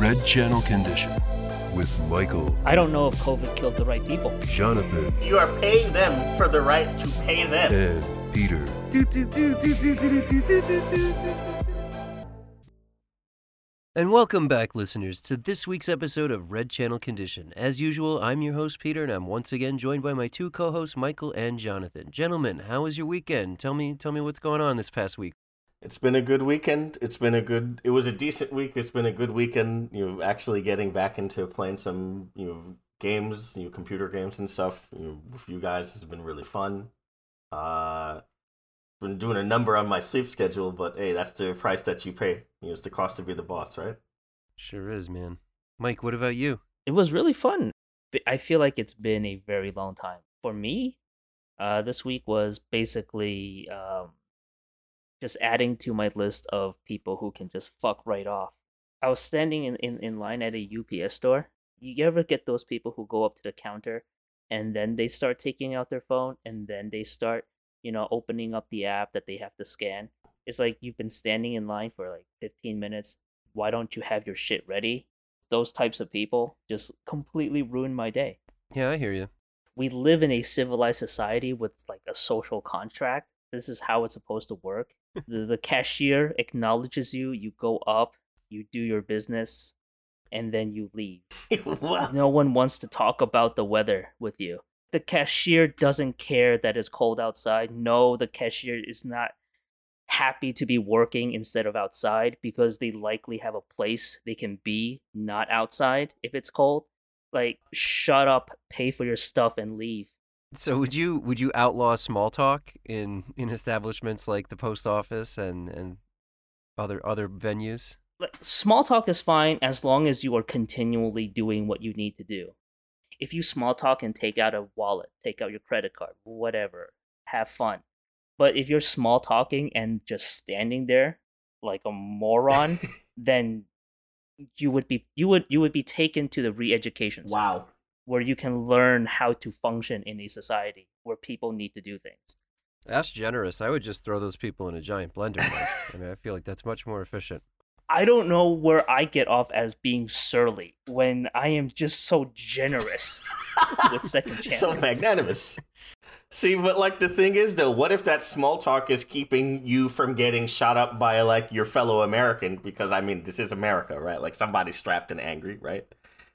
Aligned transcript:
Red 0.00 0.24
Channel 0.24 0.62
Condition 0.62 1.12
with 1.74 2.02
Michael, 2.04 2.56
I 2.64 2.74
don't 2.74 2.90
know 2.90 3.08
if 3.08 3.16
COVID 3.16 3.54
killed 3.54 3.76
the 3.76 3.84
right 3.84 4.02
people. 4.08 4.32
Jonathan, 4.46 5.12
You 5.22 5.36
are 5.36 5.46
paying 5.60 5.92
them 5.92 6.38
for 6.38 6.48
the 6.48 6.62
right 6.62 6.98
to 7.00 7.06
pay 7.26 7.46
them. 7.46 7.70
and 7.70 8.32
Peter. 8.32 8.64
And 13.94 14.10
welcome 14.10 14.48
back, 14.48 14.74
listeners, 14.74 15.20
to 15.20 15.36
this 15.36 15.66
week's 15.66 15.90
episode 15.90 16.30
of 16.30 16.50
Red 16.50 16.70
Channel 16.70 16.98
Condition. 16.98 17.52
As 17.54 17.82
usual, 17.82 18.22
I'm 18.22 18.40
your 18.40 18.54
host, 18.54 18.80
Peter, 18.80 19.02
and 19.02 19.12
I'm 19.12 19.26
once 19.26 19.52
again 19.52 19.76
joined 19.76 20.02
by 20.02 20.14
my 20.14 20.28
two 20.28 20.50
co-hosts, 20.50 20.96
Michael 20.96 21.32
and 21.32 21.58
Jonathan. 21.58 22.10
Gentlemen, 22.10 22.60
how 22.60 22.84
was 22.84 22.96
your 22.96 23.06
weekend? 23.06 23.58
Tell 23.58 23.74
me, 23.74 23.92
tell 23.96 24.12
me 24.12 24.22
what's 24.22 24.38
going 24.38 24.62
on 24.62 24.78
this 24.78 24.88
past 24.88 25.18
week. 25.18 25.34
It's 25.82 25.98
been 25.98 26.14
a 26.14 26.20
good 26.20 26.42
weekend. 26.42 26.98
It's 27.00 27.16
been 27.16 27.34
a 27.34 27.40
good. 27.40 27.80
It 27.84 27.90
was 27.90 28.06
a 28.06 28.12
decent 28.12 28.52
week. 28.52 28.72
It's 28.76 28.90
been 28.90 29.06
a 29.06 29.12
good 29.12 29.30
weekend. 29.30 29.90
You 29.92 30.06
know, 30.06 30.22
actually 30.22 30.60
getting 30.60 30.90
back 30.90 31.18
into 31.18 31.46
playing 31.46 31.78
some 31.78 32.30
you 32.34 32.46
know 32.46 32.76
games, 32.98 33.56
you 33.56 33.64
know, 33.64 33.70
computer 33.70 34.08
games 34.08 34.38
and 34.38 34.48
stuff. 34.48 34.88
You 34.92 35.04
know, 35.04 35.22
with 35.30 35.48
you 35.48 35.58
guys 35.58 35.94
has 35.94 36.04
been 36.04 36.22
really 36.22 36.44
fun. 36.44 36.88
Uh, 37.50 38.20
been 39.00 39.16
doing 39.16 39.38
a 39.38 39.42
number 39.42 39.76
on 39.76 39.86
my 39.86 40.00
sleep 40.00 40.26
schedule, 40.26 40.70
but 40.70 40.96
hey, 40.96 41.12
that's 41.12 41.32
the 41.32 41.54
price 41.54 41.82
that 41.82 42.04
you 42.04 42.12
pay. 42.12 42.44
You 42.60 42.68
know, 42.68 42.72
it's 42.72 42.82
the 42.82 42.90
cost 42.90 43.16
to 43.16 43.22
be 43.22 43.32
the 43.32 43.42
boss, 43.42 43.78
right? 43.78 43.96
Sure 44.56 44.90
is, 44.90 45.08
man. 45.08 45.38
Mike, 45.78 46.02
what 46.02 46.12
about 46.12 46.36
you? 46.36 46.60
It 46.84 46.90
was 46.90 47.12
really 47.12 47.32
fun. 47.32 47.72
I 48.26 48.36
feel 48.36 48.60
like 48.60 48.78
it's 48.78 48.92
been 48.92 49.24
a 49.24 49.36
very 49.46 49.72
long 49.74 49.94
time. 49.94 50.18
For 50.42 50.52
me, 50.52 50.98
uh, 51.58 51.80
this 51.80 52.04
week 52.04 52.24
was 52.26 52.58
basically 52.58 53.68
um, 53.70 54.10
just 55.20 55.36
adding 55.40 55.76
to 55.78 55.92
my 55.94 56.10
list 56.14 56.46
of 56.52 56.82
people 56.84 57.16
who 57.18 57.30
can 57.30 57.48
just 57.48 57.70
fuck 57.80 58.00
right 58.04 58.26
off. 58.26 58.52
I 59.02 59.08
was 59.08 59.20
standing 59.20 59.64
in, 59.64 59.76
in, 59.76 59.98
in 60.00 60.18
line 60.18 60.42
at 60.42 60.54
a 60.54 60.68
UPS 60.78 61.14
store. 61.14 61.48
You 61.78 62.04
ever 62.06 62.22
get 62.22 62.46
those 62.46 62.64
people 62.64 62.92
who 62.96 63.06
go 63.06 63.24
up 63.24 63.36
to 63.36 63.42
the 63.42 63.52
counter 63.52 64.04
and 64.50 64.74
then 64.74 64.96
they 64.96 65.08
start 65.08 65.38
taking 65.38 65.74
out 65.74 65.90
their 65.90 66.00
phone 66.02 66.36
and 66.44 66.66
then 66.68 66.90
they 66.90 67.04
start, 67.04 67.46
you 67.82 67.92
know, 67.92 68.08
opening 68.10 68.54
up 68.54 68.66
the 68.70 68.84
app 68.86 69.12
that 69.12 69.26
they 69.26 69.38
have 69.38 69.56
to 69.56 69.64
scan? 69.64 70.08
It's 70.46 70.58
like 70.58 70.78
you've 70.80 70.96
been 70.98 71.10
standing 71.10 71.54
in 71.54 71.66
line 71.66 71.92
for 71.94 72.10
like 72.10 72.26
15 72.40 72.78
minutes. 72.78 73.18
Why 73.52 73.70
don't 73.70 73.94
you 73.96 74.02
have 74.02 74.26
your 74.26 74.36
shit 74.36 74.64
ready? 74.66 75.06
Those 75.50 75.72
types 75.72 76.00
of 76.00 76.10
people 76.10 76.56
just 76.68 76.92
completely 77.06 77.62
ruin 77.62 77.94
my 77.94 78.10
day 78.10 78.38
Yeah, 78.74 78.90
I 78.90 78.96
hear 78.98 79.12
you. 79.12 79.28
we 79.74 79.88
live 79.88 80.22
in 80.22 80.30
a 80.30 80.42
civilized 80.42 80.98
society 80.98 81.52
with 81.52 81.72
like 81.88 82.02
a 82.08 82.14
social 82.14 82.60
contract. 82.60 83.28
This 83.50 83.68
is 83.68 83.80
how 83.80 84.04
it's 84.04 84.14
supposed 84.14 84.48
to 84.48 84.54
work. 84.62 84.90
The, 85.26 85.46
the 85.46 85.58
cashier 85.58 86.34
acknowledges 86.38 87.14
you, 87.14 87.32
you 87.32 87.52
go 87.58 87.78
up, 87.78 88.14
you 88.48 88.64
do 88.72 88.80
your 88.80 89.02
business, 89.02 89.74
and 90.32 90.52
then 90.52 90.72
you 90.72 90.90
leave. 90.94 91.22
wow. 91.66 92.10
No 92.12 92.28
one 92.28 92.54
wants 92.54 92.78
to 92.80 92.88
talk 92.88 93.20
about 93.20 93.56
the 93.56 93.64
weather 93.64 94.14
with 94.18 94.40
you. 94.40 94.60
The 94.92 95.00
cashier 95.00 95.68
doesn't 95.68 96.18
care 96.18 96.58
that 96.58 96.76
it's 96.76 96.88
cold 96.88 97.20
outside. 97.20 97.70
No, 97.70 98.16
the 98.16 98.26
cashier 98.26 98.80
is 98.82 99.04
not 99.04 99.32
happy 100.08 100.52
to 100.52 100.66
be 100.66 100.76
working 100.76 101.32
instead 101.32 101.66
of 101.66 101.76
outside 101.76 102.36
because 102.42 102.78
they 102.78 102.90
likely 102.90 103.38
have 103.38 103.54
a 103.54 103.74
place 103.76 104.18
they 104.26 104.34
can 104.34 104.58
be 104.64 105.00
not 105.14 105.48
outside 105.50 106.12
if 106.22 106.34
it's 106.34 106.50
cold. 106.50 106.84
Like, 107.32 107.60
shut 107.72 108.26
up, 108.26 108.50
pay 108.68 108.90
for 108.90 109.04
your 109.04 109.16
stuff, 109.16 109.56
and 109.56 109.78
leave. 109.78 110.08
So, 110.52 110.78
would 110.78 110.94
you 110.94 111.18
would 111.18 111.38
you 111.38 111.52
outlaw 111.54 111.94
small 111.94 112.30
talk 112.30 112.72
in 112.84 113.32
in 113.36 113.50
establishments 113.50 114.26
like 114.26 114.48
the 114.48 114.56
post 114.56 114.86
office 114.86 115.38
and 115.38 115.68
and 115.68 115.98
other 116.76 117.04
other 117.06 117.28
venues? 117.28 117.96
small 118.42 118.84
talk 118.84 119.08
is 119.08 119.20
fine 119.20 119.58
as 119.62 119.84
long 119.84 120.06
as 120.06 120.24
you 120.24 120.34
are 120.36 120.42
continually 120.42 121.26
doing 121.26 121.66
what 121.66 121.82
you 121.82 121.92
need 121.94 122.16
to 122.18 122.24
do. 122.24 122.54
If 123.18 123.32
you 123.32 123.42
small 123.42 123.74
talk 123.74 124.02
and 124.02 124.14
take 124.14 124.38
out 124.38 124.54
a 124.54 124.68
wallet, 124.74 125.10
take 125.24 125.40
out 125.40 125.50
your 125.50 125.60
credit 125.60 125.94
card, 125.94 126.14
whatever, 126.24 126.92
have 127.26 127.48
fun. 127.48 127.80
But 128.36 128.56
if 128.56 128.68
you're 128.68 128.80
small 128.80 129.20
talking 129.20 129.74
and 129.74 130.00
just 130.06 130.26
standing 130.26 130.86
there 130.86 131.20
like 131.62 131.82
a 131.84 131.92
moron, 131.92 132.80
then 133.16 133.66
you 134.58 134.70
would 134.70 134.88
be 134.88 135.06
you 135.14 135.28
would 135.28 135.46
you 135.48 135.60
would 135.60 135.72
be 135.72 135.82
taken 135.82 136.28
to 136.28 136.42
the 136.42 136.52
re-education 136.52 137.28
center 137.28 137.44
Wow. 137.44 137.68
Where 138.10 138.20
you 138.20 138.34
can 138.34 138.64
learn 138.64 139.06
how 139.06 139.32
to 139.32 139.52
function 139.52 140.02
in 140.02 140.18
a 140.18 140.26
society 140.26 140.88
where 141.04 141.14
people 141.14 141.52
need 141.52 141.72
to 141.72 141.80
do 141.80 141.96
things. 141.96 142.36
That's 142.84 143.12
generous. 143.12 143.60
I 143.60 143.70
would 143.70 143.84
just 143.84 144.04
throw 144.04 144.18
those 144.18 144.34
people 144.34 144.68
in 144.68 144.74
a 144.74 144.80
giant 144.80 145.14
blender. 145.14 145.40
I 145.94 145.96
mean, 145.96 146.10
I 146.10 146.16
feel 146.16 146.34
like 146.34 146.42
that's 146.42 146.64
much 146.64 146.88
more 146.88 147.00
efficient. 147.00 147.44
I 147.88 148.04
don't 148.04 148.28
know 148.28 148.48
where 148.48 148.88
I 148.90 149.04
get 149.04 149.28
off 149.28 149.48
as 149.52 149.76
being 149.76 150.08
surly 150.08 150.74
when 150.88 151.28
I 151.36 151.48
am 151.50 151.68
just 151.68 152.04
so 152.04 152.32
generous 152.34 153.22
with 153.92 154.02
second 154.02 154.36
chances. 154.42 154.58
so 154.58 154.80
magnanimous. 154.80 155.60
See, 156.32 156.56
but 156.56 156.80
like 156.80 156.98
the 156.98 157.08
thing 157.08 157.36
is 157.36 157.54
though, 157.54 157.70
what 157.70 157.92
if 157.92 158.02
that 158.04 158.24
small 158.24 158.58
talk 158.58 158.90
is 158.90 159.04
keeping 159.04 159.64
you 159.64 159.88
from 159.88 160.14
getting 160.14 160.48
shot 160.48 160.76
up 160.76 160.98
by 160.98 161.20
like 161.20 161.52
your 161.52 161.64
fellow 161.64 162.02
American? 162.02 162.56
Because 162.56 162.90
I 162.90 163.02
mean, 163.02 163.22
this 163.22 163.38
is 163.38 163.52
America, 163.52 164.00
right? 164.00 164.20
Like 164.20 164.34
somebody's 164.34 164.76
strapped 164.76 165.12
and 165.12 165.20
angry, 165.20 165.58
right? 165.60 165.86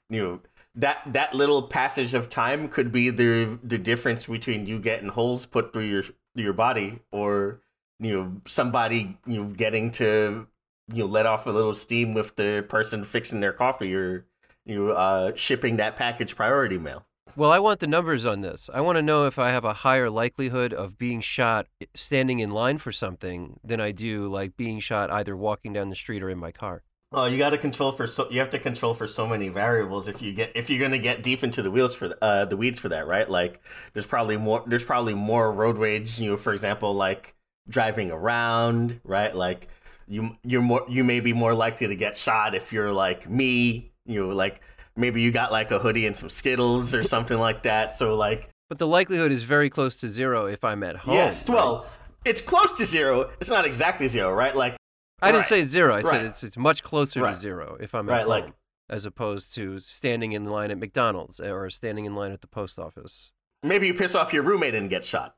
You 0.08 0.22
know, 0.22 0.40
that 0.76 1.00
that 1.06 1.34
little 1.34 1.62
passage 1.62 2.14
of 2.14 2.28
time 2.28 2.68
could 2.68 2.92
be 2.92 3.10
the 3.10 3.58
the 3.62 3.78
difference 3.78 4.26
between 4.26 4.66
you 4.66 4.78
getting 4.78 5.08
holes 5.08 5.46
put 5.46 5.72
through 5.72 5.84
your 5.84 6.04
your 6.34 6.52
body 6.52 7.00
or 7.10 7.60
you 7.98 8.14
know 8.14 8.32
somebody 8.46 9.18
you 9.26 9.42
know 9.42 9.48
getting 9.50 9.90
to 9.90 10.46
you 10.92 11.02
know 11.02 11.06
let 11.06 11.26
off 11.26 11.46
a 11.46 11.50
little 11.50 11.74
steam 11.74 12.14
with 12.14 12.36
the 12.36 12.64
person 12.68 13.02
fixing 13.02 13.40
their 13.40 13.52
coffee 13.52 13.94
or 13.94 14.26
you 14.66 14.76
know, 14.76 14.92
uh 14.92 15.32
shipping 15.34 15.76
that 15.78 15.96
package 15.96 16.36
priority 16.36 16.78
mail. 16.78 17.06
Well, 17.34 17.50
I 17.50 17.58
want 17.58 17.80
the 17.80 17.86
numbers 17.86 18.24
on 18.24 18.40
this. 18.40 18.70
I 18.72 18.80
want 18.80 18.96
to 18.96 19.02
know 19.02 19.26
if 19.26 19.38
I 19.38 19.50
have 19.50 19.64
a 19.64 19.74
higher 19.74 20.08
likelihood 20.08 20.72
of 20.72 20.96
being 20.96 21.20
shot 21.20 21.66
standing 21.92 22.38
in 22.38 22.50
line 22.50 22.78
for 22.78 22.92
something 22.92 23.60
than 23.62 23.78
I 23.80 23.92
do 23.92 24.26
like 24.26 24.56
being 24.56 24.80
shot 24.80 25.10
either 25.10 25.36
walking 25.36 25.72
down 25.72 25.90
the 25.90 25.96
street 25.96 26.22
or 26.22 26.30
in 26.30 26.38
my 26.38 26.50
car. 26.50 26.82
Oh, 27.18 27.24
you 27.24 27.38
got 27.38 27.50
to 27.50 27.58
control 27.58 27.92
for 27.92 28.06
so 28.06 28.28
you 28.30 28.40
have 28.40 28.50
to 28.50 28.58
control 28.58 28.92
for 28.92 29.06
so 29.06 29.26
many 29.26 29.48
variables 29.48 30.06
if 30.06 30.20
you 30.20 30.34
get 30.34 30.52
if 30.54 30.68
you're 30.68 30.78
gonna 30.78 30.98
get 30.98 31.22
deep 31.22 31.42
into 31.42 31.62
the 31.62 31.70
wheels 31.70 31.94
for 31.94 32.14
uh 32.20 32.44
the 32.44 32.58
weeds 32.58 32.78
for 32.78 32.90
that, 32.90 33.06
right? 33.06 33.28
Like 33.28 33.58
there's 33.94 34.04
probably 34.06 34.36
more 34.36 34.62
there's 34.66 34.84
probably 34.84 35.14
more 35.14 35.50
road 35.50 35.78
rage. 35.78 36.20
You 36.20 36.32
know, 36.32 36.36
for 36.36 36.52
example, 36.52 36.92
like 36.94 37.34
driving 37.70 38.10
around, 38.10 39.00
right? 39.02 39.34
Like 39.34 39.68
you 40.06 40.36
you're 40.44 40.60
more 40.60 40.84
you 40.90 41.04
may 41.04 41.20
be 41.20 41.32
more 41.32 41.54
likely 41.54 41.86
to 41.86 41.96
get 41.96 42.18
shot 42.18 42.54
if 42.54 42.70
you're 42.70 42.92
like 42.92 43.28
me. 43.30 43.92
You 44.04 44.26
know, 44.26 44.34
like 44.34 44.60
maybe 44.94 45.22
you 45.22 45.30
got 45.32 45.50
like 45.50 45.70
a 45.70 45.78
hoodie 45.78 46.06
and 46.06 46.14
some 46.14 46.28
Skittles 46.28 46.92
or 46.94 47.02
something 47.02 47.38
like 47.38 47.62
that. 47.62 47.94
So 47.94 48.14
like 48.14 48.50
But 48.68 48.78
the 48.78 48.86
likelihood 48.86 49.32
is 49.32 49.42
very 49.42 49.70
close 49.70 49.96
to 49.96 50.08
zero 50.08 50.44
if 50.44 50.62
I'm 50.62 50.82
at 50.82 50.96
home. 50.96 51.14
yes, 51.14 51.48
right? 51.48 51.54
well, 51.56 51.86
it's 52.26 52.42
close 52.42 52.76
to 52.76 52.84
zero. 52.84 53.30
It's 53.40 53.48
not 53.48 53.64
exactly 53.64 54.06
zero, 54.06 54.32
right? 54.34 54.54
Like 54.54 54.76
I 55.22 55.28
didn't 55.28 55.40
right, 55.40 55.46
say 55.46 55.62
zero. 55.64 55.94
I 55.94 56.02
said 56.02 56.24
it's 56.24 56.44
it's 56.44 56.56
much 56.56 56.82
closer 56.82 57.22
Right. 57.22 57.30
to 57.32 57.36
zero 57.36 57.76
if 57.80 57.94
I'm 57.94 58.06
Right, 58.08 58.16
at 58.18 58.22
home, 58.22 58.28
like- 58.30 58.54
as 58.88 59.04
opposed 59.04 59.54
to 59.54 59.78
standing 59.80 60.32
in 60.32 60.44
line 60.44 60.70
at 60.70 60.78
McDonald's 60.78 61.40
or 61.40 61.68
standing 61.70 62.04
in 62.04 62.14
line 62.14 62.32
at 62.32 62.40
the 62.40 62.46
post 62.46 62.78
office. 62.78 63.32
maybe 63.62 63.86
you 63.88 63.94
piss 63.94 64.14
off 64.14 64.32
your 64.32 64.42
roommate 64.44 64.74
and 64.74 64.88
get 64.90 65.02
shot. 65.02 65.36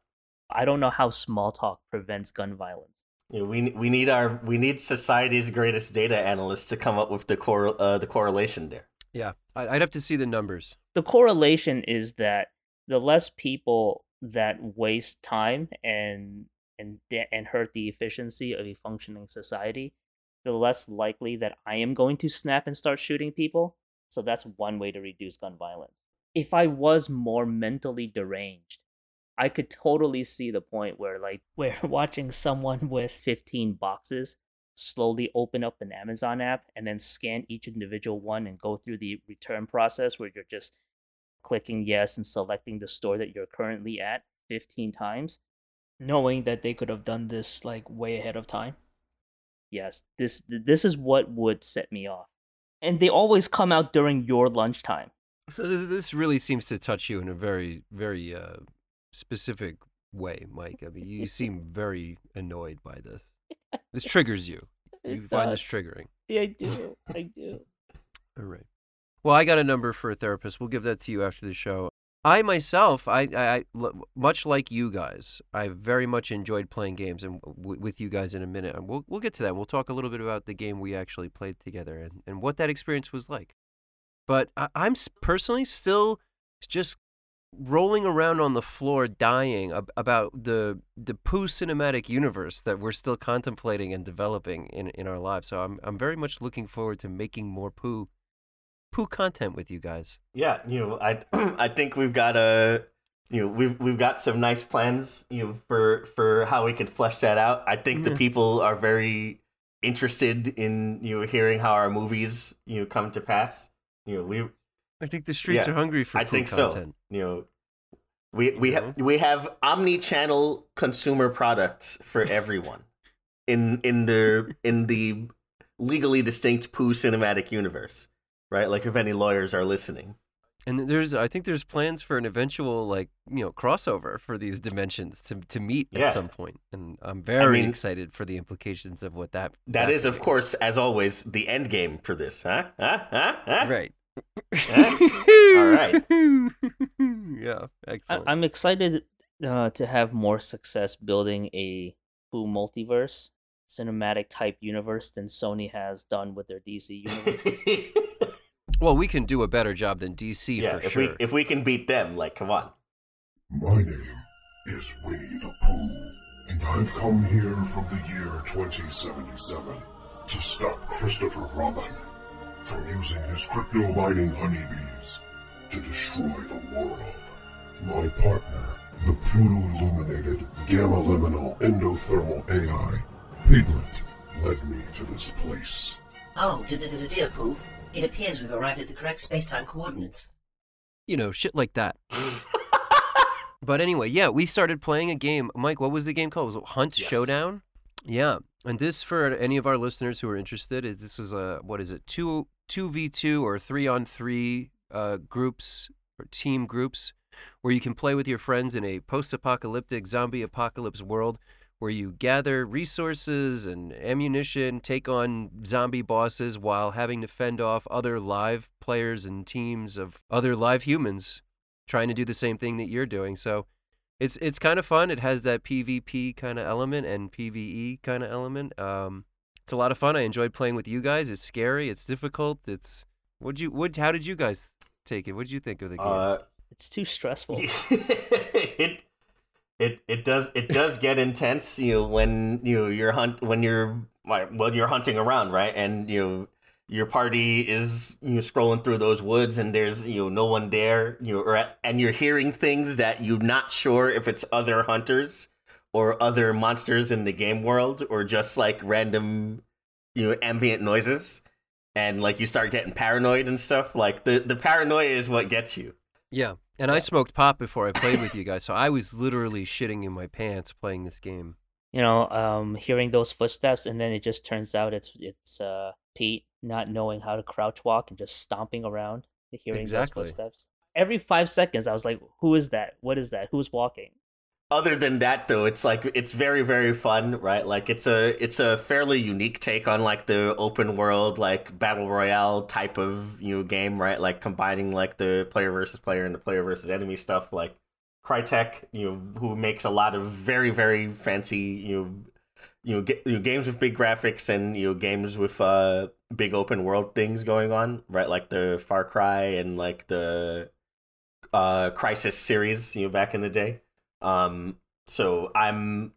I 0.51 0.65
don't 0.65 0.81
know 0.81 0.91
how 0.91 1.09
small 1.11 1.53
talk 1.53 1.81
prevents 1.91 2.31
gun 2.31 2.55
violence. 2.57 3.05
You 3.31 3.41
know, 3.41 3.45
we 3.47 3.71
we 3.71 3.89
need 3.91 4.09
our 4.09 4.41
we 4.45 4.59
need 4.59 4.81
society's 4.81 5.51
greatest 5.51 5.93
data 5.95 6.19
analysts 6.19 6.67
to 6.69 6.77
come 6.77 6.99
up 6.99 7.11
with 7.11 7.27
the 7.27 7.37
cor- 7.37 7.81
uh, 7.81 7.99
the 7.99 8.07
correlation 8.07 8.69
there. 8.71 8.89
Yeah, 9.13 9.33
I'd 9.55 9.81
have 9.81 9.91
to 9.93 10.01
see 10.01 10.17
the 10.17 10.27
numbers. 10.27 10.77
The 10.95 11.03
correlation 11.03 11.83
is 11.85 12.15
that 12.15 12.49
the 12.87 12.99
less 12.99 13.31
people 13.31 14.05
that 14.23 14.57
waste 14.61 15.23
time 15.23 15.69
and 15.85 16.47
and 16.79 16.99
da- 17.11 17.29
and 17.33 17.49
hurt 17.49 17.73
the 17.73 17.89
efficiency 17.89 18.53
of 18.53 18.67
a 18.67 18.75
functioning 18.75 19.27
society, 19.29 19.95
the 20.45 20.53
less 20.53 20.89
likely 20.89 21.37
that 21.37 21.59
I 21.67 21.77
am 21.77 21.95
going 21.95 22.17
to 22.19 22.29
snap 22.29 22.67
and 22.67 22.77
start 22.77 23.01
shooting 23.01 23.33
people. 23.33 23.77
So 24.09 24.23
that's 24.23 24.45
one 24.45 24.79
way 24.79 24.93
to 24.93 25.01
reduce 25.01 25.37
gun 25.37 25.57
violence. 25.59 25.93
If 26.35 26.55
I 26.55 26.67
was 26.67 27.09
more 27.09 27.47
mentally 27.47 28.07
deranged, 28.07 28.79
I 29.37 29.49
could 29.49 29.71
totally 29.71 30.25
see 30.25 30.51
the 30.51 30.61
point 30.61 30.99
where 30.99 31.19
like 31.19 31.43
where 31.55 31.77
watching 31.83 32.31
someone 32.31 32.89
with 32.89 33.13
15 33.13 33.75
boxes 33.75 34.37
slowly 34.75 35.31
open 35.35 35.65
up 35.65 35.77
an 35.81 35.91
Amazon 35.93 36.41
app 36.41 36.65
and 36.77 36.87
then 36.87 37.01
scan 37.01 37.45
each 37.49 37.67
individual 37.67 38.21
one 38.21 38.47
and 38.47 38.59
go 38.59 38.77
through 38.77 38.99
the 38.99 39.21
return 39.27 39.67
process 39.67 40.19
where 40.19 40.31
you're 40.35 40.45
just 40.49 40.73
clicking 41.43 41.85
yes 41.85 42.17
and 42.17 42.27
selecting 42.27 42.79
the 42.79 42.87
store 42.87 43.19
that 43.19 43.35
you're 43.35 43.47
currently 43.47 44.01
at 44.01 44.23
15 44.49 44.93
times 44.93 45.39
knowing 46.01 46.45
that 46.45 46.63
they 46.63 46.75
could 46.75 46.89
have 46.89 47.05
done 47.05 47.29
this 47.29 47.65
like 47.65 47.89
way 47.89 48.19
ahead 48.19 48.37
of 48.37 48.47
time 48.47 48.77
yes 49.71 50.03
this 50.19 50.43
this 50.49 50.85
is 50.85 50.97
what 50.97 51.31
would 51.31 51.63
set 51.63 51.91
me 51.93 52.07
off 52.07 52.27
and 52.81 53.01
they 53.01 53.09
always 53.09 53.49
come 53.49 53.73
out 53.73 53.93
during 53.93 54.25
your 54.25 54.49
lunchtime 54.49 55.11
So 55.51 55.63
this, 55.67 55.89
this 55.89 56.15
really 56.15 56.39
seems 56.39 56.67
to 56.67 56.79
touch 56.79 57.09
you 57.09 57.21
in 57.21 57.29
a 57.29 57.35
very, 57.35 57.83
very 57.91 58.35
uh, 58.35 58.57
specific 59.13 59.77
way, 60.13 60.45
Mike. 60.47 60.83
I 60.87 60.91
mean, 60.91 61.07
you 61.07 61.27
seem 61.39 61.65
very 61.73 62.19
annoyed 62.35 62.79
by 62.85 62.99
this. 63.03 63.31
This 63.93 64.05
triggers 64.05 64.47
you. 64.49 64.67
You 65.05 65.25
It 65.25 65.31
find 65.31 65.51
this 65.51 65.63
triggering. 65.63 66.09
Yeah, 66.29 66.43
I 66.43 66.47
do. 66.47 66.97
I 67.15 67.23
do. 67.35 67.61
All 68.39 68.45
right. 68.45 68.67
Well, 69.23 69.35
I 69.35 69.45
got 69.45 69.57
a 69.59 69.65
number 69.65 69.95
for 69.95 70.11
a 70.11 70.15
therapist. 70.15 70.61
We'll 70.61 70.69
give 70.69 70.83
that 70.83 71.01
to 71.01 71.13
you 71.13 71.25
after 71.25 71.47
the 71.47 71.55
show. 71.55 71.89
I 72.29 72.43
myself, 72.43 73.09
I, 73.09 73.23
I, 73.35 73.65
I 73.75 73.91
much 74.15 74.45
like 74.45 74.71
you 74.71 74.91
guys, 74.91 75.41
I 75.55 75.69
very 75.69 76.07
much 76.07 76.31
enjoyed 76.31 76.69
playing 76.69 76.97
games, 76.97 77.25
and 77.25 77.41
w- 77.41 77.81
with 77.81 78.01
you 78.03 78.11
guys 78.11 78.35
in 78.35 78.43
a 78.43 78.47
minute, 78.47 78.77
we'll 78.85 79.05
we'll 79.09 79.21
get 79.21 79.33
to 79.35 79.43
that. 79.45 79.57
We'll 79.57 79.65
talk 79.65 79.89
a 79.89 79.95
little 79.95 80.11
bit 80.11 80.21
about 80.21 80.45
the 80.45 80.53
game 80.55 80.79
we 80.79 80.95
actually 80.95 81.31
played 81.31 81.57
together 81.59 81.97
and, 81.99 82.23
and 82.27 82.43
what 82.43 82.59
that 82.59 82.69
experience 82.69 83.13
was 83.13 83.31
like. 83.31 83.55
But 84.27 84.51
I, 84.59 84.69
I'm 84.75 84.95
personally 85.23 85.65
still 85.65 86.21
just 86.69 86.99
rolling 87.57 88.05
around 88.05 88.41
on 88.41 88.53
the 88.53 88.63
floor, 88.63 89.07
dying 89.07 89.73
ab- 89.73 89.91
about 89.97 90.45
the 90.45 90.81
the 90.97 91.15
Pooh 91.15 91.47
cinematic 91.47 92.11
universe 92.11 92.61
that 92.61 92.79
we're 92.79 92.93
still 92.93 93.17
contemplating 93.17 93.95
and 93.95 94.05
developing 94.05 94.67
in 94.67 94.89
in 94.91 95.07
our 95.07 95.19
lives. 95.19 95.49
So 95.49 95.63
I'm 95.65 95.81
I'm 95.83 95.97
very 95.97 96.17
much 96.17 96.43
looking 96.43 96.67
forward 96.67 96.99
to 97.01 97.09
making 97.09 97.49
more 97.49 97.71
Pooh 97.71 98.09
Pooh 98.93 99.07
content 99.07 99.55
with 99.55 99.71
you 99.71 99.79
guys. 99.79 100.19
Yeah, 100.35 100.61
you 100.67 100.81
know, 100.81 100.99
I 101.01 101.25
I 101.33 101.69
think 101.69 101.97
we've 101.97 102.13
got 102.13 102.37
a 102.37 102.85
you 103.31 103.41
know 103.43 103.49
we've 103.49 103.79
we've 103.79 103.99
got 103.99 104.19
some 104.19 104.41
nice 104.41 104.65
plans 104.65 105.27
you 105.31 105.47
know 105.47 105.55
for 105.69 106.07
for 106.07 106.47
how 106.47 106.65
we 106.65 106.73
can 106.73 106.87
flesh 106.87 107.19
that 107.19 107.39
out. 107.39 107.65
I 107.67 107.77
think 107.77 108.05
the 108.05 108.11
mm. 108.11 108.19
people 108.19 108.61
are 108.61 108.77
very 108.77 109.41
interested 109.83 110.49
in 110.49 111.01
you 111.03 111.21
know 111.21 111.27
hearing 111.27 111.61
how 111.61 111.73
our 111.73 111.91
movies 111.91 112.55
you 112.67 112.81
know 112.81 112.87
come 112.87 113.11
to 113.13 113.21
pass. 113.21 113.71
You 114.07 114.17
know, 114.17 114.25
we 114.25 114.49
I 115.01 115.07
think 115.07 115.27
the 115.27 115.35
streets 115.35 115.67
Yeah, 115.67 115.73
are 115.73 115.77
hungry 115.77 116.05
for 116.05 116.19
I 116.19 116.25
think 116.25 116.49
content. 116.49 116.95
so. 117.11 117.15
You 117.15 117.21
know, 117.21 117.45
we 118.33 118.53
we 118.53 118.69
You 118.69 118.75
have 118.75 118.97
we 118.97 119.19
have 119.19 119.49
omni-channel 119.63 120.67
consumer 120.75 121.29
products 121.29 121.99
for 122.03 122.23
everyone 122.23 122.85
in 123.47 123.81
in 123.83 124.07
the 124.07 124.55
in 124.65 124.87
the 124.87 125.29
legally 125.79 126.23
distinct 126.23 126.73
Pooh 126.73 126.93
cinematic 126.93 127.53
universe, 127.53 128.09
right? 128.51 128.69
Like 128.71 128.87
if 128.87 128.97
any 128.97 129.13
lawyers 129.13 129.55
are 129.55 129.65
listening. 129.65 130.17
And 130.67 130.89
there's, 130.89 131.15
I 131.15 131.29
think 131.29 131.45
there's 131.45 131.65
plans 131.65 132.03
for 132.03 132.19
an 132.19 132.27
eventual 132.27 132.87
like 132.87 133.09
you 133.31 133.43
know 133.45 133.53
crossover 133.53 134.21
for 134.21 134.37
these 134.37 134.61
dimensions 134.61 135.23
to 135.23 135.37
to 135.49 135.61
meet 135.61 135.89
Yeah. 135.93 136.07
at 136.09 136.13
some 136.13 136.29
point, 136.29 136.61
and 136.73 136.99
I'm 137.01 137.23
very 137.23 137.61
mean- 137.61 137.71
excited 137.71 138.13
for 138.13 138.25
the 138.27 138.37
implications 138.37 139.03
of 139.03 139.15
what 139.15 139.33
that. 139.33 139.55
That 139.69 139.89
is, 139.89 140.05
of 140.05 140.17
be. 140.17 140.21
course, 140.21 140.55
as 140.55 140.77
always, 140.77 141.23
the 141.23 141.49
end 141.49 141.71
game 141.71 141.99
for 142.03 142.15
this, 142.15 142.43
huh? 142.43 142.65
Huh? 142.79 142.99
Huh? 143.11 143.37
Huh? 143.47 143.67
right. 143.71 143.93
All 145.57 145.71
right. 145.71 146.05
yeah, 147.41 147.67
I, 147.87 147.93
excellent. 147.93 148.25
I'm 148.27 148.45
excited 148.45 149.05
uh, 149.47 149.71
to 149.71 149.87
have 149.87 150.13
more 150.13 150.41
success 150.41 150.97
building 150.97 151.47
a 151.55 151.95
Pooh 152.33 152.47
multiverse 152.47 153.31
cinematic 153.71 154.27
type 154.29 154.57
universe 154.61 155.11
than 155.11 155.27
Sony 155.27 155.71
has 155.73 156.03
done 156.05 156.35
with 156.35 156.49
their 156.49 156.61
DC 156.61 157.05
universe. 157.07 157.93
well, 158.81 158.97
we 158.97 159.09
can 159.09 159.25
do 159.25 159.43
a 159.43 159.49
better 159.49 159.75
job 159.75 159.99
than 159.99 160.15
DC 160.15 160.61
yeah, 160.63 160.79
for 160.79 160.85
if 160.85 160.93
sure. 160.93 161.03
we 161.03 161.17
if 161.19 161.33
we 161.33 161.45
can 161.45 161.63
beat 161.63 161.89
them, 161.89 162.17
like, 162.17 162.35
come 162.35 162.51
on. 162.51 162.71
My 163.51 163.77
name 163.77 164.23
is 164.67 164.95
Winnie 165.05 165.39
the 165.41 165.53
Pooh, 165.63 166.11
and 166.49 166.63
I've 166.63 166.93
come 166.95 167.25
here 167.25 167.57
from 167.67 167.87
the 167.89 168.03
year 168.09 168.43
2077 168.45 169.75
to 170.27 170.43
stop 170.43 170.79
Christopher 170.89 171.49
Robin 171.55 171.93
from 172.65 172.87
using 172.89 173.23
his 173.25 173.47
crypto 173.47 173.93
mining 173.95 174.31
honeybees 174.31 175.21
to 175.71 175.81
destroy 175.81 176.29
the 176.29 176.61
world. 176.75 176.99
My 177.83 178.09
partner, 178.21 178.77
the 179.07 179.15
proto-illuminated 179.15 180.47
gamma-liminal 180.67 181.59
endothermal 181.61 182.45
AI, 182.51 183.03
Piglet, 183.47 184.03
led 184.43 184.69
me 184.69 184.83
to 184.93 185.05
this 185.05 185.31
place. 185.39 185.97
Oh, 186.37 186.65
dear 186.69 187.31
Pooh. 187.31 187.57
It 187.95 188.05
appears 188.05 188.41
we've 188.41 188.53
arrived 188.53 188.81
at 188.81 188.87
the 188.89 188.95
correct 188.95 189.19
space-time 189.19 189.67
coordinates. 189.67 190.31
you 191.07 191.17
know, 191.17 191.33
shit 191.33 191.55
like 191.55 191.73
that. 191.73 191.97
but 193.63 193.81
anyway, 193.81 194.09
yeah, 194.09 194.29
we 194.29 194.47
started 194.47 194.81
playing 194.81 195.11
a 195.11 195.15
game. 195.15 195.51
Mike, 195.55 195.81
what 195.81 195.91
was 195.91 196.05
the 196.05 196.13
game 196.13 196.31
called? 196.31 196.47
Was 196.47 196.57
it 196.57 196.65
Hunt 196.67 196.99
Yes. 196.99 197.09
Showdown? 197.09 197.63
Yeah, 198.05 198.39
and 198.65 198.79
this 198.79 199.03
for 199.03 199.27
any 199.35 199.57
of 199.57 199.67
our 199.67 199.77
listeners 199.77 200.21
who 200.21 200.29
are 200.29 200.37
interested, 200.37 200.85
this 200.85 201.19
is 201.19 201.33
a 201.33 201.59
what 201.63 201.81
is 201.81 201.91
it 201.91 202.07
two 202.07 202.47
two 202.69 202.89
v 202.91 203.09
two 203.09 203.45
or 203.45 203.59
three 203.59 203.89
on 203.89 204.05
three 204.05 204.71
uh, 204.91 205.17
groups 205.17 205.89
or 206.19 206.27
team 206.31 206.67
groups 206.67 207.13
where 207.63 207.73
you 207.75 207.81
can 207.81 207.95
play 207.95 208.15
with 208.15 208.29
your 208.29 208.39
friends 208.39 208.75
in 208.77 208.85
a 208.85 209.01
post-apocalyptic 209.01 210.07
zombie 210.07 210.43
apocalypse 210.43 211.03
world 211.03 211.39
where 211.79 211.91
you 211.91 212.13
gather 212.19 212.67
resources 212.67 213.67
and 213.67 213.93
ammunition, 213.93 214.81
take 214.81 215.09
on 215.09 215.51
zombie 215.65 216.03
bosses 216.03 216.59
while 216.59 216.93
having 216.93 217.21
to 217.21 217.29
fend 217.29 217.61
off 217.61 217.87
other 217.91 218.19
live 218.19 218.69
players 218.81 219.25
and 219.25 219.47
teams 219.47 219.97
of 219.97 220.21
other 220.31 220.57
live 220.57 220.83
humans 220.83 221.43
trying 221.87 222.09
to 222.09 222.15
do 222.15 222.25
the 222.25 222.35
same 222.35 222.59
thing 222.59 222.77
that 222.79 222.89
you're 222.89 223.07
doing. 223.07 223.37
So 223.37 223.67
it's 224.21 224.37
it's 224.39 224.59
kind 224.59 224.79
of 224.79 224.87
fun. 224.87 225.11
It 225.11 225.21
has 225.21 225.43
that 225.45 225.63
PvP 225.63 226.37
kind 226.37 226.59
of 226.59 226.67
element 226.67 227.07
and 227.07 227.31
PvE 227.31 228.03
kind 228.03 228.23
of 228.23 228.31
element. 228.31 228.79
Um, 228.79 229.25
it's 229.63 229.73
a 229.73 229.77
lot 229.77 229.93
of 229.93 229.99
fun. 229.99 230.17
I 230.17 230.21
enjoyed 230.21 230.53
playing 230.53 230.75
with 230.75 230.89
you 230.89 231.01
guys. 231.01 231.31
It's 231.31 231.43
scary. 231.43 231.89
It's 231.89 232.07
difficult. 232.07 232.61
It's 232.67 233.05
what 233.39 233.61
you 233.61 233.71
what 233.71 233.97
how 233.97 234.11
did 234.11 234.27
you 234.27 234.35
guys 234.35 234.69
take 235.07 235.29
it? 235.29 235.33
What 235.33 235.47
did 235.47 235.53
you 235.53 235.61
think 235.61 235.83
of 235.83 235.91
the 235.91 235.97
game? 235.97 236.07
Uh, 236.07 236.39
it's 236.71 236.89
too 236.89 237.05
stressful. 237.05 237.61
it 237.91 239.05
it 239.79 240.01
it 240.09 240.25
does 240.25 240.49
it 240.55 240.69
does 240.69 240.99
get 240.99 241.19
intense, 241.19 241.79
you 241.79 241.95
know, 241.95 242.05
when 242.05 242.61
you 242.65 242.79
know, 242.79 242.87
you're 242.87 243.13
hunt 243.13 243.41
when 243.43 243.63
you're 243.63 244.01
when 244.25 244.75
you're 244.75 244.89
hunting 244.89 245.19
around, 245.19 245.53
right? 245.53 245.73
And 245.75 246.11
you 246.11 246.21
know, 246.21 246.49
your 246.89 247.07
party 247.07 247.61
is 247.61 248.19
you 248.21 248.35
know 248.35 248.41
scrolling 248.41 248.83
through 248.83 248.99
those 248.99 249.23
woods 249.23 249.59
and 249.59 249.75
there's 249.75 250.07
you 250.07 250.23
know 250.23 250.29
no 250.29 250.47
one 250.47 250.71
there, 250.71 251.17
you 251.21 251.35
know, 251.35 251.41
or 251.41 251.67
and 251.85 252.01
you're 252.01 252.13
hearing 252.13 252.53
things 252.53 252.97
that 252.97 253.23
you're 253.23 253.39
not 253.39 253.71
sure 253.71 254.11
if 254.11 254.27
it's 254.27 254.45
other 254.51 254.83
hunters 254.83 255.49
or 255.93 256.21
other 256.23 256.53
monsters 256.53 257.11
in 257.11 257.25
the 257.25 257.33
game 257.33 257.63
world 257.63 258.03
or 258.11 258.25
just 258.25 258.57
like 258.57 258.81
random 258.83 259.63
you 260.15 260.29
know 260.29 260.37
ambient 260.43 260.83
noises. 260.83 261.43
And 261.95 262.23
like 262.23 262.39
you 262.39 262.47
start 262.47 262.71
getting 262.71 262.93
paranoid 262.93 263.49
and 263.49 263.59
stuff 263.59 263.95
like 263.95 264.25
the 264.25 264.39
the 264.41 264.57
paranoia 264.57 265.09
is 265.09 265.29
what 265.29 265.49
gets 265.49 265.77
you. 265.77 265.95
Yeah, 266.31 266.55
and 266.79 266.91
I 266.91 266.99
smoked 267.01 267.35
pot 267.35 267.59
before 267.59 267.89
I 267.89 267.93
played 267.93 268.21
with 268.21 268.35
you 268.35 268.45
guys, 268.45 268.65
so 268.65 268.75
I 268.75 268.89
was 268.89 269.13
literally 269.15 269.65
shitting 269.65 270.05
in 270.05 270.13
my 270.13 270.27
pants 270.27 270.73
playing 270.73 271.05
this 271.05 271.21
game. 271.21 271.57
you 271.93 272.03
know, 272.03 272.29
um, 272.29 272.75
hearing 272.75 273.11
those 273.11 273.33
footsteps, 273.33 273.87
and 273.87 274.01
then 274.01 274.13
it 274.13 274.23
just 274.23 274.45
turns 274.45 274.75
out 274.75 274.93
it's 274.95 275.11
it's 275.19 275.61
uh, 275.61 275.93
Pete 276.17 276.45
not 276.63 276.89
knowing 276.91 277.21
how 277.21 277.37
to 277.37 277.43
crouch 277.43 277.85
walk 277.85 278.11
and 278.11 278.19
just 278.19 278.37
stomping 278.37 278.85
around, 278.85 279.27
hearing 279.51 279.81
Exactly. 279.83 280.23
those 280.23 280.33
footsteps. 280.33 280.67
Every 280.95 281.19
five 281.19 281.49
seconds, 281.49 281.87
I 281.87 281.93
was 281.93 282.05
like, 282.05 282.21
"Who 282.41 282.55
is 282.55 282.71
that? 282.71 282.95
What 283.01 283.17
is 283.19 283.31
that? 283.31 283.49
Who's 283.51 283.73
walking?" 283.73 284.11
Other 284.71 284.97
than 284.97 285.21
that 285.21 285.49
though 285.49 285.65
it's 285.65 285.83
like 285.83 286.11
it's 286.15 286.33
very 286.33 286.61
very 286.61 286.93
fun 286.93 287.41
right? 287.41 287.67
Like 287.67 287.89
it's 287.89 288.07
a 288.07 288.43
it's 288.43 288.61
a 288.61 288.77
fairly 288.77 289.19
unique 289.19 289.61
take 289.61 289.89
on 289.89 290.03
like 290.03 290.27
the 290.27 290.55
open 290.57 290.95
world 290.97 291.39
like 291.39 291.79
battle 291.79 292.07
royale 292.09 292.63
type 292.63 292.99
of 292.99 293.41
you 293.41 293.57
know 293.57 293.63
game 293.63 294.01
right? 294.01 294.21
Like 294.21 294.43
combining 294.43 294.93
like 294.93 295.17
the 295.17 295.47
player 295.51 295.73
versus 295.73 296.01
player 296.01 296.27
and 296.27 296.35
the 296.35 296.39
player 296.39 296.63
versus 296.63 296.91
enemy 296.91 297.17
stuff. 297.17 297.51
Like 297.51 297.77
crytek 298.27 298.85
you 298.93 299.11
know 299.11 299.41
who 299.41 299.57
makes 299.57 299.85
a 299.85 299.91
lot 299.91 300.15
of 300.15 300.25
very 300.31 300.69
very 300.69 301.09
fancy 301.09 301.59
you 301.59 301.97
know 301.97 302.15
you 302.85 302.97
know, 302.97 303.05
you 303.25 303.33
know 303.35 303.41
games 303.41 303.67
with 303.67 303.79
big 303.79 303.97
graphics 303.97 304.51
and 304.51 304.77
you 304.77 304.89
know 304.89 304.95
games 304.95 305.39
with 305.39 305.61
uh 305.63 306.09
big 306.37 306.53
open 306.53 306.85
world 306.85 307.15
things 307.15 307.43
going 307.43 307.73
on 307.73 308.03
right? 308.09 308.29
Like 308.29 308.51
the 308.51 308.83
far 308.87 309.05
cry 309.05 309.45
and 309.45 309.79
like 309.79 310.09
the 310.09 310.71
uh 311.53 311.91
Crysis 311.91 312.35
series 312.35 312.95
you 312.97 313.05
know 313.05 313.09
back 313.09 313.35
in 313.35 313.41
the 313.41 313.51
day 313.51 313.81
um, 314.23 314.77
so 315.07 315.51
I'm, 315.55 316.13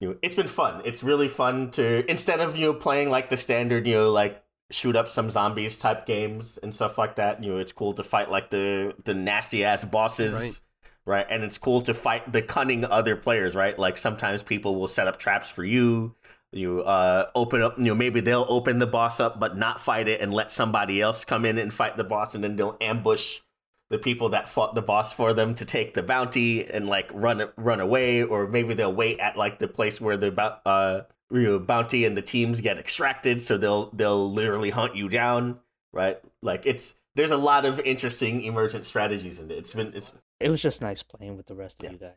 you 0.00 0.10
know, 0.10 0.16
it's 0.22 0.34
been 0.34 0.48
fun. 0.48 0.82
It's 0.84 1.02
really 1.02 1.28
fun 1.28 1.70
to 1.72 2.08
instead 2.10 2.40
of 2.40 2.56
you 2.56 2.66
know 2.66 2.74
playing 2.74 3.10
like 3.10 3.28
the 3.28 3.36
standard, 3.36 3.86
you 3.86 3.94
know, 3.94 4.10
like 4.12 4.42
shoot 4.70 4.96
up 4.96 5.08
some 5.08 5.30
zombies 5.30 5.76
type 5.78 6.06
games 6.06 6.58
and 6.62 6.74
stuff 6.74 6.98
like 6.98 7.16
that. 7.16 7.42
You 7.42 7.52
know, 7.52 7.58
it's 7.58 7.72
cool 7.72 7.92
to 7.94 8.02
fight 8.02 8.30
like 8.30 8.50
the 8.50 8.94
the 9.04 9.14
nasty 9.14 9.64
ass 9.64 9.84
bosses. 9.84 10.34
Right. 10.34 10.60
Right, 11.04 11.26
and 11.28 11.42
it's 11.42 11.58
cool 11.58 11.80
to 11.80 11.94
fight 11.94 12.32
the 12.32 12.42
cunning 12.42 12.84
other 12.84 13.16
players, 13.16 13.56
right? 13.56 13.76
Like 13.76 13.98
sometimes 13.98 14.44
people 14.44 14.76
will 14.76 14.86
set 14.86 15.08
up 15.08 15.18
traps 15.18 15.48
for 15.48 15.64
you. 15.64 16.14
You 16.52 16.82
uh, 16.82 17.26
open 17.34 17.60
up, 17.60 17.76
you 17.76 17.86
know, 17.86 17.96
maybe 17.96 18.20
they'll 18.20 18.46
open 18.48 18.78
the 18.78 18.86
boss 18.86 19.18
up, 19.18 19.40
but 19.40 19.56
not 19.56 19.80
fight 19.80 20.06
it, 20.06 20.20
and 20.20 20.32
let 20.32 20.52
somebody 20.52 21.00
else 21.00 21.24
come 21.24 21.44
in 21.44 21.58
and 21.58 21.74
fight 21.74 21.96
the 21.96 22.04
boss, 22.04 22.36
and 22.36 22.44
then 22.44 22.54
they'll 22.54 22.76
ambush 22.80 23.40
the 23.92 23.98
people 23.98 24.30
that 24.30 24.48
fought 24.48 24.74
the 24.74 24.82
boss 24.82 25.12
for 25.12 25.32
them 25.32 25.54
to 25.54 25.64
take 25.64 25.92
the 25.94 26.02
bounty 26.02 26.64
and 26.68 26.88
like 26.88 27.10
run 27.14 27.48
run 27.56 27.78
away, 27.78 28.22
or 28.22 28.48
maybe 28.48 28.74
they'll 28.74 28.92
wait 28.92 29.20
at 29.20 29.36
like 29.36 29.58
the 29.60 29.68
place 29.68 30.00
where 30.00 30.16
the 30.16 30.32
uh 30.66 31.02
you 31.30 31.42
know, 31.44 31.58
bounty 31.58 32.04
and 32.04 32.14
the 32.16 32.22
teams 32.22 32.60
get 32.60 32.78
extracted, 32.78 33.40
so 33.40 33.56
they'll 33.56 33.90
they'll 33.90 34.30
literally 34.30 34.70
hunt 34.70 34.96
you 34.96 35.08
down, 35.08 35.60
right? 35.92 36.18
Like 36.42 36.66
it's 36.66 36.94
there's 37.14 37.30
a 37.30 37.36
lot 37.36 37.64
of 37.64 37.78
interesting 37.80 38.42
emergent 38.42 38.84
strategies 38.86 39.38
in 39.38 39.50
it. 39.50 39.58
It's 39.58 39.74
been 39.74 39.92
it's 39.94 40.12
It 40.40 40.48
was 40.50 40.60
just 40.62 40.80
nice 40.82 41.02
playing 41.02 41.36
with 41.36 41.46
the 41.46 41.54
rest 41.54 41.78
of 41.80 41.84
Yeah. 41.84 41.92
you 41.92 41.98
guys. 41.98 42.16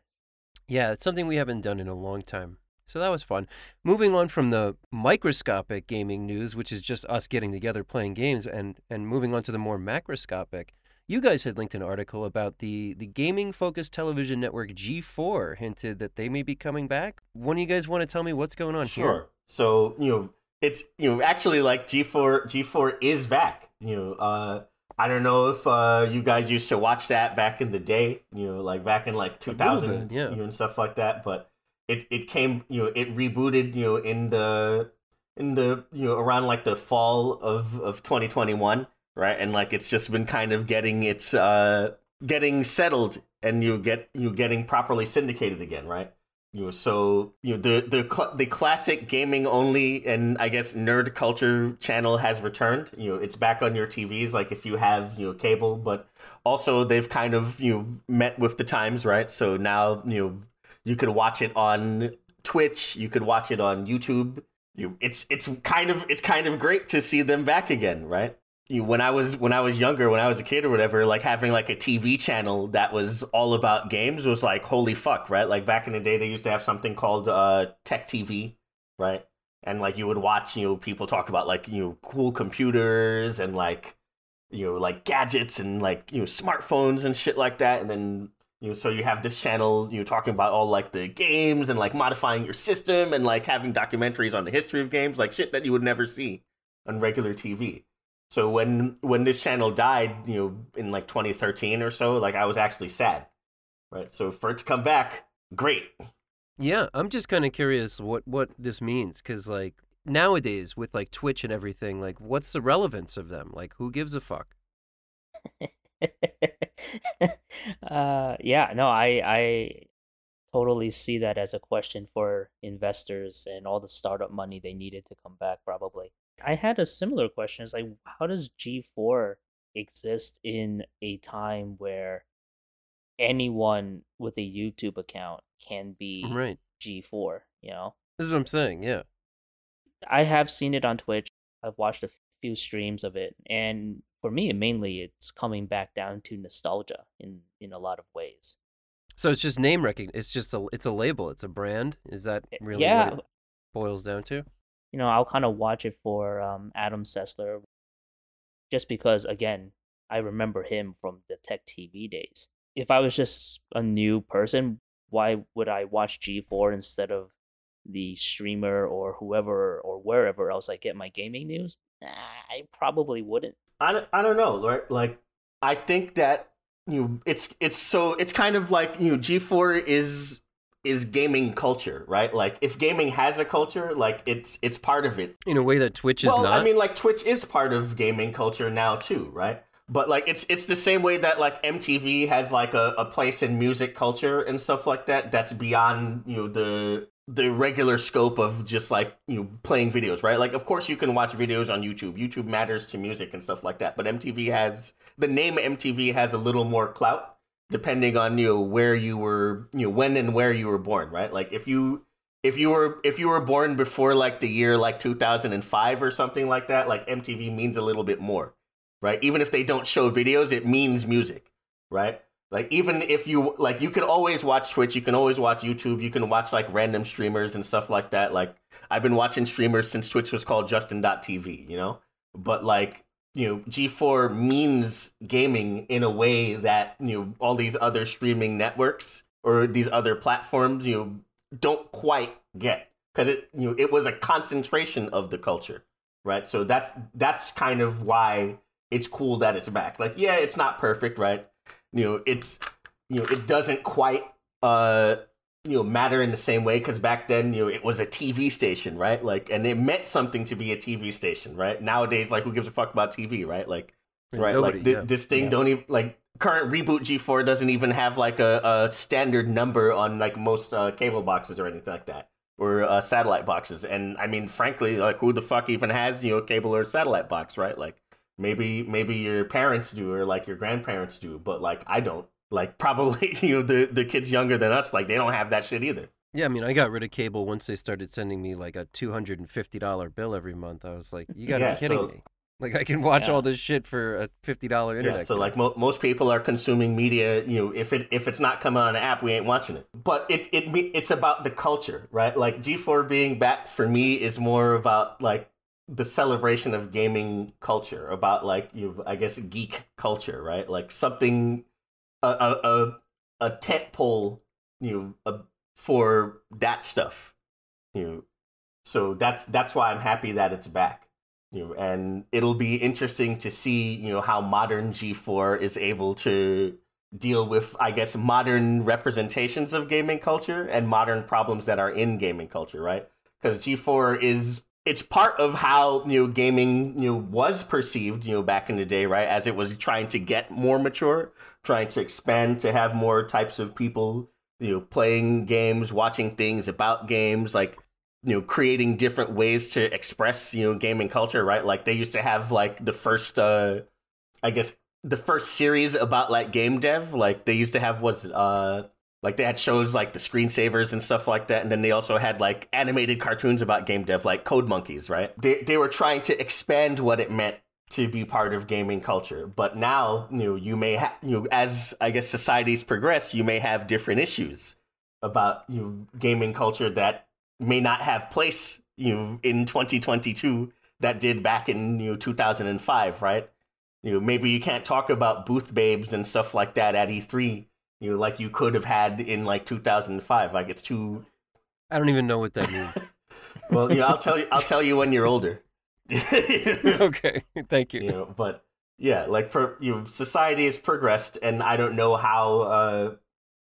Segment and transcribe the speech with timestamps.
[0.68, 2.58] Yeah, it's something we haven't done in a long time.
[2.86, 3.48] So that was fun.
[3.84, 8.46] Moving on from the microscopic gaming news, which is just us getting together playing games,
[8.46, 10.70] and and moving on to the more macroscopic.
[11.08, 16.00] You guys had linked an article about the the gaming focused television network G4 hinted
[16.00, 17.22] that they may be coming back.
[17.32, 19.12] One of you guys want to tell me what's going on Sure.
[19.12, 19.26] here?
[19.46, 23.68] So you know, it's you know actually like G four G four is back.
[23.80, 24.64] You know, uh,
[24.98, 28.22] I don't know if uh, you guys used to watch that back in the day.
[28.34, 30.30] You know, like back in like 2000 bit, yeah.
[30.30, 31.22] you know, and stuff like that.
[31.22, 31.48] But
[31.86, 34.90] it it came you know it rebooted you know in the
[35.36, 39.36] in the you know around like the fall of of twenty twenty one, right?
[39.38, 41.94] And like it's just been kind of getting its uh
[42.24, 46.12] getting settled and you get you getting properly syndicated again, right?
[46.56, 50.72] you know so you know the the cl- the classic gaming only and i guess
[50.72, 54.76] nerd culture channel has returned you know it's back on your tvs like if you
[54.76, 56.08] have you know cable but
[56.44, 60.38] also they've kind of you know met with the times right so now you know
[60.84, 62.10] you could watch it on
[62.42, 64.42] twitch you could watch it on youtube
[64.74, 68.38] you it's it's kind of it's kind of great to see them back again right
[68.68, 71.06] you when I was when I was younger, when I was a kid or whatever,
[71.06, 75.30] like having like a TV channel that was all about games was like holy fuck,
[75.30, 75.48] right?
[75.48, 78.54] Like back in the day, they used to have something called uh, Tech TV,
[78.98, 79.24] right?
[79.62, 83.38] And like you would watch, you know, people talk about like you know cool computers
[83.38, 83.96] and like
[84.50, 88.30] you know like gadgets and like you know smartphones and shit like that, and then
[88.60, 91.68] you know so you have this channel you know talking about all like the games
[91.68, 95.32] and like modifying your system and like having documentaries on the history of games, like
[95.32, 96.42] shit that you would never see
[96.86, 97.84] on regular TV.
[98.30, 102.44] So when when this channel died, you know, in like 2013 or so, like I
[102.44, 103.26] was actually sad,
[103.90, 104.12] right?
[104.12, 105.84] So for it to come back, great.
[106.58, 111.10] Yeah, I'm just kind of curious what what this means because like nowadays with like
[111.10, 113.50] Twitch and everything, like what's the relevance of them?
[113.52, 114.56] Like who gives a fuck?
[117.88, 119.70] uh, yeah, no, I I
[120.52, 125.04] totally see that as a question for investors and all the startup money they needed
[125.06, 125.58] to come back.
[125.64, 126.12] Probably,
[126.44, 127.62] I had a similar question.
[127.62, 129.38] It's like, how does G four
[129.74, 132.24] exist in a time where
[133.18, 136.58] anyone with a YouTube account can be Right.
[136.78, 137.44] G four?
[137.62, 138.82] You know, This is what I'm saying.
[138.82, 139.02] Yeah.
[140.08, 141.28] I have seen it on Twitch.
[141.62, 146.20] I've watched a few streams of it, and for me, mainly, it's coming back down
[146.22, 148.56] to nostalgia in in a lot of ways.
[149.16, 150.18] So it's just name recognition.
[150.18, 151.30] It's just a it's a label.
[151.30, 151.96] It's a brand.
[152.10, 153.24] Is that really yeah, what it
[153.72, 154.44] boils down to?
[154.92, 157.62] You know, I'll kind of watch it for um, Adam Sessler,
[158.70, 159.72] just because, again,
[160.10, 162.48] I remember him from the Tech TV days.
[162.74, 167.30] If I was just a new person, why would I watch G4 instead of
[167.84, 171.76] the streamer or whoever or wherever else I get my gaming news?
[172.02, 173.56] Nah, I probably wouldn't.
[173.80, 174.90] I don't, I don't know, right?
[174.90, 175.18] Like
[175.62, 176.50] I think that
[176.86, 180.40] you it's it's so it's kind of like you know G4 is
[180.86, 182.32] is gaming culture, right?
[182.32, 185.36] Like if gaming has a culture, like it's it's part of it.
[185.46, 186.60] In a way that Twitch is well, not.
[186.60, 189.62] I mean, like Twitch is part of gaming culture now too, right?
[189.88, 193.42] But like it's it's the same way that like MTV has like a, a place
[193.42, 195.30] in music culture and stuff like that.
[195.30, 200.22] That's beyond you know the the regular scope of just like you know playing videos,
[200.22, 200.38] right?
[200.38, 202.18] Like of course you can watch videos on YouTube.
[202.18, 203.96] YouTube matters to music and stuff like that.
[203.96, 207.35] But MTV has the name MTV has a little more clout
[207.70, 211.10] depending on you know where you were, you know when and where you were born,
[211.10, 211.32] right?
[211.32, 212.04] Like if you
[212.42, 216.48] if you were if you were born before like the year like 2005 or something
[216.48, 218.54] like that, like MTV means a little bit more,
[219.02, 219.22] right?
[219.22, 221.50] Even if they don't show videos, it means music,
[221.90, 222.20] right?
[222.50, 226.00] Like even if you like you can always watch Twitch, you can always watch YouTube,
[226.00, 228.32] you can watch like random streamers and stuff like that.
[228.32, 228.54] Like
[228.90, 231.98] I've been watching streamers since Twitch was called Justin.tv, you know?
[232.36, 233.04] But like,
[233.36, 238.56] you know, G4 means gaming in a way that, you know, all these other streaming
[238.56, 241.16] networks or these other platforms, you know,
[241.58, 242.90] don't quite get.
[243.14, 245.82] Because it you know it was a concentration of the culture
[246.26, 246.46] right?
[246.46, 248.58] So that's that's kind of why
[248.90, 249.98] it's cool that it's back.
[249.98, 251.48] Like yeah it's not perfect right?
[251.92, 252.58] You know it's
[253.08, 254.24] you know it doesn't quite
[254.62, 255.16] uh
[255.66, 258.06] you know matter in the same way because back then you know it was a
[258.06, 259.22] tv station right?
[259.24, 261.80] Like and it meant something to be a tv station right?
[261.80, 263.68] Nowadays like who gives a fuck about tv right?
[263.68, 263.92] Like
[264.36, 265.00] right Nobody, like thi- yeah.
[265.02, 265.50] this thing Yeah.
[265.50, 270.18] don't even like current reboot g4 doesn't even have like a, a standard number on
[270.18, 273.84] like most uh, cable boxes or anything like that or uh, satellite boxes.
[273.84, 276.84] And i mean frankly like who the fuck even has you know a cable or
[276.84, 277.76] satellite box right?
[277.76, 277.96] Like
[278.38, 282.78] maybe maybe your parents do or like your grandparents do but like i don't like
[282.86, 285.82] probably you know the the kids younger than us like they don't have that shit
[285.84, 288.76] either yeah, I mean, I got rid of cable once they started sending me like
[288.76, 290.84] a two hundred and fifty dollar bill every month.
[290.84, 292.22] I was like, you got to Yeah, be kidding so- me.
[292.60, 293.34] Like I can watch Yeah.
[293.34, 295.20] all this shit for a fifty dollar internet.
[295.20, 298.38] Yeah, so like mo- most people are consuming media, you know, if it if it's
[298.40, 299.86] not coming on an app, we ain't watching it.
[299.94, 302.36] But it it it's about the culture, right?
[302.36, 305.48] Like G4 being back for me is more about like
[305.88, 310.68] the celebration of gaming culture, about like you I guess geek culture, right?
[310.68, 311.64] Like something
[312.26, 314.42] a a a, a tent pole,
[314.80, 315.40] you know, a,
[315.74, 317.34] for that stuff.
[317.94, 318.24] You know.
[318.84, 321.06] So that's that's why I'm happy that it's back
[321.52, 326.14] you know, and it'll be interesting to see you know how modern G4 is able
[326.14, 326.76] to
[327.16, 332.18] deal with I guess modern representations of gaming culture and modern problems that are in
[332.18, 333.08] gaming culture, right?
[333.40, 338.34] Because G4 is it's part of how you know gaming you know was perceived you
[338.34, 339.28] know back in the day, right?
[339.28, 341.32] As it was trying to get more mature,
[341.64, 346.68] trying to expand to have more types of people you know playing games, watching things
[346.68, 347.78] about games, like
[348.24, 352.12] you know creating different ways to express you know gaming culture right like they used
[352.12, 353.80] to have like the first uh
[354.42, 354.72] i guess
[355.04, 358.88] the first series about like game dev like they used to have was uh
[359.26, 362.16] like they had shows like the screensavers and stuff like that and then they also
[362.16, 365.32] had like animated cartoons about game dev like code monkeys right?
[365.42, 367.56] They, they were trying to expand what it meant
[367.90, 369.48] to be part of gaming culture.
[369.48, 373.42] But now you know you may have you know as i guess societies progress you
[373.42, 374.76] may have different issues
[375.22, 377.26] about you know, gaming culture that
[377.58, 383.22] may not have place you know in 2022 that did back in you know 2005
[383.22, 383.50] right?
[384.04, 387.66] You know maybe you can't talk about booth babes and stuff like that at E3
[388.00, 391.24] you know like you could have had in like 2005 like it's too
[391.90, 392.90] I don't even know what that means.
[393.70, 395.62] well you know I'll tell you I'll tell you when you're older
[396.12, 398.02] okay, thank you.
[398.02, 398.64] you know but
[398.98, 403.14] yeah like for you know society has progressed and I don't know how uh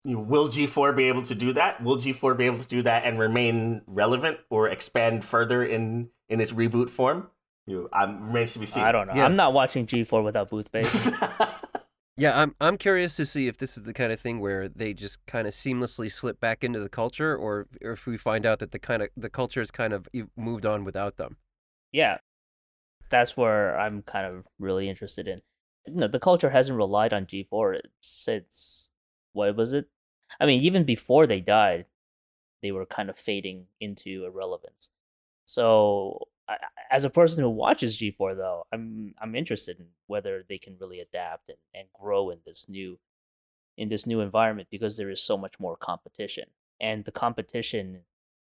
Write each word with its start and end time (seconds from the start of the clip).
you 0.06 0.14
know, 0.14 0.20
will 0.22 0.48
G4 0.48 0.96
be 0.96 1.06
able 1.06 1.24
to 1.24 1.36
do 1.36 1.52
that? 1.54 1.84
Will 1.84 1.98
G4 1.98 2.38
be 2.38 2.46
able 2.46 2.60
to 2.60 2.68
do 2.68 2.84
that 2.84 3.06
and 3.06 3.18
remain 3.18 3.82
relevant 3.88 4.38
or 4.52 4.70
expand 4.70 5.26
further 5.26 5.66
in 5.66 6.10
in 6.30 6.40
its 6.40 6.52
reboot 6.52 6.90
form? 6.90 7.28
You 7.66 7.82
know, 7.82 7.90
um, 7.92 8.28
remains 8.28 8.54
to 8.54 8.60
be 8.60 8.68
seen. 8.68 8.84
I 8.84 8.92
don't 8.92 9.08
know. 9.08 9.16
Yeah. 9.16 9.26
I'm 9.26 9.36
not 9.36 9.54
watching 9.54 9.88
G4 9.88 10.24
without 10.24 10.52
booth 10.52 10.72
base. 10.72 11.10
Yeah, 12.18 12.40
I'm 12.40 12.56
I'm 12.62 12.78
curious 12.78 13.16
to 13.18 13.26
see 13.26 13.48
if 13.48 13.58
this 13.58 13.76
is 13.78 13.84
the 13.84 13.94
kind 13.94 14.12
of 14.14 14.20
thing 14.22 14.40
where 14.40 14.70
they 14.70 14.94
just 14.94 15.26
kind 15.26 15.48
of 15.48 15.54
seamlessly 15.54 16.10
slip 16.12 16.40
back 16.40 16.64
into 16.64 16.80
the 16.80 16.90
culture, 16.90 17.36
or, 17.36 17.68
or 17.84 17.92
if 17.92 18.06
we 18.06 18.18
find 18.18 18.46
out 18.46 18.60
that 18.60 18.72
the 18.72 18.80
kind 18.80 19.02
of 19.04 19.10
the 19.18 19.30
culture 19.30 19.60
has 19.60 19.72
kind 19.72 19.94
of 19.94 20.08
moved 20.38 20.66
on 20.66 20.84
without 20.86 21.18
them. 21.18 21.38
yeah, 21.92 22.18
that's 23.10 23.38
where 23.38 23.78
I'm 23.80 24.02
kind 24.04 24.26
of 24.28 24.46
really 24.60 24.90
interested 24.90 25.28
in. 25.28 25.42
The 25.88 26.20
culture 26.20 26.50
hasn't 26.50 26.78
relied 26.78 27.14
on 27.14 27.26
G4 27.28 27.80
since 28.02 28.92
what 29.34 29.56
was 29.56 29.74
it? 29.74 29.88
I 30.40 30.46
mean, 30.46 30.62
even 30.64 30.84
before 30.86 31.28
they 31.28 31.42
died, 31.42 31.86
they 32.62 32.72
were 32.72 32.86
kind 32.86 33.10
of 33.10 33.18
fading 33.18 33.68
into 33.80 34.26
irrelevance. 34.26 34.90
So, 35.46 36.28
as 36.92 37.04
a 37.04 37.10
person 37.10 37.42
who 37.42 37.50
watches 37.50 37.98
G4, 37.98 38.36
though, 38.36 38.66
I'm 38.72 39.14
I'm 39.22 39.36
interested 39.36 39.80
in 39.80 39.88
whether 40.08 40.44
they 40.48 40.58
can 40.58 40.78
really 40.80 41.00
adapt 41.00 41.50
and, 41.50 41.58
and 41.74 41.88
grow 42.00 42.30
in 42.30 42.40
this 42.46 42.68
new 42.70 43.00
in 43.78 43.90
this 43.90 44.06
new 44.06 44.22
environment 44.22 44.70
because 44.72 44.96
there 44.98 45.10
is 45.10 45.22
so 45.22 45.38
much 45.38 45.60
more 45.60 45.76
competition, 45.76 46.46
and 46.80 47.06
the 47.06 47.12
competition 47.12 48.02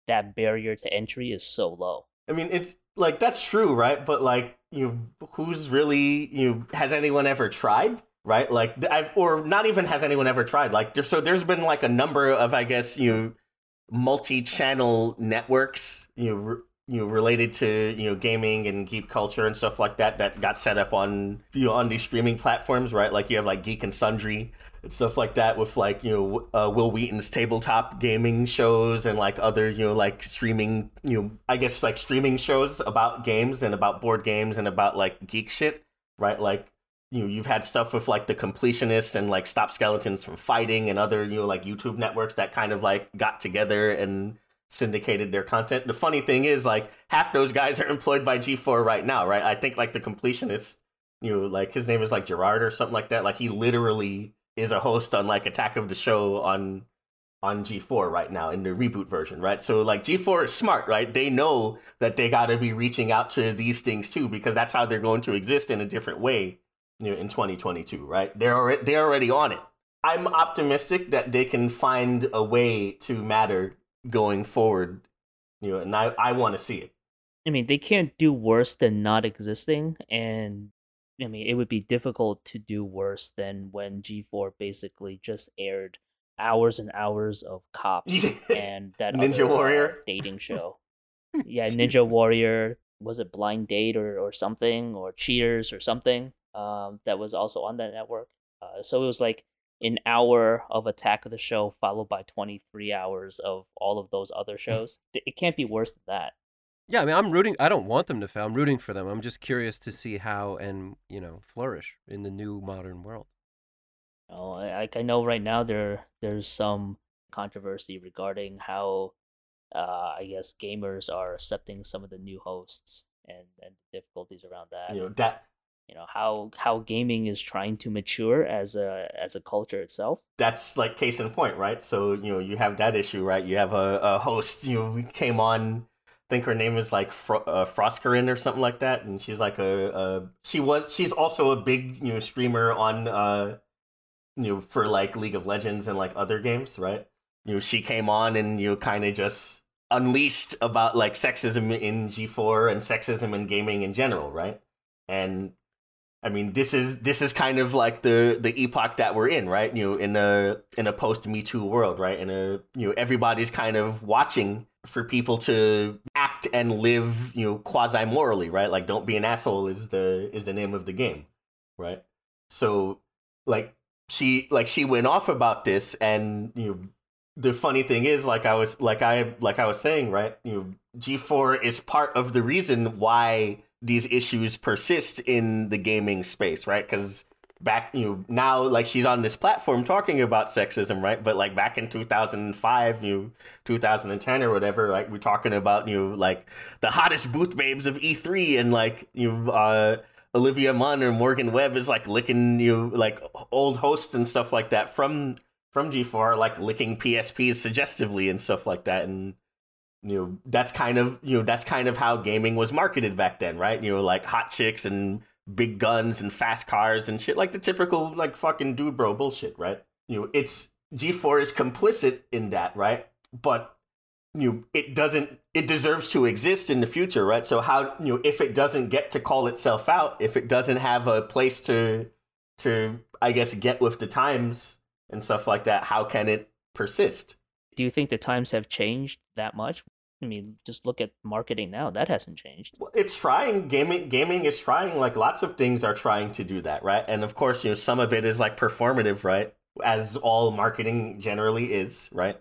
that 0.07 0.35
barrier 0.35 0.75
to 0.75 0.93
entry 0.93 1.31
is 1.31 1.43
so 1.43 1.69
low. 1.69 2.05
I 2.27 2.33
mean, 2.33 2.49
it's 2.51 2.75
like 2.95 3.19
that's 3.19 3.45
true, 3.45 3.73
right? 3.73 4.05
But 4.05 4.21
like, 4.21 4.57
you 4.71 4.87
know, 4.87 5.27
who's 5.31 5.69
really 5.69 6.27
you 6.27 6.49
know, 6.49 6.65
has 6.73 6.91
anyone 6.91 7.27
ever 7.27 7.49
tried? 7.49 8.01
Right, 8.23 8.51
like 8.51 8.85
I've, 8.85 9.09
or 9.15 9.43
not 9.43 9.65
even 9.65 9.85
has 9.85 10.03
anyone 10.03 10.27
ever 10.27 10.43
tried. 10.43 10.71
Like, 10.71 10.93
there, 10.93 11.03
so 11.03 11.21
there's 11.21 11.43
been 11.43 11.63
like 11.63 11.81
a 11.81 11.87
number 11.89 12.29
of, 12.29 12.53
I 12.53 12.65
guess, 12.65 12.99
you 12.99 13.11
know, 13.11 13.33
multi-channel 13.89 15.15
networks, 15.17 16.07
you 16.15 16.35
know, 16.35 16.61
you 16.91 16.97
know, 16.97 17.05
related 17.05 17.53
to 17.53 17.95
you 17.97 18.09
know 18.09 18.15
gaming 18.15 18.67
and 18.67 18.85
geek 18.85 19.07
culture 19.07 19.47
and 19.47 19.55
stuff 19.55 19.79
like 19.79 19.95
that 19.95 20.17
that 20.17 20.41
got 20.41 20.57
set 20.57 20.77
up 20.77 20.91
on 20.91 21.41
you 21.53 21.63
know 21.63 21.71
on 21.71 21.87
these 21.87 22.01
streaming 22.01 22.37
platforms, 22.37 22.93
right? 22.93 23.13
Like 23.13 23.29
you 23.29 23.37
have 23.37 23.45
like 23.45 23.63
Geek 23.63 23.81
and 23.83 23.93
Sundry 23.93 24.51
and 24.83 24.91
stuff 24.91 25.15
like 25.15 25.35
that 25.35 25.57
with 25.57 25.77
like 25.77 26.03
you 26.03 26.11
know 26.11 26.49
uh, 26.53 26.69
Wil 26.69 26.91
Wheaton's 26.91 27.29
tabletop 27.29 28.01
gaming 28.01 28.43
shows 28.43 29.05
and 29.05 29.17
like 29.17 29.39
other 29.39 29.69
you 29.69 29.85
know 29.85 29.93
like 29.93 30.21
streaming 30.21 30.91
you 31.01 31.21
know 31.21 31.31
I 31.47 31.55
guess 31.55 31.81
like 31.81 31.97
streaming 31.97 32.35
shows 32.35 32.81
about 32.81 33.23
games 33.23 33.63
and 33.63 33.73
about 33.73 34.01
board 34.01 34.25
games 34.25 34.57
and 34.57 34.67
about 34.67 34.97
like 34.97 35.25
geek 35.25 35.49
shit, 35.49 35.85
right? 36.19 36.41
Like 36.41 36.67
you 37.09 37.21
know 37.21 37.27
you've 37.27 37.45
had 37.45 37.63
stuff 37.63 37.93
with 37.93 38.09
like 38.09 38.27
the 38.27 38.35
completionists 38.35 39.15
and 39.15 39.29
like 39.29 39.47
Stop 39.47 39.71
Skeletons 39.71 40.25
from 40.25 40.35
Fighting 40.35 40.89
and 40.89 40.99
other 40.99 41.23
you 41.23 41.37
know 41.37 41.45
like 41.45 41.63
YouTube 41.63 41.97
networks 41.97 42.35
that 42.35 42.51
kind 42.51 42.73
of 42.73 42.83
like 42.83 43.07
got 43.15 43.39
together 43.39 43.91
and 43.91 44.37
syndicated 44.71 45.33
their 45.33 45.43
content. 45.43 45.85
The 45.85 45.93
funny 45.93 46.21
thing 46.21 46.45
is 46.45 46.65
like 46.65 46.89
half 47.09 47.33
those 47.33 47.51
guys 47.51 47.81
are 47.81 47.87
employed 47.87 48.23
by 48.23 48.39
G4 48.39 48.83
right 48.83 49.05
now, 49.05 49.27
right? 49.27 49.43
I 49.43 49.53
think 49.53 49.75
like 49.75 49.91
the 49.91 49.99
completionist, 49.99 50.77
you 51.21 51.29
know, 51.29 51.45
like 51.45 51.73
his 51.73 51.89
name 51.89 52.01
is 52.01 52.09
like 52.09 52.25
Jirard 52.25 52.61
or 52.61 52.71
something 52.71 52.93
like 52.93 53.09
that. 53.09 53.25
Like 53.25 53.35
he 53.35 53.49
literally 53.49 54.33
is 54.55 54.71
a 54.71 54.79
host 54.79 55.13
on 55.13 55.27
like 55.27 55.45
Attack 55.45 55.75
of 55.75 55.89
the 55.89 55.95
Show 55.95 56.41
on 56.41 56.83
on 57.43 57.65
G4 57.65 58.09
right 58.09 58.31
now 58.31 58.51
in 58.51 58.63
the 58.63 58.69
reboot 58.69 59.09
version, 59.09 59.41
right? 59.41 59.61
So 59.61 59.81
like 59.81 60.03
G4 60.03 60.45
is 60.45 60.53
smart, 60.53 60.87
right? 60.87 61.13
They 61.13 61.29
know 61.29 61.77
that 61.99 62.15
they 62.15 62.29
got 62.29 62.45
to 62.45 62.55
be 62.55 62.71
reaching 62.71 63.11
out 63.11 63.31
to 63.31 63.51
these 63.51 63.81
things 63.81 64.09
too 64.09 64.29
because 64.29 64.55
that's 64.55 64.71
how 64.71 64.85
they're 64.85 64.99
going 64.99 65.21
to 65.21 65.33
exist 65.33 65.69
in 65.69 65.81
a 65.81 65.85
different 65.85 66.21
way, 66.21 66.59
you 66.99 67.11
know, 67.11 67.17
in 67.17 67.27
2022, 67.27 68.05
right? 68.05 68.37
They're 68.39 68.55
already 68.55 68.83
they're 68.83 69.03
already 69.03 69.31
on 69.31 69.51
it. 69.51 69.59
I'm 70.01 70.27
optimistic 70.27 71.11
that 71.11 71.33
they 71.33 71.43
can 71.43 71.67
find 71.67 72.29
a 72.31 72.41
way 72.41 72.93
to 73.01 73.21
matter 73.21 73.75
going 74.09 74.43
forward, 74.43 75.01
you 75.61 75.71
know, 75.71 75.79
and 75.79 75.95
I 75.95 76.13
I 76.17 76.31
want 76.33 76.57
to 76.57 76.63
see 76.63 76.77
it. 76.77 76.91
I 77.47 77.49
mean, 77.49 77.65
they 77.65 77.77
can't 77.77 78.15
do 78.17 78.31
worse 78.31 78.75
than 78.75 79.01
not 79.01 79.25
existing, 79.25 79.97
and 80.09 80.69
I 81.21 81.27
mean, 81.27 81.47
it 81.47 81.55
would 81.55 81.69
be 81.69 81.79
difficult 81.79 82.43
to 82.45 82.59
do 82.59 82.83
worse 82.83 83.31
than 83.35 83.69
when 83.71 84.01
G4 84.01 84.51
basically 84.59 85.19
just 85.23 85.49
aired 85.57 85.97
hours 86.39 86.79
and 86.79 86.91
hours 86.93 87.43
of 87.43 87.61
cops 87.73 88.25
and 88.49 88.93
that 88.99 89.13
Ninja 89.13 89.43
uh, 89.43 89.47
Warrior? 89.47 89.97
dating 90.07 90.37
show. 90.39 90.77
yeah, 91.45 91.67
Ninja 91.69 92.07
Warrior. 92.07 92.77
Was 92.99 93.19
it 93.19 93.31
Blind 93.31 93.67
Date 93.67 93.97
or, 93.97 94.19
or 94.19 94.31
something, 94.31 94.95
or 94.95 95.11
Cheaters 95.11 95.73
or 95.73 95.79
something? 95.79 96.33
Um, 96.53 96.99
that 97.05 97.17
was 97.17 97.33
also 97.33 97.61
on 97.61 97.77
that 97.77 97.93
network. 97.93 98.27
Uh, 98.61 98.83
so 98.83 99.01
it 99.01 99.07
was 99.07 99.19
like 99.19 99.43
an 99.81 99.97
hour 100.05 100.63
of 100.69 100.85
Attack 100.87 101.25
of 101.25 101.31
the 101.31 101.37
Show 101.37 101.71
followed 101.71 102.07
by 102.09 102.21
23 102.23 102.93
hours 102.93 103.39
of 103.39 103.65
all 103.75 103.97
of 103.99 104.09
those 104.11 104.31
other 104.35 104.57
shows. 104.67 104.97
It 105.13 105.23
it 105.25 105.35
can't 105.35 105.55
be 105.57 105.65
worse 105.65 105.91
than 105.93 106.03
that. 106.07 106.33
Yeah, 106.87 107.01
I 107.03 107.05
mean, 107.05 107.15
I'm 107.15 107.31
rooting. 107.31 107.55
I 107.59 107.69
don't 107.69 107.85
want 107.85 108.07
them 108.07 108.19
to 108.21 108.27
fail. 108.27 108.45
I'm 108.45 108.53
rooting 108.53 108.77
for 108.77 108.93
them. 108.93 109.07
I'm 109.07 109.21
just 109.21 109.39
curious 109.39 109.79
to 109.79 109.91
see 109.91 110.17
how 110.17 110.57
and 110.57 110.95
you 111.09 111.21
know 111.21 111.39
flourish 111.41 111.95
in 112.07 112.23
the 112.23 112.31
new 112.31 112.59
modern 112.61 113.03
world. 113.03 113.27
Oh, 114.29 114.53
I- 114.53 114.77
like 114.81 114.97
I 114.97 115.01
know 115.01 115.23
right 115.25 115.41
now 115.41 115.63
there 115.63 116.05
there's 116.21 116.47
some 116.47 116.97
controversy 117.31 117.97
regarding 117.97 118.57
how 118.59 119.13
uh, 119.73 120.15
I 120.19 120.25
guess 120.29 120.53
gamers 120.61 121.09
are 121.13 121.33
accepting 121.33 121.83
some 121.85 122.03
of 122.03 122.09
the 122.09 122.17
new 122.17 122.39
hosts 122.39 123.03
and 123.27 123.45
and 123.61 123.75
difficulties 123.93 124.43
around 124.43 124.67
that. 124.71 124.93
You 124.95 125.03
know 125.03 125.09
that 125.15 125.45
You 125.91 125.97
know 125.97 126.05
how 126.07 126.51
how 126.55 126.79
gaming 126.79 127.27
is 127.27 127.41
trying 127.41 127.75
to 127.77 127.89
mature 127.89 128.45
as 128.45 128.75
a 128.77 129.11
as 129.21 129.35
a 129.35 129.41
culture 129.41 129.81
itself. 129.81 130.21
that's 130.37 130.77
like 130.77 130.95
case 130.95 131.19
in 131.19 131.29
point, 131.31 131.57
right? 131.57 131.83
So 131.83 132.13
you 132.13 132.31
know 132.31 132.39
you 132.39 132.55
have 132.55 132.77
that 132.77 132.95
issue, 132.95 133.23
right? 133.25 133.43
You 133.43 133.57
have 133.57 133.73
a, 133.73 133.99
a 134.01 134.19
host, 134.19 134.65
you 134.67 134.79
know, 134.79 134.89
we 134.91 135.03
came 135.03 135.41
on 135.41 135.85
I 136.07 136.13
think 136.29 136.45
her 136.45 136.55
name 136.55 136.77
is 136.77 136.93
like 136.93 137.11
Fro- 137.11 137.43
uh, 137.43 137.65
Froskurinn 137.65 138.29
or 138.29 138.37
something 138.37 138.61
like 138.61 138.79
that, 138.79 139.03
and 139.03 139.21
she's 139.21 139.37
like 139.37 139.59
a, 139.59 139.89
a 139.89 140.29
she 140.45 140.61
was 140.61 140.93
she's 140.95 141.11
also 141.11 141.51
a 141.51 141.57
big 141.57 141.97
you 142.01 142.13
know 142.13 142.19
streamer 142.19 142.71
on 142.71 143.09
uh 143.09 143.57
you 144.37 144.47
know 144.47 144.61
for 144.61 144.87
like 144.87 145.17
League 145.17 145.35
of 145.35 145.45
Legends 145.45 145.89
and 145.89 145.97
like 145.97 146.13
other 146.15 146.39
games, 146.39 146.79
right? 146.79 147.05
You 147.43 147.55
know 147.55 147.59
she 147.59 147.81
came 147.81 148.09
on 148.09 148.37
and 148.37 148.61
you 148.61 148.77
kind 148.77 149.03
of 149.03 149.13
just 149.13 149.61
unleashed 149.89 150.55
about 150.61 150.95
like 150.95 151.15
sexism 151.15 151.77
in 151.77 152.07
G4 152.07 152.71
and 152.71 152.79
sexism 152.79 153.35
in 153.35 153.45
gaming 153.45 153.81
in 153.81 153.91
general, 153.91 154.31
right? 154.31 154.61
And 155.09 155.51
I 156.23 156.29
mean, 156.29 156.53
this 156.53 156.73
is 156.73 156.97
this 156.99 157.21
is 157.21 157.33
kind 157.33 157.57
of 157.57 157.73
like 157.73 158.03
the 158.03 158.37
the 158.39 158.53
epoch 158.61 158.97
that 158.97 159.15
we're 159.15 159.29
in, 159.29 159.49
right? 159.49 159.75
You 159.75 159.91
know, 159.91 159.97
in 159.97 160.15
a 160.15 160.61
in 160.77 160.85
a 160.85 160.93
post 160.93 161.27
Me 161.27 161.41
Too 161.41 161.65
world, 161.65 161.99
right? 161.99 162.19
In 162.19 162.29
a 162.29 162.61
you 162.75 162.87
know, 162.87 162.93
everybody's 162.95 163.49
kind 163.49 163.75
of 163.75 164.03
watching 164.03 164.67
for 164.85 165.03
people 165.03 165.37
to 165.37 165.99
act 166.15 166.47
and 166.53 166.79
live, 166.79 167.35
you 167.35 167.45
know, 167.45 167.57
quasi 167.57 168.05
morally, 168.05 168.49
right? 168.49 168.69
Like, 168.69 168.87
don't 168.87 169.05
be 169.05 169.15
an 169.15 169.25
asshole 169.25 169.67
is 169.67 169.89
the 169.89 170.29
is 170.33 170.45
the 170.45 170.53
name 170.53 170.73
of 170.73 170.85
the 170.85 170.93
game, 170.93 171.25
right? 171.77 172.03
So, 172.49 172.99
like, 173.47 173.73
she 174.09 174.47
like 174.51 174.67
she 174.67 174.85
went 174.85 175.07
off 175.07 175.27
about 175.27 175.65
this, 175.65 175.95
and 175.95 176.51
you 176.55 176.65
know, 176.65 176.79
the 177.35 177.53
funny 177.53 177.81
thing 177.81 178.05
is, 178.05 178.25
like 178.25 178.45
I 178.45 178.53
was 178.55 178.79
like 178.79 179.01
I 179.01 179.33
like 179.39 179.57
I 179.57 179.65
was 179.65 179.81
saying, 179.81 180.11
right? 180.11 180.37
You 180.43 180.53
know, 180.53 180.65
G 180.99 181.17
four 181.17 181.55
is 181.55 181.79
part 181.79 182.15
of 182.15 182.33
the 182.33 182.43
reason 182.43 182.99
why 182.99 183.63
these 183.81 184.05
issues 184.07 184.57
persist 184.57 185.19
in 185.21 185.69
the 185.69 185.77
gaming 185.77 186.23
space, 186.23 186.67
right? 186.67 186.85
Because 186.85 187.25
back 187.63 187.91
you 187.93 188.05
know 188.05 188.25
now 188.27 188.61
like 188.63 188.85
she's 188.85 189.05
on 189.05 189.21
this 189.21 189.35
platform 189.35 189.83
talking 189.83 190.21
about 190.21 190.47
sexism 190.47 191.01
right 191.01 191.23
but 191.23 191.35
like 191.35 191.55
back 191.55 191.77
in 191.77 191.87
2005 191.87 193.03
you 193.03 193.17
know, 193.17 193.31
2010 193.65 194.43
or 194.43 194.51
whatever 194.51 194.89
like 194.89 195.11
we're 195.11 195.17
talking 195.17 195.53
about 195.53 195.87
you 195.87 195.95
know 195.95 196.15
like 196.15 196.49
the 196.79 196.89
hottest 196.89 197.31
booth 197.31 197.55
babes 197.55 197.85
of 197.85 197.97
e3 197.99 198.59
and 198.59 198.71
like 198.71 199.07
you 199.13 199.31
know, 199.31 199.51
uh 199.51 199.97
olivia 200.33 200.73
munn 200.73 201.03
or 201.03 201.11
morgan 201.11 201.51
webb 201.51 201.75
is 201.75 201.87
like 201.87 202.07
licking 202.07 202.59
you 202.59 202.89
like 202.89 203.21
old 203.51 203.77
hosts 203.77 204.13
and 204.13 204.27
stuff 204.27 204.51
like 204.51 204.71
that 204.71 204.89
from 204.89 205.35
from 205.71 205.91
g4 205.91 206.37
like 206.37 206.57
licking 206.57 206.97
psps 206.97 207.55
suggestively 207.55 208.29
and 208.29 208.41
stuff 208.41 208.65
like 208.65 208.85
that 208.85 209.03
and 209.03 209.35
you 210.03 210.17
know 210.17 210.37
that's 210.45 210.71
kind 210.71 210.97
of 210.97 211.19
you 211.21 211.37
know 211.37 211.43
that's 211.43 211.63
kind 211.63 211.87
of 211.87 211.97
how 211.97 212.17
gaming 212.17 212.55
was 212.55 212.73
marketed 212.73 213.15
back 213.15 213.39
then 213.39 213.57
right? 213.57 213.81
You 213.81 213.95
know 213.95 214.03
like 214.03 214.25
hot 214.25 214.51
chicks 214.51 214.85
and 214.85 215.21
big 215.53 215.79
guns 215.79 216.21
and 216.21 216.31
fast 216.31 216.67
cars 216.67 217.09
and 217.09 217.19
shit 217.19 217.37
like 217.37 217.51
the 217.51 217.59
typical 217.59 218.13
like 218.15 218.35
fucking 218.35 218.75
dude 218.75 218.97
bro 218.97 219.13
bullshit 219.13 219.57
right? 219.57 219.83
You 220.07 220.21
know 220.21 220.29
it's 220.33 220.69
g4 220.95 221.41
is 221.41 221.51
complicit 221.51 222.21
in 222.31 222.49
that 222.51 222.75
right? 222.75 223.07
But 223.39 223.75
you 224.33 224.51
know, 224.51 224.63
it 224.73 224.95
doesn't 224.95 225.39
it 225.53 225.67
deserves 225.67 226.09
to 226.11 226.25
exist 226.25 226.69
in 226.69 226.79
the 226.79 226.87
future 226.87 227.25
right? 227.25 227.45
So 227.45 227.61
how 227.61 227.93
you 227.99 228.13
know 228.15 228.21
if 228.23 228.41
it 228.41 228.55
doesn't 228.55 228.89
get 228.89 229.11
to 229.11 229.19
call 229.19 229.47
itself 229.47 229.89
out 229.89 230.17
if 230.19 230.37
it 230.37 230.47
doesn't 230.47 230.77
have 230.77 231.07
a 231.07 231.21
place 231.21 231.61
to 231.61 232.07
to 232.61 232.99
i 233.21 233.31
guess 233.31 233.53
get 233.55 233.81
with 233.81 233.99
the 233.99 234.07
times 234.07 234.79
and 235.09 235.23
stuff 235.23 235.47
like 235.47 235.65
that 235.65 235.83
how 235.85 236.03
can 236.03 236.27
it 236.27 236.49
persist 236.73 237.35
Do 237.81 237.85
you 237.85 237.89
think 237.89 238.11
the 238.11 238.19
times 238.19 238.51
have 238.51 238.69
changed 238.69 239.19
that 239.35 239.55
much? 239.55 239.83
I 240.21 240.27
mean, 240.27 240.57
just 240.67 240.85
look 240.85 241.01
at 241.01 241.13
marketing 241.23 241.71
now. 241.71 241.89
That 241.89 242.09
hasn't 242.09 242.37
changed. 242.37 242.75
Well, 242.77 242.91
it's 242.93 243.17
trying 243.17 243.69
gaming 243.69 244.07
gaming 244.07 244.45
is 244.45 244.59
trying 244.59 244.99
like 244.99 245.15
lots 245.15 245.41
of 245.41 245.57
things 245.57 245.83
are 245.83 245.95
trying 245.95 246.31
to 246.33 246.43
do 246.43 246.61
that 246.61 246.83
right 246.83 247.03
and 247.07 247.23
of 247.23 247.33
course 247.33 247.63
you 247.63 247.71
know 247.71 247.73
some 247.73 247.99
of 247.99 248.13
it 248.13 248.23
is 248.23 248.39
like 248.39 248.55
performative 248.55 249.23
right 249.23 249.55
as 249.83 250.15
all 250.15 250.51
marketing 250.51 251.19
generally 251.19 251.73
is 251.73 252.07
right 252.13 252.39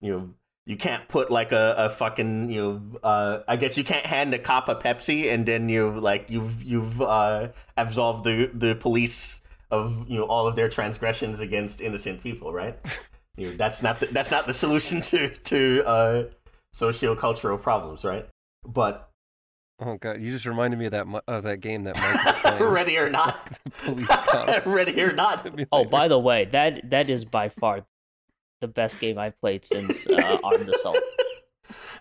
you 0.00 0.10
know 0.10 0.30
you 0.66 0.76
can't 0.76 1.06
put 1.06 1.30
like 1.30 1.52
a, 1.52 1.74
a 1.78 1.88
fucking 1.88 2.50
you 2.50 2.60
know 2.60 2.98
uh 3.04 3.38
i 3.46 3.54
guess 3.54 3.78
you 3.78 3.84
can't 3.84 4.06
hand 4.06 4.34
a 4.34 4.40
cop 4.40 4.68
a 4.68 4.74
pepsi 4.74 5.32
and 5.32 5.46
then 5.46 5.68
you 5.68 6.00
like 6.00 6.30
you've 6.30 6.64
you've 6.64 7.00
uh 7.00 7.48
absolved 7.76 8.24
the 8.24 8.50
the 8.54 8.74
police 8.74 9.40
of 9.70 10.08
you 10.08 10.18
know 10.18 10.24
all 10.24 10.48
of 10.48 10.56
their 10.56 10.68
transgressions 10.68 11.38
against 11.38 11.80
innocent 11.80 12.20
people 12.20 12.52
right 12.52 12.76
you 13.36 13.46
know 13.48 13.52
that's 13.56 13.82
not 13.82 14.00
the, 14.00 14.06
that's 14.06 14.30
not 14.30 14.46
the 14.46 14.52
solution 14.52 15.00
to 15.00 15.28
to 15.28 15.82
uh 15.86 16.24
socio-cultural 16.72 17.58
problems 17.58 18.04
right 18.04 18.26
but 18.66 19.06
Oh 19.82 19.96
god, 19.96 20.20
you 20.20 20.30
just 20.30 20.44
reminded 20.44 20.78
me 20.78 20.84
of 20.84 20.90
that 20.92 21.06
mu- 21.06 21.20
of 21.26 21.44
that 21.44 21.60
game 21.62 21.84
that 21.84 21.96
Mike 21.96 22.60
was 22.60 22.60
ready 22.70 22.98
or 22.98 23.08
not 23.08 23.58
police 23.82 24.06
cops. 24.06 24.66
Ready 24.66 25.00
or 25.00 25.10
not. 25.14 25.38
Simulator. 25.42 25.68
Oh, 25.72 25.86
by 25.86 26.06
the 26.06 26.18
way, 26.18 26.44
that 26.52 26.90
that 26.90 27.08
is 27.08 27.24
by 27.24 27.48
far 27.48 27.86
the 28.60 28.68
best 28.68 29.00
game 29.00 29.16
I've 29.16 29.40
played 29.40 29.64
since 29.64 30.06
uh, 30.06 30.36
Armed 30.44 30.68
Assault 30.68 30.98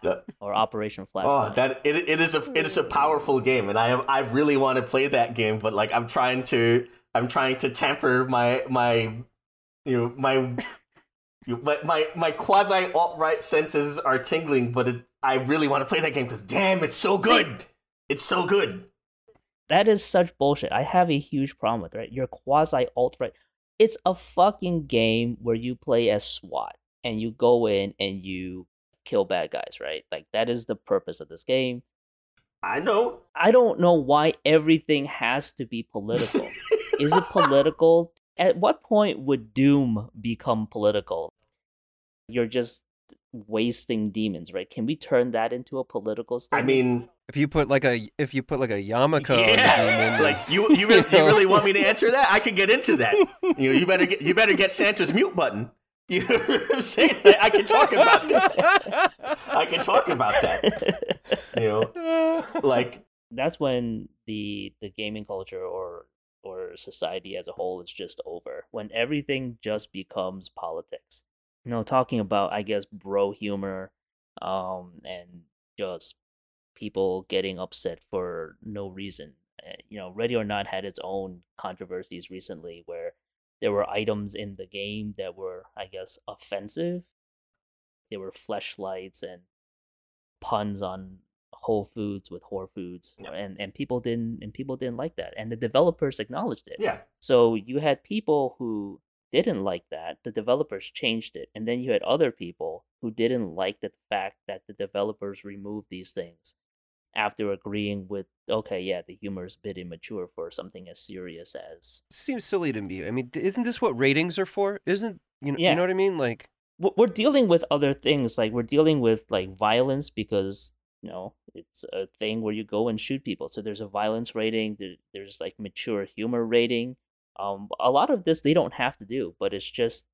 The- 0.01 0.23
or 0.41 0.53
Operation 0.53 1.07
Flash. 1.13 1.25
Oh, 1.25 1.53
that 1.55 1.79
it, 1.85 2.09
it 2.09 2.19
is 2.19 2.35
a 2.35 2.43
it 2.51 2.65
is 2.65 2.75
a 2.75 2.83
powerful 2.83 3.39
game, 3.39 3.69
and 3.69 3.79
I 3.79 3.91
am 3.91 4.01
I 4.09 4.19
really 4.19 4.57
want 4.57 4.75
to 4.75 4.81
play 4.83 5.07
that 5.07 5.33
game, 5.33 5.57
but 5.59 5.71
like 5.73 5.93
I'm 5.93 6.05
trying 6.05 6.43
to 6.51 6.85
I'm 7.15 7.29
trying 7.29 7.59
to 7.59 7.69
temper 7.69 8.25
my 8.25 8.61
my 8.69 9.13
you 9.85 9.97
know 9.97 10.13
my 10.17 10.33
you 10.33 10.41
know, 10.41 10.63
my 11.47 11.79
my, 11.83 12.07
my 12.15 12.31
quasi 12.31 12.91
alt 12.93 13.17
right 13.17 13.41
senses 13.43 13.97
are 13.99 14.19
tingling, 14.19 14.71
but 14.71 14.87
it, 14.87 15.05
I 15.23 15.35
really 15.35 15.67
want 15.67 15.81
to 15.81 15.85
play 15.85 16.01
that 16.01 16.13
game 16.13 16.25
because 16.25 16.41
damn, 16.41 16.83
it's 16.83 16.95
so 16.95 17.17
good. 17.17 17.65
It's 18.07 18.23
so 18.23 18.45
good. 18.45 18.85
that 19.69 19.87
is 19.87 20.03
such 20.03 20.37
bullshit. 20.37 20.71
I 20.71 20.81
have 20.83 21.09
a 21.09 21.19
huge 21.19 21.57
problem 21.57 21.81
with 21.81 21.95
it, 21.95 21.97
right. 21.97 22.11
You're 22.11 22.27
quasi 22.27 22.87
alt 22.95 23.17
right. 23.19 23.33
It's 23.77 23.97
a 24.05 24.13
fucking 24.13 24.87
game 24.87 25.37
where 25.41 25.55
you 25.55 25.75
play 25.75 26.09
as 26.09 26.25
SWAT 26.25 26.75
and 27.03 27.21
you 27.21 27.31
go 27.31 27.67
in 27.67 27.93
and 27.99 28.21
you 28.23 28.67
kill 29.05 29.25
bad 29.25 29.51
guys, 29.51 29.77
right? 29.79 30.03
Like 30.11 30.27
that 30.33 30.49
is 30.49 30.65
the 30.65 30.75
purpose 30.75 31.19
of 31.19 31.29
this 31.29 31.43
game. 31.43 31.83
I 32.61 32.79
know. 32.79 33.21
I 33.35 33.51
don't 33.51 33.79
know 33.79 33.93
why 33.93 34.33
everything 34.45 35.05
has 35.05 35.53
to 35.53 35.65
be 35.65 35.83
political. 35.83 36.47
is 36.99 37.13
it 37.13 37.23
political? 37.29 38.11
At 38.39 38.55
what 38.55 38.81
point 38.81 39.19
would 39.19 39.53
Doom 39.53 40.09
become 40.19 40.65
political? 40.65 41.33
You're 42.29 42.47
just 42.47 42.83
wasting 43.33 44.11
demons, 44.11 44.53
right? 44.53 44.69
Can 44.69 44.85
we 44.85 44.95
turn 44.95 45.31
that 45.31 45.51
into 45.51 45.77
a 45.77 45.83
political 45.83 46.39
statement? 46.39 46.63
I 46.63 46.65
mean, 46.65 47.09
If 47.27 47.35
you 47.35 47.49
put 47.49 47.67
like 47.67 47.83
a 47.83 48.09
if 48.17 48.33
you 48.33 48.41
put 48.41 48.59
like 48.59 48.71
a 48.71 48.81
yarmulke 48.81 49.29
on 49.29 49.45
the 49.45 49.51
yeah, 49.51 50.15
demon, 50.15 50.23
like 50.29 50.37
you 50.49 50.73
you 50.73 50.87
really, 50.87 51.05
you 51.11 51.25
really 51.25 51.45
want 51.45 51.65
me 51.65 51.73
to 51.73 51.79
answer 51.79 52.09
that? 52.11 52.31
I 52.31 52.39
could 52.39 52.55
get 52.55 52.69
into 52.69 52.95
that. 52.97 53.13
You 53.57 53.73
know, 53.73 53.79
you 53.79 53.85
better 53.85 54.05
get 54.05 54.21
you 54.21 54.33
better 54.33 54.53
get 54.53 54.71
Santa's 54.71 55.13
mute 55.13 55.35
button. 55.35 55.71
You 56.07 56.21
know 56.27 56.37
what 56.37 56.75
I'm 56.75 56.81
saying? 56.81 57.15
I 57.41 57.49
can 57.49 57.65
talk 57.65 57.91
about 57.91 58.29
that. 58.29 59.13
I 59.47 59.65
can 59.65 59.83
talk 59.83 60.07
about 60.07 60.33
that. 60.41 61.43
You 61.57 61.67
know, 61.67 62.45
like 62.63 63.05
that's 63.31 63.59
when 63.59 64.07
the 64.25 64.73
the 64.81 64.89
gaming 64.89 65.25
culture 65.25 65.61
or 65.61 66.05
or 66.43 66.75
society 66.77 67.35
as 67.37 67.47
a 67.47 67.53
whole 67.53 67.81
is 67.81 67.91
just 67.91 68.21
over 68.25 68.65
when 68.71 68.89
everything 68.93 69.57
just 69.61 69.91
becomes 69.91 70.49
politics. 70.49 71.23
You 71.65 71.71
know 71.71 71.83
talking 71.83 72.19
about 72.19 72.53
i 72.53 72.61
guess 72.63 72.85
bro 72.85 73.31
humor 73.31 73.91
um 74.41 75.01
and 75.03 75.41
just 75.77 76.15
people 76.75 77.25
getting 77.29 77.59
upset 77.59 77.99
for 78.09 78.57
no 78.63 78.87
reason 78.87 79.33
Uh, 79.67 79.73
you 79.89 79.97
know 79.99 80.09
ready 80.11 80.35
or 80.35 80.45
not 80.45 80.67
had 80.67 80.85
its 80.85 80.99
own 81.03 81.43
controversies 81.57 82.29
recently 82.31 82.83
where 82.85 83.13
there 83.61 83.71
were 83.73 83.87
items 83.89 84.33
in 84.33 84.55
the 84.55 84.65
game 84.65 85.13
that 85.17 85.35
were 85.35 85.65
i 85.75 85.85
guess 85.85 86.17
offensive. 86.27 87.03
There 88.09 88.19
were 88.19 88.31
fleshlights 88.31 89.21
and 89.21 89.41
puns 90.41 90.81
on 90.81 91.19
Whole 91.53 91.85
Foods 91.85 92.29
with 92.31 92.43
Whole 92.43 92.67
Foods, 92.67 93.13
Yeah. 93.19 93.31
and 93.31 93.59
and 93.59 93.73
people 93.73 93.99
didn't 93.99 94.43
and 94.43 94.53
people 94.53 94.77
didn't 94.77 94.97
like 94.97 95.15
that, 95.17 95.33
and 95.37 95.51
the 95.51 95.55
developers 95.55 96.19
acknowledged 96.19 96.67
it. 96.67 96.77
yeah, 96.79 97.01
So 97.19 97.55
you 97.55 97.79
had 97.79 98.03
people 98.03 98.55
who 98.59 99.01
didn't 99.31 99.63
like 99.63 99.85
that. 99.91 100.17
The 100.23 100.31
developers 100.31 100.89
changed 100.89 101.35
it, 101.35 101.49
and 101.53 101.67
then 101.67 101.79
you 101.81 101.91
had 101.91 102.01
other 102.03 102.31
people 102.31 102.85
who 103.01 103.11
didn't 103.11 103.53
like 103.55 103.79
the 103.81 103.91
fact 104.09 104.37
that 104.47 104.63
the 104.67 104.73
developers 104.73 105.43
removed 105.43 105.87
these 105.89 106.11
things 106.11 106.55
after 107.15 107.51
agreeing 107.51 108.07
with, 108.07 108.27
okay, 108.49 108.79
yeah, 108.81 109.01
the 109.05 109.15
humor 109.15 109.45
is 109.45 109.55
a 109.55 109.59
bit 109.59 109.77
immature 109.77 110.27
for 110.27 110.51
something 110.51 110.87
as 110.87 110.99
serious 110.99 111.55
as 111.55 112.03
seems 112.11 112.45
silly 112.45 112.71
to 112.71 112.81
me. 112.81 113.05
I 113.05 113.11
mean, 113.11 113.29
isn't 113.33 113.63
this 113.63 113.81
what 113.81 113.97
ratings 113.97 114.37
are 114.39 114.45
for? 114.45 114.79
Isn't 114.85 115.19
you 115.41 115.51
know, 115.53 115.57
Yeah. 115.57 115.71
you 115.71 115.75
know 115.75 115.83
what 115.83 115.89
I 115.91 115.93
mean? 115.95 116.17
Like, 116.17 116.49
we're 116.79 116.91
we're 116.97 117.07
dealing 117.07 117.47
with 117.47 117.63
other 117.71 117.93
things 117.93 118.37
like 118.37 118.51
we're 118.51 118.63
dealing 118.63 118.99
with 118.99 119.23
like 119.29 119.55
violence 119.55 120.09
because 120.09 120.71
you 121.01 121.09
know 121.09 121.33
it's 121.53 121.85
a 121.93 122.07
thing 122.19 122.41
where 122.41 122.53
you 122.53 122.63
go 122.63 122.87
and 122.87 122.99
shoot 122.99 123.23
people 123.23 123.47
so 123.47 123.61
there's 123.61 123.81
a 123.81 123.87
violence 123.87 124.35
rating 124.35 124.75
there, 124.79 124.95
there's 125.13 125.39
like 125.39 125.55
mature 125.57 126.05
humor 126.05 126.45
rating 126.45 126.95
um 127.39 127.69
a 127.79 127.91
lot 127.91 128.09
of 128.09 128.23
this 128.23 128.41
they 128.41 128.53
don't 128.53 128.73
have 128.73 128.97
to 128.97 129.05
do 129.05 129.35
but 129.39 129.53
it's 129.53 129.69
just 129.69 130.05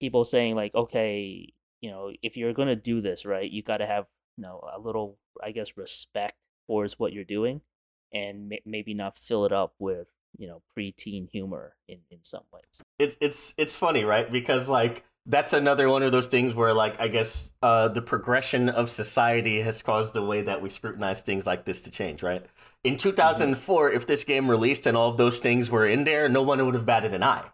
people 0.00 0.24
saying 0.24 0.54
like 0.54 0.74
okay 0.74 1.52
you 1.80 1.90
know 1.90 2.12
if 2.22 2.36
you're 2.36 2.54
gonna 2.54 2.76
do 2.76 3.00
this 3.00 3.24
right 3.24 3.50
you 3.50 3.62
got 3.62 3.78
to 3.78 3.86
have 3.86 4.06
you 4.36 4.42
know 4.42 4.60
a 4.74 4.78
little 4.78 5.18
i 5.42 5.50
guess 5.50 5.76
respect 5.76 6.34
towards 6.66 6.98
what 6.98 7.12
you're 7.12 7.24
doing 7.24 7.60
and 8.12 8.48
may- 8.48 8.62
maybe 8.64 8.94
not 8.94 9.18
fill 9.18 9.44
it 9.44 9.52
up 9.52 9.74
with 9.78 10.08
you 10.38 10.46
know 10.46 10.62
preteen 10.76 11.28
humor 11.30 11.76
in 11.88 11.98
in 12.10 12.18
some 12.22 12.44
ways 12.52 12.82
it's 12.98 13.16
it's 13.20 13.54
it's 13.56 13.74
funny, 13.74 14.04
right? 14.04 14.30
Because 14.30 14.68
like 14.68 15.04
that's 15.26 15.52
another 15.52 15.88
one 15.88 16.02
of 16.02 16.12
those 16.12 16.28
things 16.28 16.54
where 16.54 16.74
like 16.74 17.00
I 17.00 17.08
guess 17.08 17.50
uh, 17.62 17.88
the 17.88 18.02
progression 18.02 18.68
of 18.68 18.90
society 18.90 19.60
has 19.62 19.82
caused 19.82 20.14
the 20.14 20.22
way 20.22 20.42
that 20.42 20.60
we 20.60 20.68
scrutinize 20.68 21.22
things 21.22 21.46
like 21.46 21.64
this 21.64 21.82
to 21.82 21.90
change, 21.90 22.22
right? 22.22 22.44
In 22.82 22.98
2004, 22.98 23.92
if 23.92 24.06
this 24.06 24.24
game 24.24 24.50
released 24.50 24.86
and 24.86 24.96
all 24.96 25.08
of 25.08 25.16
those 25.16 25.40
things 25.40 25.70
were 25.70 25.86
in 25.86 26.04
there, 26.04 26.28
no 26.28 26.42
one 26.42 26.64
would 26.64 26.74
have 26.74 26.84
batted 26.84 27.14
an 27.14 27.22
eye, 27.22 27.44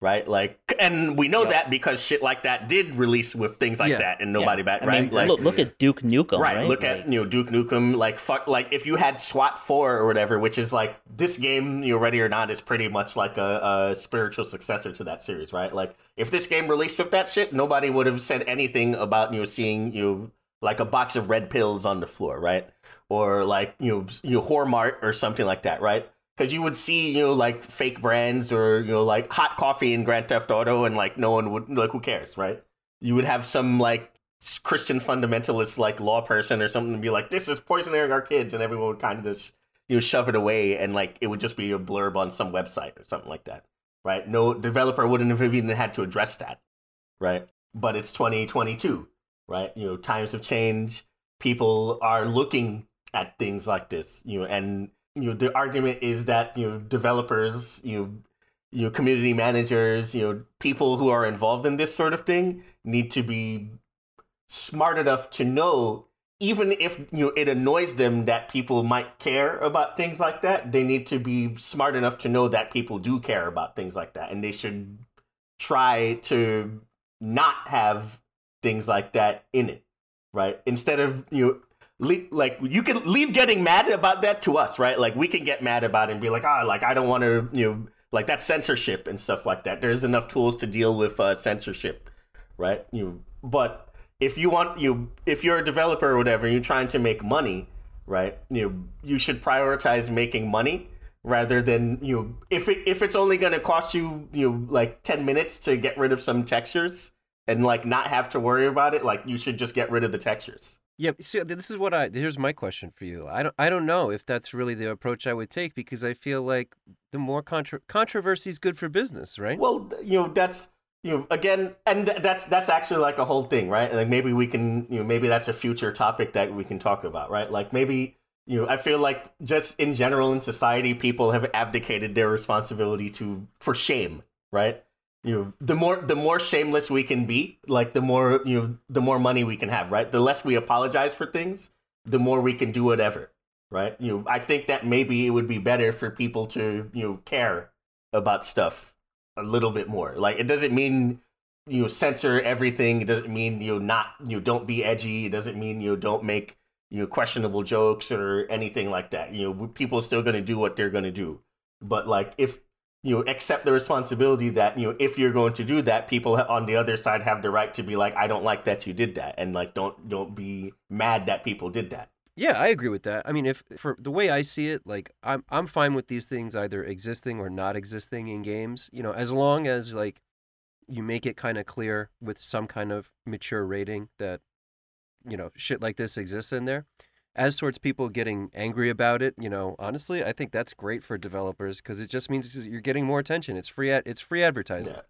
right? 0.00 0.26
Like, 0.26 0.58
and 0.80 1.18
we 1.18 1.28
know 1.28 1.40
Yep. 1.42 1.50
that 1.50 1.70
because 1.70 2.02
shit 2.04 2.22
like 2.22 2.44
that 2.44 2.68
did 2.68 2.96
release 2.96 3.34
with 3.34 3.56
things 3.56 3.78
like 3.78 3.90
Yeah. 3.90 3.98
that, 3.98 4.20
and 4.22 4.32
nobody 4.32 4.60
Yeah. 4.60 4.64
bat, 4.64 4.82
I 4.82 4.86
right? 4.86 5.02
mean, 5.02 5.10
like, 5.12 5.28
look, 5.28 5.40
look 5.40 5.58
at 5.58 5.78
Duke 5.78 6.00
Nukem, 6.02 6.38
right? 6.38 6.56
right, 6.58 6.66
look 6.66 6.82
at 6.84 7.10
you 7.12 7.20
know 7.20 7.26
Duke 7.28 7.48
Nukem, 7.50 7.94
like 7.96 8.18
fuck, 8.18 8.46
like 8.46 8.68
if 8.72 8.86
you 8.86 8.96
had 8.96 9.18
SWAT 9.20 9.58
four 9.58 9.96
or 9.98 10.06
whatever, 10.06 10.38
which 10.38 10.56
is 10.56 10.72
like 10.72 10.96
this 11.14 11.36
game, 11.36 11.82
you 11.82 11.94
know, 11.94 11.98
Ready 11.98 12.20
or 12.20 12.28
Not, 12.28 12.50
is 12.50 12.60
pretty 12.60 12.88
much 12.88 13.14
like 13.16 13.36
a, 13.36 13.90
a 13.90 13.94
spiritual 13.94 14.44
successor 14.44 14.92
to 14.92 15.04
that 15.04 15.22
series, 15.22 15.52
right? 15.52 15.74
Like 15.74 15.94
if 16.16 16.30
this 16.30 16.46
game 16.46 16.66
released 16.68 16.98
with 16.98 17.10
that 17.10 17.28
shit, 17.28 17.52
nobody 17.52 17.90
would 17.90 18.06
have 18.06 18.22
said 18.22 18.42
anything 18.46 18.94
about 18.94 19.32
you 19.34 19.40
know 19.40 19.44
seeing 19.44 19.92
you 19.92 20.02
know, 20.04 20.30
like 20.62 20.80
a 20.80 20.84
box 20.86 21.14
of 21.16 21.28
red 21.28 21.50
pills 21.50 21.84
on 21.84 22.00
the 22.00 22.06
floor, 22.06 22.40
right? 22.40 22.66
Or 23.10 23.44
like 23.44 23.74
you 23.78 23.92
know 23.92 24.06
you 24.22 24.36
know, 24.38 24.42
Hormart 24.42 25.02
or 25.02 25.12
something 25.12 25.44
like 25.44 25.62
that, 25.62 25.82
right? 25.82 26.08
Because 26.40 26.54
you 26.54 26.62
would 26.62 26.74
see 26.74 27.10
you 27.10 27.22
know 27.22 27.34
like 27.34 27.62
fake 27.62 28.00
brands 28.00 28.50
or 28.50 28.80
you 28.80 28.92
know 28.92 29.04
like 29.04 29.30
hot 29.30 29.58
coffee 29.58 29.92
in 29.92 30.04
Grand 30.04 30.26
Theft 30.26 30.50
Auto, 30.50 30.86
and 30.86 30.96
like 30.96 31.18
no 31.18 31.32
one 31.32 31.52
would 31.52 31.68
like 31.68 31.90
who 31.90 32.00
cares, 32.00 32.38
right? 32.38 32.64
You 32.98 33.14
would 33.14 33.26
have 33.26 33.44
some 33.44 33.78
like 33.78 34.14
Christian 34.62 35.00
fundamentalist 35.00 35.76
like 35.76 36.00
law 36.00 36.22
person 36.22 36.62
or 36.62 36.68
something 36.68 36.94
to 36.94 36.98
be 36.98 37.10
like, 37.10 37.28
this 37.28 37.46
is 37.46 37.60
poisoning 37.60 38.10
our 38.10 38.22
kids, 38.22 38.54
and 38.54 38.62
everyone 38.62 38.88
would 38.88 38.98
kind 38.98 39.18
of 39.18 39.24
just 39.26 39.52
you 39.86 39.96
know 39.96 40.00
shove 40.00 40.30
it 40.30 40.34
away, 40.34 40.78
and 40.78 40.94
like 40.94 41.18
it 41.20 41.26
would 41.26 41.40
just 41.40 41.58
be 41.58 41.72
a 41.72 41.78
blurb 41.78 42.16
on 42.16 42.30
some 42.30 42.54
website 42.54 42.98
or 42.98 43.04
something 43.04 43.28
like 43.28 43.44
that, 43.44 43.66
right? 44.02 44.26
No 44.26 44.54
developer 44.54 45.06
wouldn't 45.06 45.30
have 45.30 45.42
even 45.42 45.68
had 45.68 45.92
to 45.92 46.02
address 46.02 46.38
that, 46.38 46.62
right? 47.20 47.46
But 47.74 47.96
it's 47.96 48.14
2022, 48.14 49.08
right? 49.46 49.76
You 49.76 49.86
know, 49.88 49.96
times 49.98 50.32
have 50.32 50.40
changed. 50.40 51.04
People 51.38 51.98
are 52.00 52.24
looking 52.24 52.86
at 53.12 53.38
things 53.38 53.66
like 53.66 53.90
this, 53.90 54.22
you 54.24 54.40
know, 54.40 54.46
and 54.46 54.88
you 55.14 55.22
know 55.22 55.34
the 55.34 55.54
argument 55.54 55.98
is 56.02 56.26
that 56.26 56.56
you 56.56 56.68
know 56.68 56.78
developers, 56.78 57.80
you 57.84 57.98
know, 57.98 58.12
you 58.70 58.82
know 58.84 58.90
community 58.90 59.34
managers, 59.34 60.14
you 60.14 60.22
know 60.22 60.42
people 60.58 60.96
who 60.96 61.08
are 61.08 61.24
involved 61.26 61.66
in 61.66 61.76
this 61.76 61.94
sort 61.94 62.12
of 62.14 62.20
thing 62.26 62.62
need 62.84 63.10
to 63.12 63.22
be 63.22 63.70
smart 64.48 64.98
enough 64.98 65.30
to 65.30 65.44
know 65.44 66.06
even 66.40 66.72
if 66.72 66.98
you 67.12 67.26
know 67.26 67.32
it 67.36 67.48
annoys 67.48 67.94
them 67.96 68.24
that 68.24 68.48
people 68.50 68.82
might 68.82 69.18
care 69.18 69.58
about 69.58 69.96
things 69.96 70.18
like 70.18 70.42
that 70.42 70.72
they 70.72 70.82
need 70.82 71.06
to 71.06 71.18
be 71.20 71.54
smart 71.54 71.94
enough 71.94 72.18
to 72.18 72.28
know 72.28 72.48
that 72.48 72.72
people 72.72 72.98
do 72.98 73.20
care 73.20 73.46
about 73.46 73.76
things 73.76 73.94
like 73.94 74.14
that 74.14 74.32
and 74.32 74.42
they 74.42 74.50
should 74.50 74.98
try 75.58 76.14
to 76.22 76.80
not 77.20 77.68
have 77.68 78.20
things 78.62 78.88
like 78.88 79.12
that 79.12 79.44
in 79.52 79.68
it 79.68 79.84
right? 80.32 80.60
Instead 80.66 81.00
of 81.00 81.24
you 81.30 81.46
know 81.46 81.58
like 82.00 82.58
you 82.62 82.82
can 82.82 83.10
leave 83.10 83.32
getting 83.32 83.62
mad 83.62 83.88
about 83.88 84.22
that 84.22 84.42
to 84.42 84.56
us 84.56 84.78
right? 84.78 84.98
Like 84.98 85.14
we 85.14 85.28
can 85.28 85.44
get 85.44 85.62
mad 85.62 85.84
about 85.84 86.08
it 86.08 86.12
and 86.12 86.20
be 86.20 86.30
like 86.30 86.44
ah 86.44 86.62
like 86.62 86.82
i 86.82 86.94
don't 86.94 87.08
want 87.08 87.22
to 87.22 87.48
you 87.52 87.70
know 87.70 87.86
like 88.12 88.26
that's 88.26 88.44
censorship 88.44 89.06
and 89.06 89.20
stuff 89.20 89.46
like 89.46 89.64
that. 89.64 89.80
There's 89.80 90.02
enough 90.02 90.26
tools 90.26 90.56
to 90.58 90.66
deal 90.66 90.96
with 90.96 91.20
uh, 91.20 91.34
censorship 91.34 92.10
right? 92.58 92.84
You 92.92 93.22
but 93.42 93.88
if 94.20 94.36
you 94.36 94.50
want 94.50 94.80
you 94.80 95.10
if 95.26 95.44
you're 95.44 95.58
a 95.58 95.64
developer 95.64 96.10
or 96.10 96.18
whatever 96.18 96.46
you're 96.48 96.60
trying 96.60 96.88
to 96.88 96.98
make 96.98 97.22
money 97.24 97.68
right? 98.06 98.38
You 98.50 98.88
you 99.02 99.18
should 99.18 99.42
prioritize 99.42 100.10
making 100.10 100.50
money 100.50 100.88
rather 101.22 101.62
than 101.62 101.98
you 102.02 102.16
know, 102.16 102.34
if 102.50 102.68
it 102.68 102.78
if 102.86 103.02
it's 103.02 103.14
only 103.14 103.36
going 103.36 103.52
to 103.52 103.60
cost 103.60 103.94
you 103.94 104.28
you 104.32 104.50
know, 104.50 104.66
like 104.68 105.02
10 105.02 105.24
minutes 105.24 105.58
to 105.60 105.76
get 105.76 105.96
rid 105.96 106.12
of 106.12 106.20
some 106.20 106.44
textures 106.44 107.12
and 107.46 107.64
like 107.64 107.84
not 107.84 108.08
have 108.08 108.28
to 108.30 108.40
worry 108.40 108.66
about 108.66 108.94
it 108.94 109.04
like 109.04 109.22
you 109.26 109.38
should 109.38 109.56
just 109.56 109.74
get 109.74 109.90
rid 109.90 110.02
of 110.02 110.12
the 110.12 110.18
textures 110.18 110.79
Yeah, 111.00 111.12
see, 111.22 111.40
this 111.40 111.70
is 111.70 111.78
what 111.78 111.94
I. 111.94 112.10
Here's 112.12 112.38
my 112.38 112.52
question 112.52 112.92
for 112.94 113.06
you. 113.06 113.26
I 113.26 113.42
don't. 113.42 113.54
I 113.58 113.70
don't 113.70 113.86
know 113.86 114.10
if 114.10 114.26
that's 114.26 114.52
really 114.52 114.74
the 114.74 114.90
approach 114.90 115.26
I 115.26 115.32
would 115.32 115.48
take 115.48 115.74
because 115.74 116.04
I 116.04 116.12
feel 116.12 116.42
like 116.42 116.76
the 117.10 117.18
more 117.18 117.42
contra- 117.42 117.80
controversy 117.88 118.50
is 118.50 118.58
good 118.58 118.76
for 118.76 118.90
business, 118.90 119.38
right? 119.38 119.58
Well, 119.58 119.90
you 120.02 120.20
know, 120.20 120.28
that's 120.28 120.68
you 121.02 121.12
know, 121.12 121.26
again, 121.30 121.74
and 121.86 122.04
th- 122.04 122.20
that's 122.20 122.44
that's 122.44 122.68
actually 122.68 123.00
like 123.00 123.16
a 123.16 123.24
whole 123.24 123.44
thing, 123.44 123.70
right? 123.70 123.90
Like 123.94 124.08
maybe 124.08 124.34
we 124.34 124.46
can, 124.46 124.86
you 124.90 124.98
know, 124.98 125.04
maybe 125.04 125.26
that's 125.26 125.48
a 125.48 125.54
future 125.54 125.90
topic 125.90 126.34
that 126.34 126.54
we 126.54 126.64
can 126.64 126.78
talk 126.78 127.02
about, 127.02 127.30
right? 127.30 127.50
Like 127.50 127.72
maybe 127.72 128.18
you 128.46 128.60
know, 128.60 128.68
I 128.68 128.76
feel 128.76 128.98
like 128.98 129.32
just 129.42 129.80
in 129.80 129.94
general 129.94 130.34
in 130.34 130.42
society, 130.42 130.92
people 130.92 131.30
have 131.30 131.48
abdicated 131.54 132.14
their 132.14 132.28
responsibility 132.28 133.08
to 133.12 133.46
for 133.58 133.74
shame, 133.74 134.22
right? 134.52 134.84
You 135.22 135.34
know, 135.34 135.52
the 135.60 135.74
more 135.74 135.96
the 135.96 136.16
more 136.16 136.40
shameless 136.40 136.90
we 136.90 137.02
can 137.02 137.26
be, 137.26 137.58
like 137.66 137.92
the 137.92 138.00
more 138.00 138.40
you 138.44 138.60
know, 138.60 138.76
the 138.88 139.02
more 139.02 139.18
money 139.18 139.44
we 139.44 139.56
can 139.56 139.68
have, 139.68 139.92
right? 139.92 140.10
The 140.10 140.20
less 140.20 140.44
we 140.44 140.54
apologize 140.54 141.14
for 141.14 141.26
things, 141.26 141.72
the 142.06 142.18
more 142.18 142.40
we 142.40 142.54
can 142.54 142.72
do 142.72 142.84
whatever, 142.84 143.30
right? 143.70 143.96
You 144.00 144.18
know, 144.18 144.24
I 144.26 144.38
think 144.38 144.66
that 144.68 144.86
maybe 144.86 145.26
it 145.26 145.30
would 145.30 145.46
be 145.46 145.58
better 145.58 145.92
for 145.92 146.10
people 146.10 146.46
to 146.48 146.90
you 146.94 147.02
know 147.06 147.16
care 147.26 147.70
about 148.14 148.46
stuff 148.46 148.94
a 149.36 149.42
little 149.42 149.70
bit 149.70 149.88
more. 149.88 150.14
Like 150.16 150.38
it 150.38 150.46
doesn't 150.46 150.74
mean 150.74 151.20
you 151.66 151.82
know 151.82 151.88
censor 151.88 152.40
everything. 152.40 153.02
It 153.02 153.06
doesn't 153.06 153.28
mean 153.28 153.60
you 153.60 153.74
know 153.74 153.78
not 153.78 154.06
you 154.26 154.36
know, 154.36 154.40
don't 154.40 154.66
be 154.66 154.82
edgy. 154.82 155.26
It 155.26 155.32
doesn't 155.32 155.58
mean 155.58 155.82
you 155.82 155.90
know, 155.90 155.96
don't 155.96 156.24
make 156.24 156.56
you 156.90 157.00
know 157.00 157.06
questionable 157.06 157.62
jokes 157.62 158.10
or 158.10 158.46
anything 158.48 158.88
like 158.90 159.10
that. 159.10 159.34
You 159.34 159.52
know 159.52 159.66
people 159.68 159.98
are 159.98 160.02
still 160.02 160.22
going 160.22 160.36
to 160.36 160.40
do 160.42 160.56
what 160.56 160.76
they're 160.76 160.90
going 160.90 161.04
to 161.04 161.10
do. 161.10 161.40
But 161.82 162.08
like 162.08 162.32
if 162.38 162.60
you 163.02 163.16
know 163.16 163.22
accept 163.22 163.64
the 163.64 163.72
responsibility 163.72 164.50
that 164.50 164.78
you 164.78 164.86
know 164.86 164.96
if 164.98 165.18
you're 165.18 165.32
going 165.32 165.52
to 165.54 165.64
do 165.64 165.82
that, 165.82 166.08
people 166.08 166.36
on 166.36 166.66
the 166.66 166.76
other 166.76 166.96
side 166.96 167.22
have 167.22 167.42
the 167.42 167.50
right 167.50 167.72
to 167.74 167.82
be 167.82 167.96
like 167.96 168.14
I 168.16 168.26
don't 168.26 168.44
like 168.44 168.64
that 168.64 168.86
you 168.86 168.92
did 168.92 169.14
that, 169.14 169.34
and 169.38 169.54
like 169.54 169.74
don't 169.74 170.08
don't 170.08 170.34
be 170.34 170.72
mad 170.88 171.26
that 171.26 171.44
people 171.44 171.70
did 171.70 171.90
that. 171.90 172.10
Yeah, 172.36 172.52
I 172.52 172.68
agree 172.68 172.88
with 172.88 173.02
that. 173.02 173.28
I 173.28 173.32
mean, 173.32 173.44
if 173.44 173.62
for 173.76 173.96
the 173.98 174.10
way 174.10 174.30
I 174.30 174.42
see 174.42 174.68
it, 174.68 174.86
like 174.86 175.10
I'm 175.22 175.44
I'm 175.50 175.66
fine 175.66 175.94
with 175.94 176.08
these 176.08 176.26
things 176.26 176.54
either 176.54 176.84
existing 176.84 177.38
or 177.38 177.50
not 177.50 177.76
existing 177.76 178.28
in 178.28 178.42
games. 178.42 178.88
You 178.92 179.02
know, 179.02 179.12
as 179.12 179.32
long 179.32 179.66
as 179.66 179.94
like 179.94 180.20
you 180.88 181.02
make 181.02 181.26
it 181.26 181.36
kind 181.36 181.58
of 181.58 181.66
clear 181.66 182.10
with 182.20 182.40
some 182.42 182.66
kind 182.66 182.92
of 182.92 183.12
mature 183.26 183.64
rating 183.64 184.08
that 184.18 184.40
you 185.28 185.36
know 185.36 185.50
shit 185.56 185.80
like 185.82 185.96
this 185.96 186.16
exists 186.16 186.52
in 186.52 186.64
there. 186.64 186.86
As 187.36 187.56
towards 187.56 187.78
people 187.78 188.08
getting 188.08 188.50
angry 188.54 188.90
about 188.90 189.22
it, 189.22 189.34
you 189.38 189.48
know, 189.48 189.76
honestly, 189.78 190.24
I 190.24 190.32
think 190.32 190.50
that's 190.50 190.74
great 190.74 191.04
for 191.04 191.16
developers 191.16 191.80
because 191.80 192.00
it 192.00 192.08
just 192.10 192.28
means 192.28 192.66
you're 192.66 192.80
getting 192.80 193.06
more 193.06 193.20
attention. 193.20 193.56
It's 193.56 193.68
free 193.68 193.90
ad- 193.90 194.02
it's 194.04 194.20
free 194.20 194.42
advertising. 194.42 194.94
Yeah. 194.94 195.02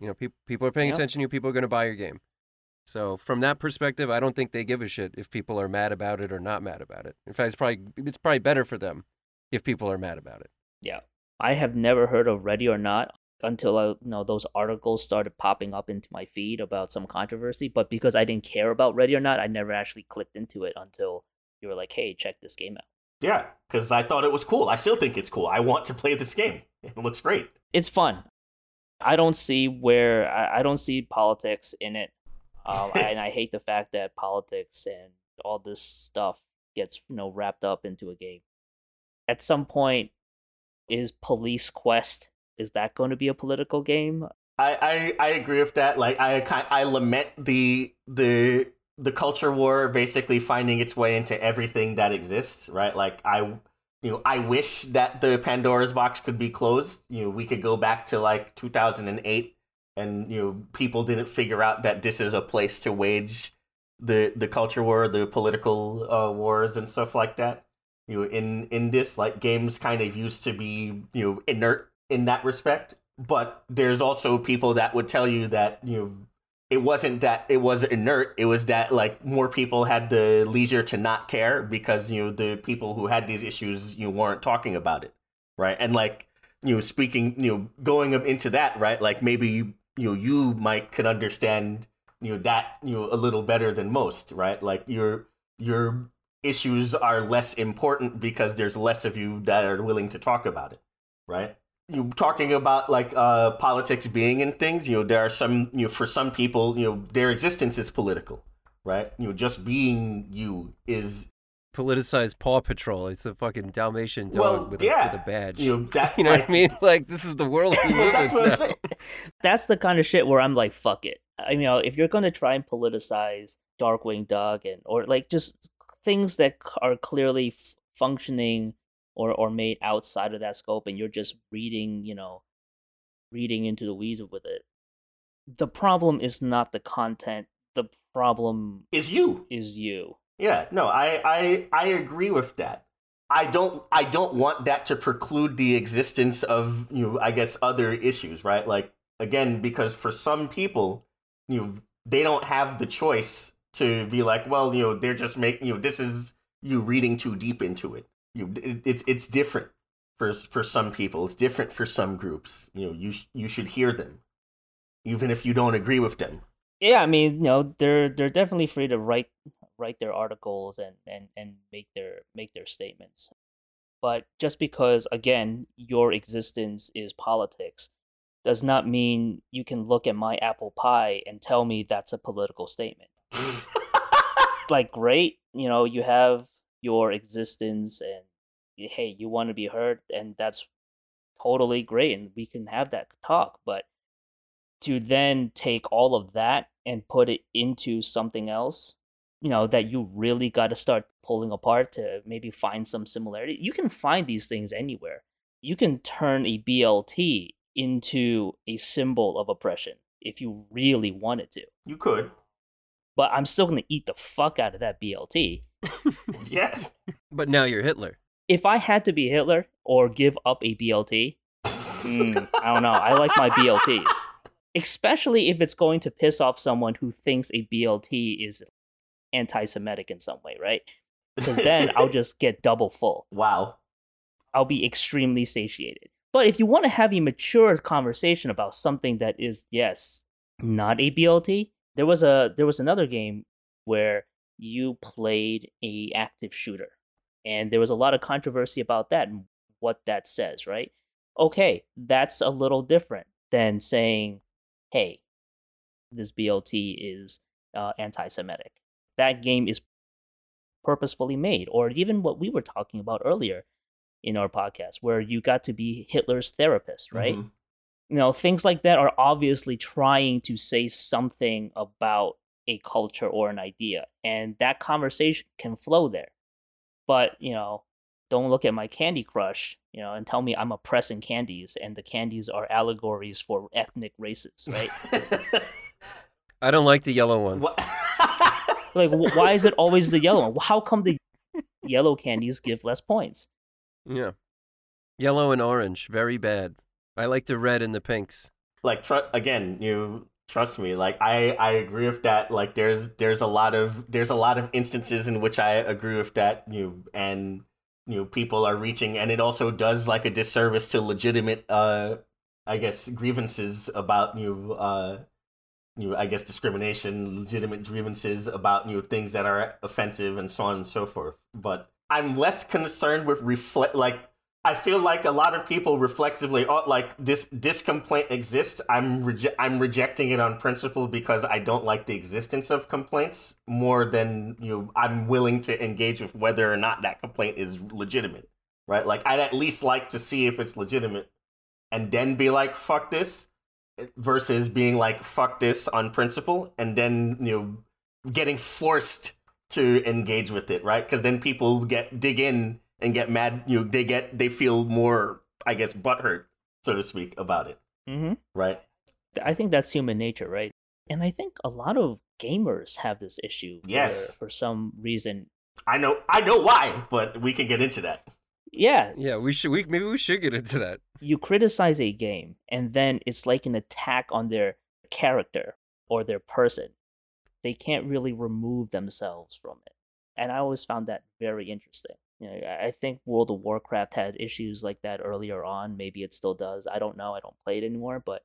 You 0.00 0.06
know, 0.08 0.14
people 0.14 0.34
people 0.46 0.66
are 0.66 0.72
paying 0.72 0.88
Yeah. 0.88 0.94
attention 0.94 1.20
to 1.20 1.22
you. 1.22 1.28
People 1.28 1.48
are 1.50 1.52
going 1.52 1.62
to 1.62 1.68
buy 1.68 1.84
your 1.84 1.94
game. 1.94 2.20
So 2.84 3.16
from 3.16 3.38
that 3.40 3.60
perspective, 3.60 4.10
I 4.10 4.18
don't 4.18 4.34
think 4.34 4.50
they 4.50 4.64
give 4.64 4.82
a 4.82 4.88
shit 4.88 5.14
if 5.16 5.30
people 5.30 5.60
are 5.60 5.68
mad 5.68 5.92
about 5.92 6.20
it 6.20 6.32
or 6.32 6.40
not 6.40 6.64
mad 6.64 6.82
about 6.82 7.06
it. 7.06 7.14
In 7.28 7.32
fact, 7.32 7.46
it's 7.46 7.56
probably 7.56 7.80
it's 7.96 8.18
probably 8.18 8.40
better 8.40 8.64
for 8.64 8.76
them 8.76 9.04
if 9.52 9.62
people 9.62 9.90
are 9.90 9.98
mad 9.98 10.18
about 10.18 10.40
it. 10.40 10.50
Yeah. 10.80 11.00
I 11.38 11.54
have 11.54 11.76
never 11.76 12.08
heard 12.08 12.26
of 12.26 12.44
Ready 12.44 12.68
or 12.68 12.78
Not 12.78 13.14
until 13.44 13.78
I, 13.78 13.86
you 13.88 13.96
know 14.02 14.24
those 14.24 14.46
articles 14.54 15.04
started 15.04 15.38
popping 15.38 15.74
up 15.74 15.88
into 15.88 16.08
my 16.10 16.24
feed 16.24 16.58
about 16.60 16.92
some 16.92 17.06
controversy. 17.06 17.68
But 17.68 17.88
because 17.88 18.16
I 18.16 18.24
didn't 18.24 18.44
care 18.44 18.70
about 18.72 18.96
Ready 18.96 19.14
or 19.14 19.20
Not, 19.20 19.38
I 19.38 19.46
never 19.46 19.70
actually 19.72 20.02
clicked 20.08 20.34
into 20.34 20.64
it 20.64 20.72
until 20.74 21.24
you 21.62 21.68
were 21.68 21.74
like, 21.74 21.92
"Hey, 21.92 22.14
check 22.14 22.40
this 22.40 22.56
game 22.56 22.76
out." 22.76 22.84
Yeah, 23.20 23.46
because 23.68 23.92
I 23.92 24.02
thought 24.02 24.24
it 24.24 24.32
was 24.32 24.44
cool. 24.44 24.68
I 24.68 24.76
still 24.76 24.96
think 24.96 25.16
it's 25.16 25.30
cool. 25.30 25.46
I 25.46 25.60
want 25.60 25.84
to 25.86 25.94
play 25.94 26.14
this 26.14 26.34
game. 26.34 26.62
It 26.82 26.98
looks 26.98 27.20
great. 27.20 27.48
It's 27.72 27.88
fun. 27.88 28.24
I 29.00 29.14
don't 29.14 29.36
see 29.36 29.68
where 29.68 30.28
I, 30.28 30.58
I 30.58 30.62
don't 30.64 30.78
see 30.78 31.00
politics 31.00 31.76
in 31.80 31.94
it, 31.94 32.10
um, 32.66 32.90
and 32.96 33.20
I 33.20 33.30
hate 33.30 33.52
the 33.52 33.60
fact 33.60 33.92
that 33.92 34.16
politics 34.16 34.84
and 34.86 35.12
all 35.44 35.60
this 35.60 35.80
stuff 35.80 36.40
gets 36.74 37.00
you 37.08 37.14
know 37.14 37.30
wrapped 37.30 37.64
up 37.64 37.84
into 37.84 38.10
a 38.10 38.16
game. 38.16 38.40
At 39.28 39.40
some 39.40 39.64
point, 39.64 40.10
is 40.88 41.12
Police 41.12 41.70
Quest 41.70 42.30
is 42.58 42.72
that 42.72 42.94
going 42.94 43.10
to 43.10 43.16
be 43.16 43.28
a 43.28 43.34
political 43.34 43.82
game? 43.82 44.26
I, 44.58 45.14
I 45.18 45.26
I 45.26 45.28
agree 45.30 45.60
with 45.60 45.74
that. 45.74 45.98
Like 45.98 46.20
I 46.20 46.40
I 46.70 46.84
lament 46.84 47.28
the 47.38 47.94
the 48.06 48.70
the 48.98 49.12
culture 49.12 49.50
war 49.50 49.88
basically 49.88 50.38
finding 50.38 50.78
its 50.78 50.96
way 50.96 51.16
into 51.16 51.40
everything 51.42 51.96
that 51.96 52.12
exists. 52.12 52.68
Right. 52.68 52.94
Like 52.94 53.20
I 53.24 53.38
you 54.02 54.10
know 54.10 54.22
I 54.24 54.38
wish 54.38 54.82
that 54.82 55.20
the 55.20 55.38
Pandora's 55.38 55.92
box 55.92 56.20
could 56.20 56.38
be 56.38 56.50
closed. 56.50 57.02
You 57.08 57.24
know 57.24 57.30
we 57.30 57.44
could 57.44 57.62
go 57.62 57.76
back 57.76 58.06
to 58.08 58.18
like 58.18 58.54
2008 58.54 59.56
and 59.96 60.30
you 60.30 60.42
know 60.42 60.66
people 60.72 61.04
didn't 61.04 61.28
figure 61.28 61.62
out 61.62 61.82
that 61.82 62.02
this 62.02 62.20
is 62.20 62.34
a 62.34 62.40
place 62.40 62.80
to 62.80 62.92
wage 62.92 63.54
the 64.00 64.32
the 64.36 64.48
culture 64.48 64.82
war, 64.82 65.08
the 65.08 65.26
political 65.26 66.10
uh, 66.12 66.30
wars 66.30 66.76
and 66.76 66.88
stuff 66.88 67.14
like 67.14 67.36
that. 67.36 67.64
You 68.08 68.18
know 68.18 68.24
in 68.24 68.66
in 68.68 68.90
this 68.90 69.16
like 69.16 69.40
games 69.40 69.78
kind 69.78 70.02
of 70.02 70.16
used 70.16 70.44
to 70.44 70.52
be 70.52 71.02
you 71.12 71.22
know 71.22 71.42
inert 71.46 71.90
in 72.10 72.26
that 72.26 72.44
respect 72.44 72.94
but 73.18 73.64
there's 73.68 74.00
also 74.00 74.38
people 74.38 74.74
that 74.74 74.94
would 74.94 75.08
tell 75.08 75.28
you 75.28 75.48
that 75.48 75.78
you 75.82 75.98
know 75.98 76.12
it 76.72 76.82
wasn't 76.82 77.20
that 77.20 77.44
it 77.48 77.58
was 77.58 77.84
inert 77.84 78.34
it 78.36 78.46
was 78.46 78.66
that 78.66 78.92
like 78.92 79.24
more 79.24 79.48
people 79.48 79.84
had 79.84 80.10
the 80.10 80.44
leisure 80.48 80.82
to 80.82 80.96
not 80.96 81.28
care 81.28 81.62
because 81.62 82.10
you 82.10 82.24
know 82.24 82.30
the 82.30 82.56
people 82.56 82.94
who 82.94 83.06
had 83.06 83.26
these 83.26 83.44
issues 83.44 83.94
you 83.96 84.06
know, 84.06 84.10
weren't 84.10 84.42
talking 84.42 84.74
about 84.74 85.04
it 85.04 85.14
right 85.58 85.76
and 85.78 85.92
like 85.92 86.26
you 86.62 86.74
know 86.74 86.80
speaking 86.80 87.34
you 87.38 87.50
know 87.50 87.68
going 87.82 88.12
into 88.12 88.50
that 88.50 88.78
right 88.78 89.00
like 89.00 89.22
maybe 89.22 89.48
you 89.48 89.74
know 89.98 90.14
you 90.14 90.54
might 90.54 90.90
could 90.92 91.06
understand 91.06 91.86
you 92.22 92.32
know 92.32 92.38
that 92.38 92.78
you 92.82 92.94
know 92.94 93.08
a 93.12 93.16
little 93.16 93.42
better 93.42 93.72
than 93.72 93.90
most, 93.90 94.32
right? 94.32 94.62
Like 94.62 94.84
your 94.86 95.26
your 95.58 96.08
issues 96.42 96.94
are 96.94 97.20
less 97.20 97.54
important 97.54 98.20
because 98.20 98.54
there's 98.54 98.76
less 98.76 99.04
of 99.04 99.16
you 99.16 99.40
that 99.44 99.64
are 99.64 99.82
willing 99.82 100.08
to 100.10 100.18
talk 100.18 100.46
about 100.46 100.72
it, 100.72 100.80
right? 101.26 101.56
You 101.92 102.10
talking 102.16 102.52
about 102.54 102.90
like 102.90 103.12
uh, 103.16 103.52
politics 103.52 104.06
being 104.06 104.40
in 104.40 104.52
things, 104.52 104.88
you 104.88 104.96
know, 104.98 105.02
there 105.04 105.20
are 105.24 105.30
some 105.30 105.70
you 105.74 105.82
know 105.82 105.88
for 105.88 106.06
some 106.06 106.30
people, 106.30 106.78
you 106.78 106.86
know, 106.86 107.02
their 107.12 107.30
existence 107.30 107.78
is 107.78 107.90
political, 107.90 108.42
right? 108.84 109.12
You 109.18 109.26
know, 109.28 109.32
just 109.32 109.64
being 109.64 110.26
you 110.30 110.74
is 110.86 111.28
Politicized 111.74 112.38
Paw 112.38 112.60
Patrol. 112.60 113.06
It's 113.08 113.24
a 113.24 113.34
fucking 113.34 113.70
Dalmatian 113.70 114.28
dog 114.30 114.38
Well, 114.40 114.64
with, 114.66 114.82
a, 114.82 114.86
with 114.86 115.14
a 115.14 115.22
badge. 115.26 115.58
you 115.58 115.76
know 115.76 115.82
that 115.92 116.14
You 116.18 116.24
know 116.24 116.30
like, 116.32 116.40
what 116.42 116.48
I 116.50 116.52
mean? 116.52 116.76
Like 116.82 117.08
this 117.08 117.24
is 117.24 117.36
the 117.36 117.46
world 117.46 117.76
we 117.88 117.94
live 117.94 118.12
that's 118.12 118.30
in 118.32 118.36
what 118.36 118.44
I'm 118.44 118.48
now. 118.50 118.54
saying. 118.56 118.74
That's 119.42 119.66
the 119.66 119.76
kind 119.76 119.98
of 119.98 120.06
shit 120.06 120.26
where 120.26 120.40
I'm 120.40 120.54
like, 120.54 120.72
fuck 120.72 121.04
it. 121.06 121.18
I 121.38 121.50
mean, 121.52 121.60
you 121.62 121.66
know, 121.66 121.78
if 121.78 121.96
you're 121.96 122.08
gonna 122.08 122.30
try 122.30 122.54
and 122.54 122.66
politicize 122.66 123.56
Darkwing 123.80 124.28
Duck 124.28 124.64
and 124.64 124.82
or 124.84 125.06
like 125.06 125.28
just 125.30 125.70
things 126.04 126.36
that 126.36 126.56
are 126.82 126.96
clearly 126.96 127.54
f- 127.58 127.74
functioning 127.94 128.74
or 129.14 129.32
or 129.32 129.50
made 129.50 129.78
outside 129.82 130.34
of 130.34 130.40
that 130.40 130.56
scope, 130.56 130.86
and 130.86 130.98
you're 130.98 131.08
just 131.08 131.36
reading, 131.50 132.04
you 132.04 132.14
know, 132.14 132.42
reading 133.30 133.64
into 133.64 133.84
the 133.84 133.94
weeds 133.94 134.22
with 134.30 134.44
it. 134.44 134.62
The 135.46 135.66
problem 135.66 136.20
is 136.20 136.40
not 136.40 136.72
the 136.72 136.80
content. 136.80 137.48
The 137.74 137.84
problem 138.14 138.84
Is 138.92 139.10
you. 139.10 139.46
is 139.50 139.76
you. 139.76 140.16
Yeah, 140.38 140.66
no, 140.70 140.86
I, 140.86 141.20
I 141.24 141.66
I 141.72 141.86
agree 141.88 142.30
with 142.30 142.56
that. 142.56 142.84
I 143.30 143.46
don't 143.46 143.84
I 143.90 144.04
don't 144.04 144.34
want 144.34 144.66
that 144.66 144.86
to 144.86 144.96
preclude 144.96 145.56
the 145.56 145.74
existence 145.74 146.42
of 146.42 146.86
you 146.90 147.06
know 147.06 147.18
I 147.20 147.30
guess 147.30 147.56
other 147.62 147.92
issues, 147.92 148.44
right? 148.44 148.66
Like 148.66 148.92
again, 149.18 149.60
because 149.60 149.94
for 149.96 150.10
some 150.10 150.48
people, 150.48 151.06
you 151.48 151.60
know, 151.60 151.74
they 152.06 152.22
don't 152.22 152.44
have 152.44 152.78
the 152.78 152.86
choice 152.86 153.52
to 153.74 154.06
be 154.06 154.22
like, 154.22 154.48
well, 154.48 154.74
you 154.74 154.82
know, 154.82 154.98
they're 154.98 155.14
just 155.14 155.38
making 155.38 155.66
you 155.66 155.74
know 155.74 155.80
this 155.80 155.98
is 155.98 156.34
you 156.62 156.80
reading 156.80 157.16
too 157.16 157.36
deep 157.36 157.62
into 157.62 157.94
it. 157.94 158.06
You 158.34 158.52
it, 158.56 158.82
it's 158.84 159.04
it's 159.06 159.26
different 159.26 159.68
for 160.18 160.32
for 160.32 160.62
some 160.62 160.92
people. 160.92 161.24
It's 161.26 161.34
different 161.34 161.72
for 161.72 161.86
some 161.86 162.16
groups. 162.16 162.70
You 162.74 162.86
know, 162.86 162.92
you 162.92 163.12
you 163.34 163.48
should 163.48 163.68
hear 163.68 163.92
them, 163.92 164.20
even 165.04 165.30
if 165.30 165.44
you 165.44 165.54
don't 165.54 165.74
agree 165.74 166.00
with 166.00 166.18
them. 166.18 166.42
Yeah, 166.80 167.02
I 167.02 167.06
mean, 167.06 167.36
you 167.36 167.44
know, 167.44 167.74
they're 167.78 168.08
they're 168.08 168.30
definitely 168.30 168.66
free 168.66 168.88
to 168.88 168.98
write 168.98 169.28
write 169.78 169.98
their 170.00 170.12
articles 170.12 170.78
and 170.78 170.96
and 171.06 171.28
and 171.36 171.54
make 171.72 171.88
their 171.94 172.22
make 172.34 172.54
their 172.54 172.66
statements. 172.66 173.30
But 174.00 174.26
just 174.40 174.58
because 174.58 175.06
again, 175.12 175.66
your 175.76 176.12
existence 176.12 176.90
is 176.94 177.12
politics 177.12 177.90
does 178.44 178.62
not 178.62 178.88
mean 178.88 179.42
you 179.52 179.64
can 179.64 179.84
look 179.84 180.06
at 180.06 180.16
my 180.16 180.36
apple 180.36 180.72
pie 180.76 181.22
and 181.26 181.40
tell 181.40 181.64
me 181.64 181.86
that's 181.88 182.12
a 182.12 182.18
political 182.18 182.66
statement. 182.66 183.10
like 184.70 184.90
great, 184.90 185.38
you 185.54 185.68
know, 185.68 185.84
you 185.84 186.02
have 186.02 186.46
your 186.82 187.12
existence 187.12 188.00
and 188.02 188.24
hey, 188.76 189.14
you 189.18 189.28
want 189.28 189.48
to 189.48 189.54
be 189.54 189.68
heard 189.68 190.00
and 190.10 190.34
that's 190.36 190.66
totally 191.42 191.82
great 191.82 192.18
and 192.18 192.30
we 192.36 192.46
can 192.46 192.66
have 192.66 192.90
that 192.90 193.06
talk, 193.26 193.58
but 193.64 193.84
to 194.82 195.00
then 195.00 195.52
take 195.54 195.90
all 195.90 196.14
of 196.14 196.32
that 196.32 196.68
and 196.84 197.06
put 197.08 197.28
it 197.28 197.42
into 197.54 198.02
something 198.02 198.50
else, 198.50 198.96
you 199.40 199.48
know, 199.48 199.66
that 199.66 199.90
you 199.90 200.10
really 200.12 200.50
got 200.50 200.68
to 200.68 200.76
start 200.76 201.04
pulling 201.24 201.52
apart 201.52 201.92
to 201.92 202.20
maybe 202.26 202.50
find 202.50 202.86
some 202.86 203.06
similarity. 203.06 203.56
You 203.60 203.72
can 203.72 203.88
find 203.88 204.26
these 204.26 204.48
things 204.48 204.72
anywhere. 204.72 205.22
You 205.60 205.76
can 205.76 206.00
turn 206.00 206.44
a 206.46 206.58
BLT 206.58 207.50
into 207.76 208.52
a 208.66 208.76
symbol 208.76 209.38
of 209.38 209.48
oppression 209.48 209.94
if 210.20 210.40
you 210.40 210.64
really 210.70 211.12
wanted 211.12 211.50
to. 211.52 211.62
you 211.86 211.96
could, 211.96 212.30
But 213.16 213.30
I'm 213.32 213.46
still 213.46 213.66
going 213.66 213.82
to 213.82 213.92
eat 213.92 214.06
the 214.06 214.14
fuck 214.16 214.58
out 214.58 214.74
of 214.74 214.80
that 214.80 215.00
BLT. 215.00 215.62
yes. 216.46 216.92
But 217.30 217.48
now 217.48 217.64
you're 217.64 217.82
Hitler. 217.82 218.18
If 218.48 218.66
I 218.66 218.76
had 218.76 219.04
to 219.06 219.12
be 219.12 219.28
Hitler 219.28 219.66
or 219.84 220.08
give 220.08 220.36
up 220.44 220.58
a 220.62 220.74
BLT, 220.74 221.36
mm, 221.64 222.48
I 222.60 222.74
don't 222.74 222.82
know. 222.82 222.90
I 222.90 223.12
like 223.14 223.30
my 223.36 223.50
BLTs. 223.50 224.10
Especially 224.74 225.50
if 225.50 225.60
it's 225.60 225.74
going 225.74 226.00
to 226.00 226.10
piss 226.10 226.40
off 226.40 226.58
someone 226.58 226.94
who 226.94 227.10
thinks 227.12 227.50
a 227.52 227.68
BLT 227.72 228.46
is 228.46 228.62
anti 229.32 229.64
Semitic 229.64 230.10
in 230.10 230.20
some 230.20 230.38
way, 230.44 230.56
right? 230.60 230.82
Because 231.36 231.56
then 231.56 231.90
I'll 231.96 232.08
just 232.12 232.38
get 232.38 232.62
double 232.62 232.90
full. 232.90 233.26
wow. 233.30 233.76
I'll 234.54 234.66
be 234.66 234.84
extremely 234.84 235.46
satiated. 235.46 236.10
But 236.30 236.46
if 236.46 236.58
you 236.58 236.66
want 236.66 236.84
to 236.84 236.90
have 236.90 237.12
a 237.12 237.20
mature 237.20 237.74
conversation 237.78 238.50
about 238.50 238.74
something 238.74 239.16
that 239.18 239.36
is, 239.38 239.64
yes, 239.70 240.24
not 240.60 241.00
a 241.00 241.10
BLT, 241.10 241.70
there 241.96 242.06
was 242.06 242.22
a 242.22 242.52
there 242.56 242.66
was 242.66 242.80
another 242.80 243.06
game 243.06 243.44
where 243.84 244.24
you 244.62 244.96
played 245.02 245.70
a 245.82 246.12
active 246.14 246.54
shooter. 246.54 246.90
And 247.44 247.70
there 247.70 247.80
was 247.80 247.90
a 247.90 247.96
lot 247.96 248.14
of 248.14 248.20
controversy 248.20 248.80
about 248.80 249.10
that 249.10 249.28
and 249.28 249.44
what 249.80 250.00
that 250.06 250.28
says, 250.28 250.66
right? 250.66 250.92
Okay, 251.38 251.84
that's 251.96 252.40
a 252.40 252.48
little 252.48 252.82
different 252.82 253.26
than 253.50 253.80
saying, 253.80 254.40
hey, 254.92 255.20
this 256.12 256.30
BLT 256.30 256.96
is 256.98 257.40
uh, 257.74 257.92
anti 257.98 258.28
Semitic. 258.28 258.72
That 259.18 259.42
game 259.42 259.66
is 259.66 259.80
purposefully 260.84 261.36
made, 261.36 261.68
or 261.70 261.90
even 261.90 262.22
what 262.22 262.38
we 262.38 262.50
were 262.50 262.62
talking 262.62 263.00
about 263.00 263.22
earlier 263.24 263.64
in 264.22 264.36
our 264.36 264.48
podcast, 264.48 264.98
where 265.00 265.20
you 265.20 265.40
got 265.40 265.64
to 265.64 265.72
be 265.72 266.06
Hitler's 266.08 266.52
therapist, 266.52 267.12
right? 267.12 267.34
Mhm. 267.36 267.50
You 268.08 268.16
know, 268.16 268.32
things 268.32 268.64
like 268.64 268.82
that 268.82 268.98
are 268.98 269.12
obviously 269.18 269.76
trying 269.76 270.40
to 270.42 270.56
say 270.56 270.86
something 270.86 271.72
about 271.74 272.36
a 272.68 272.78
culture 272.78 273.26
or 273.26 273.50
an 273.50 273.58
idea, 273.58 274.06
and 274.24 274.56
that 274.60 274.78
conversation 274.80 275.46
can 275.58 275.76
flow 275.76 276.08
there. 276.08 276.28
But, 277.06 277.32
you 277.40 277.52
know, 277.52 277.84
don't 278.30 278.48
look 278.50 278.64
at 278.64 278.72
my 278.74 278.86
Candy 278.86 279.24
Crush, 279.24 279.76
you 279.92 280.00
know, 280.00 280.14
and 280.14 280.26
tell 280.26 280.40
me 280.40 280.54
I'm 280.56 280.72
oppressing 280.72 281.20
candies 281.20 281.76
and 281.82 281.96
the 281.96 282.02
candies 282.02 282.48
are 282.48 282.66
allegories 282.70 283.40
for 283.40 283.68
ethnic 283.74 284.12
races, 284.18 284.66
right? 284.68 284.90
I 286.62 286.70
don't 286.70 286.84
like 286.86 287.02
the 287.02 287.12
yellow 287.12 287.42
ones. 287.42 287.64
Like, 288.94 289.10
wh- 289.10 289.34
why 289.34 289.52
is 289.52 289.64
it 289.64 289.72
always 289.78 290.10
the 290.10 290.20
yellow 290.20 290.50
one? 290.50 290.56
How 290.60 290.78
come 290.78 291.02
the 291.02 291.16
yellow 291.82 292.14
candies 292.14 292.60
give 292.60 292.84
less 292.84 293.00
points? 293.00 293.48
Yeah. 294.06 294.32
Yellow 295.18 295.50
and 295.50 295.62
orange, 295.62 296.08
very 296.08 296.36
bad. 296.36 296.74
I 297.16 297.24
like 297.24 297.46
the 297.46 297.56
red 297.56 297.80
and 297.80 297.94
the 297.94 298.02
pinks. 298.02 298.50
like 298.82 299.02
tr- 299.02 299.28
again 299.32 299.78
you 299.80 300.28
trust 300.52 300.78
me 300.78 300.94
like 300.94 301.16
i 301.22 301.52
i 301.52 301.70
agree 301.70 302.06
with 302.06 302.24
that 302.24 302.50
like 302.50 302.74
there's 302.74 303.08
there's 303.16 303.40
a 303.40 303.46
lot 303.46 303.74
of 303.74 304.10
there's 304.12 304.28
a 304.28 304.34
lot 304.34 304.58
of 304.58 304.68
instances 304.74 305.26
in 305.26 305.40
which 305.40 305.58
i 305.58 305.70
agree 305.70 306.14
with 306.14 306.34
that 306.34 306.62
you 306.70 306.82
know, 306.84 306.94
and 307.14 307.62
you 308.06 308.16
know 308.16 308.26
people 308.26 308.66
are 308.66 308.76
reaching 308.76 309.16
and 309.16 309.30
it 309.30 309.40
also 309.40 309.70
does 309.70 310.06
like 310.06 310.26
a 310.26 310.30
disservice 310.30 310.90
to 310.90 311.00
legitimate 311.00 311.64
uh 311.70 312.16
i 312.66 312.76
guess 312.76 313.08
grievances 313.08 313.88
about 313.94 314.36
you 314.36 314.54
know, 314.54 314.72
uh 314.74 315.18
you 315.96 316.08
know, 316.08 316.16
I 316.16 316.26
guess 316.26 316.42
discrimination, 316.42 317.40
legitimate 317.40 317.84
grievances 317.84 318.46
about 318.46 318.88
you 318.88 318.96
know 318.96 319.02
things 319.02 319.32
that 319.32 319.44
are 319.44 319.74
offensive 319.82 320.38
and 320.38 320.50
so 320.50 320.64
on 320.64 320.76
and 320.76 320.86
so 320.86 321.04
forth. 321.04 321.34
But 321.54 321.90
I'm 322.08 322.36
less 322.36 322.64
concerned 322.64 323.26
with 323.26 323.42
reflect 323.42 323.94
like 323.94 324.20
I 324.64 324.74
feel 324.74 325.00
like 325.00 325.24
a 325.24 325.30
lot 325.30 325.54
of 325.54 325.66
people 325.66 325.98
reflexively 325.98 326.66
oh, 326.66 326.84
like 326.86 327.16
this 327.18 327.48
this 327.50 327.82
complaint 327.82 328.28
exists. 328.30 328.80
I'm 328.88 329.36
I'm 329.58 329.78
rejecting 329.80 330.30
it 330.30 330.38
on 330.38 330.56
principle 330.58 331.08
because 331.08 331.44
I 331.44 331.58
don't 331.58 331.84
like 331.84 332.06
the 332.06 332.14
existence 332.14 332.70
of 332.70 332.88
complaints 332.88 333.56
more 333.66 334.04
than 334.04 334.56
you 334.60 334.70
know 334.70 334.92
I'm 334.94 335.26
willing 335.26 335.60
to 335.62 335.84
engage 335.84 336.20
with 336.20 336.34
whether 336.36 336.72
or 336.72 336.76
not 336.76 337.02
that 337.02 337.20
complaint 337.20 337.58
is 337.58 337.80
legitimate. 337.80 338.48
Right? 338.86 339.06
Like 339.06 339.22
I'd 339.26 339.40
at 339.40 339.52
least 339.52 339.82
like 339.82 340.10
to 340.10 340.18
see 340.18 340.46
if 340.46 340.60
it's 340.60 340.76
legitimate 340.76 341.28
and 341.90 342.12
then 342.12 342.36
be 342.36 342.50
like 342.50 342.76
fuck 342.76 343.10
this 343.10 343.48
versus 344.16 344.68
being 344.68 344.96
like 344.96 345.22
fuck 345.24 345.60
this 345.60 345.88
on 345.88 346.10
principle 346.10 346.72
and 346.78 346.96
then 346.96 347.36
you 347.40 347.52
know 347.52 348.30
getting 348.32 348.56
forced 348.56 349.34
to 349.70 350.02
engage 350.08 350.50
with 350.50 350.70
it 350.70 350.82
right 350.84 351.04
because 351.04 351.22
then 351.22 351.40
people 351.40 351.84
get 351.84 352.18
dig 352.18 352.40
in 352.40 352.80
and 353.02 353.14
get 353.14 353.30
mad 353.30 353.62
you 353.66 353.78
know 353.80 353.84
they 353.84 354.04
get 354.04 354.36
they 354.38 354.48
feel 354.48 354.84
more 354.84 355.42
i 355.66 355.74
guess 355.74 355.92
butthurt 355.92 356.44
so 356.84 356.94
to 356.94 357.02
speak 357.02 357.34
about 357.38 357.68
it 357.68 357.78
Mm-hmm. 358.08 358.34
right 358.54 358.80
I 359.42 359.54
think 359.54 359.70
that's 359.70 359.92
human 359.92 360.18
nature, 360.18 360.46
right? 360.46 360.72
And 361.08 361.22
I 361.22 361.30
think 361.30 361.56
a 361.64 361.70
lot 361.70 361.96
of 361.96 362.18
gamers 362.38 362.96
have 362.98 363.18
this 363.18 363.38
issue. 363.42 363.80
where 363.84 363.90
Yes. 363.90 364.34
For 364.34 364.50
some 364.50 364.92
reason. 365.00 365.46
i 365.86 365.96
know 365.98 366.18
i 366.28 366.40
know 366.40 366.60
why 366.60 367.04
but 367.10 367.40
we 367.40 367.52
can 367.52 367.66
get 367.66 367.80
into 367.80 368.00
that 368.02 368.28
Yeah, 368.72 369.12
Yeah, 369.16 369.36
we 369.36 369.52
should. 369.52 369.70
We 369.70 369.84
maybe 369.84 370.04
we 370.04 370.18
should 370.18 370.40
get 370.42 370.52
into 370.54 370.78
that. 370.80 371.00
you 371.20 371.38
criticize 371.38 372.00
a 372.00 372.10
game, 372.12 372.56
and 372.68 372.92
then 372.92 373.20
it's 373.26 373.46
like 373.46 373.64
an 373.66 373.74
attack 373.74 374.26
on 374.32 374.48
their 374.48 374.76
character 375.10 375.76
or 376.08 376.24
their 376.24 376.40
person. 376.40 376.88
They 377.62 377.74
can't 377.74 378.06
really 378.06 378.32
remove 378.32 378.90
themselves 378.90 379.54
from 379.62 379.78
it. 379.86 379.92
And 380.36 380.50
I 380.50 380.58
always 380.58 380.84
found 380.84 381.06
that 381.06 381.22
very 381.38 381.70
interesting. 381.70 382.16
You 382.42 382.48
know, 382.48 382.54
I 382.66 382.86
I 382.86 382.90
think 382.90 383.20
World 383.24 383.50
of 383.50 383.60
Warcraft 383.60 384.14
had 384.14 384.36
issues 384.40 384.82
like 384.82 385.00
that 385.02 385.20
earlier 385.22 385.64
on. 385.64 385.96
Maybe 385.96 386.24
it 386.24 386.34
still 386.34 386.54
does. 386.54 386.86
I 386.92 386.98
don't 386.98 387.16
know. 387.16 387.34
I 387.34 387.40
don't 387.40 387.54
play 387.64 387.78
it 387.78 387.84
anymore. 387.84 388.20
But 388.24 388.42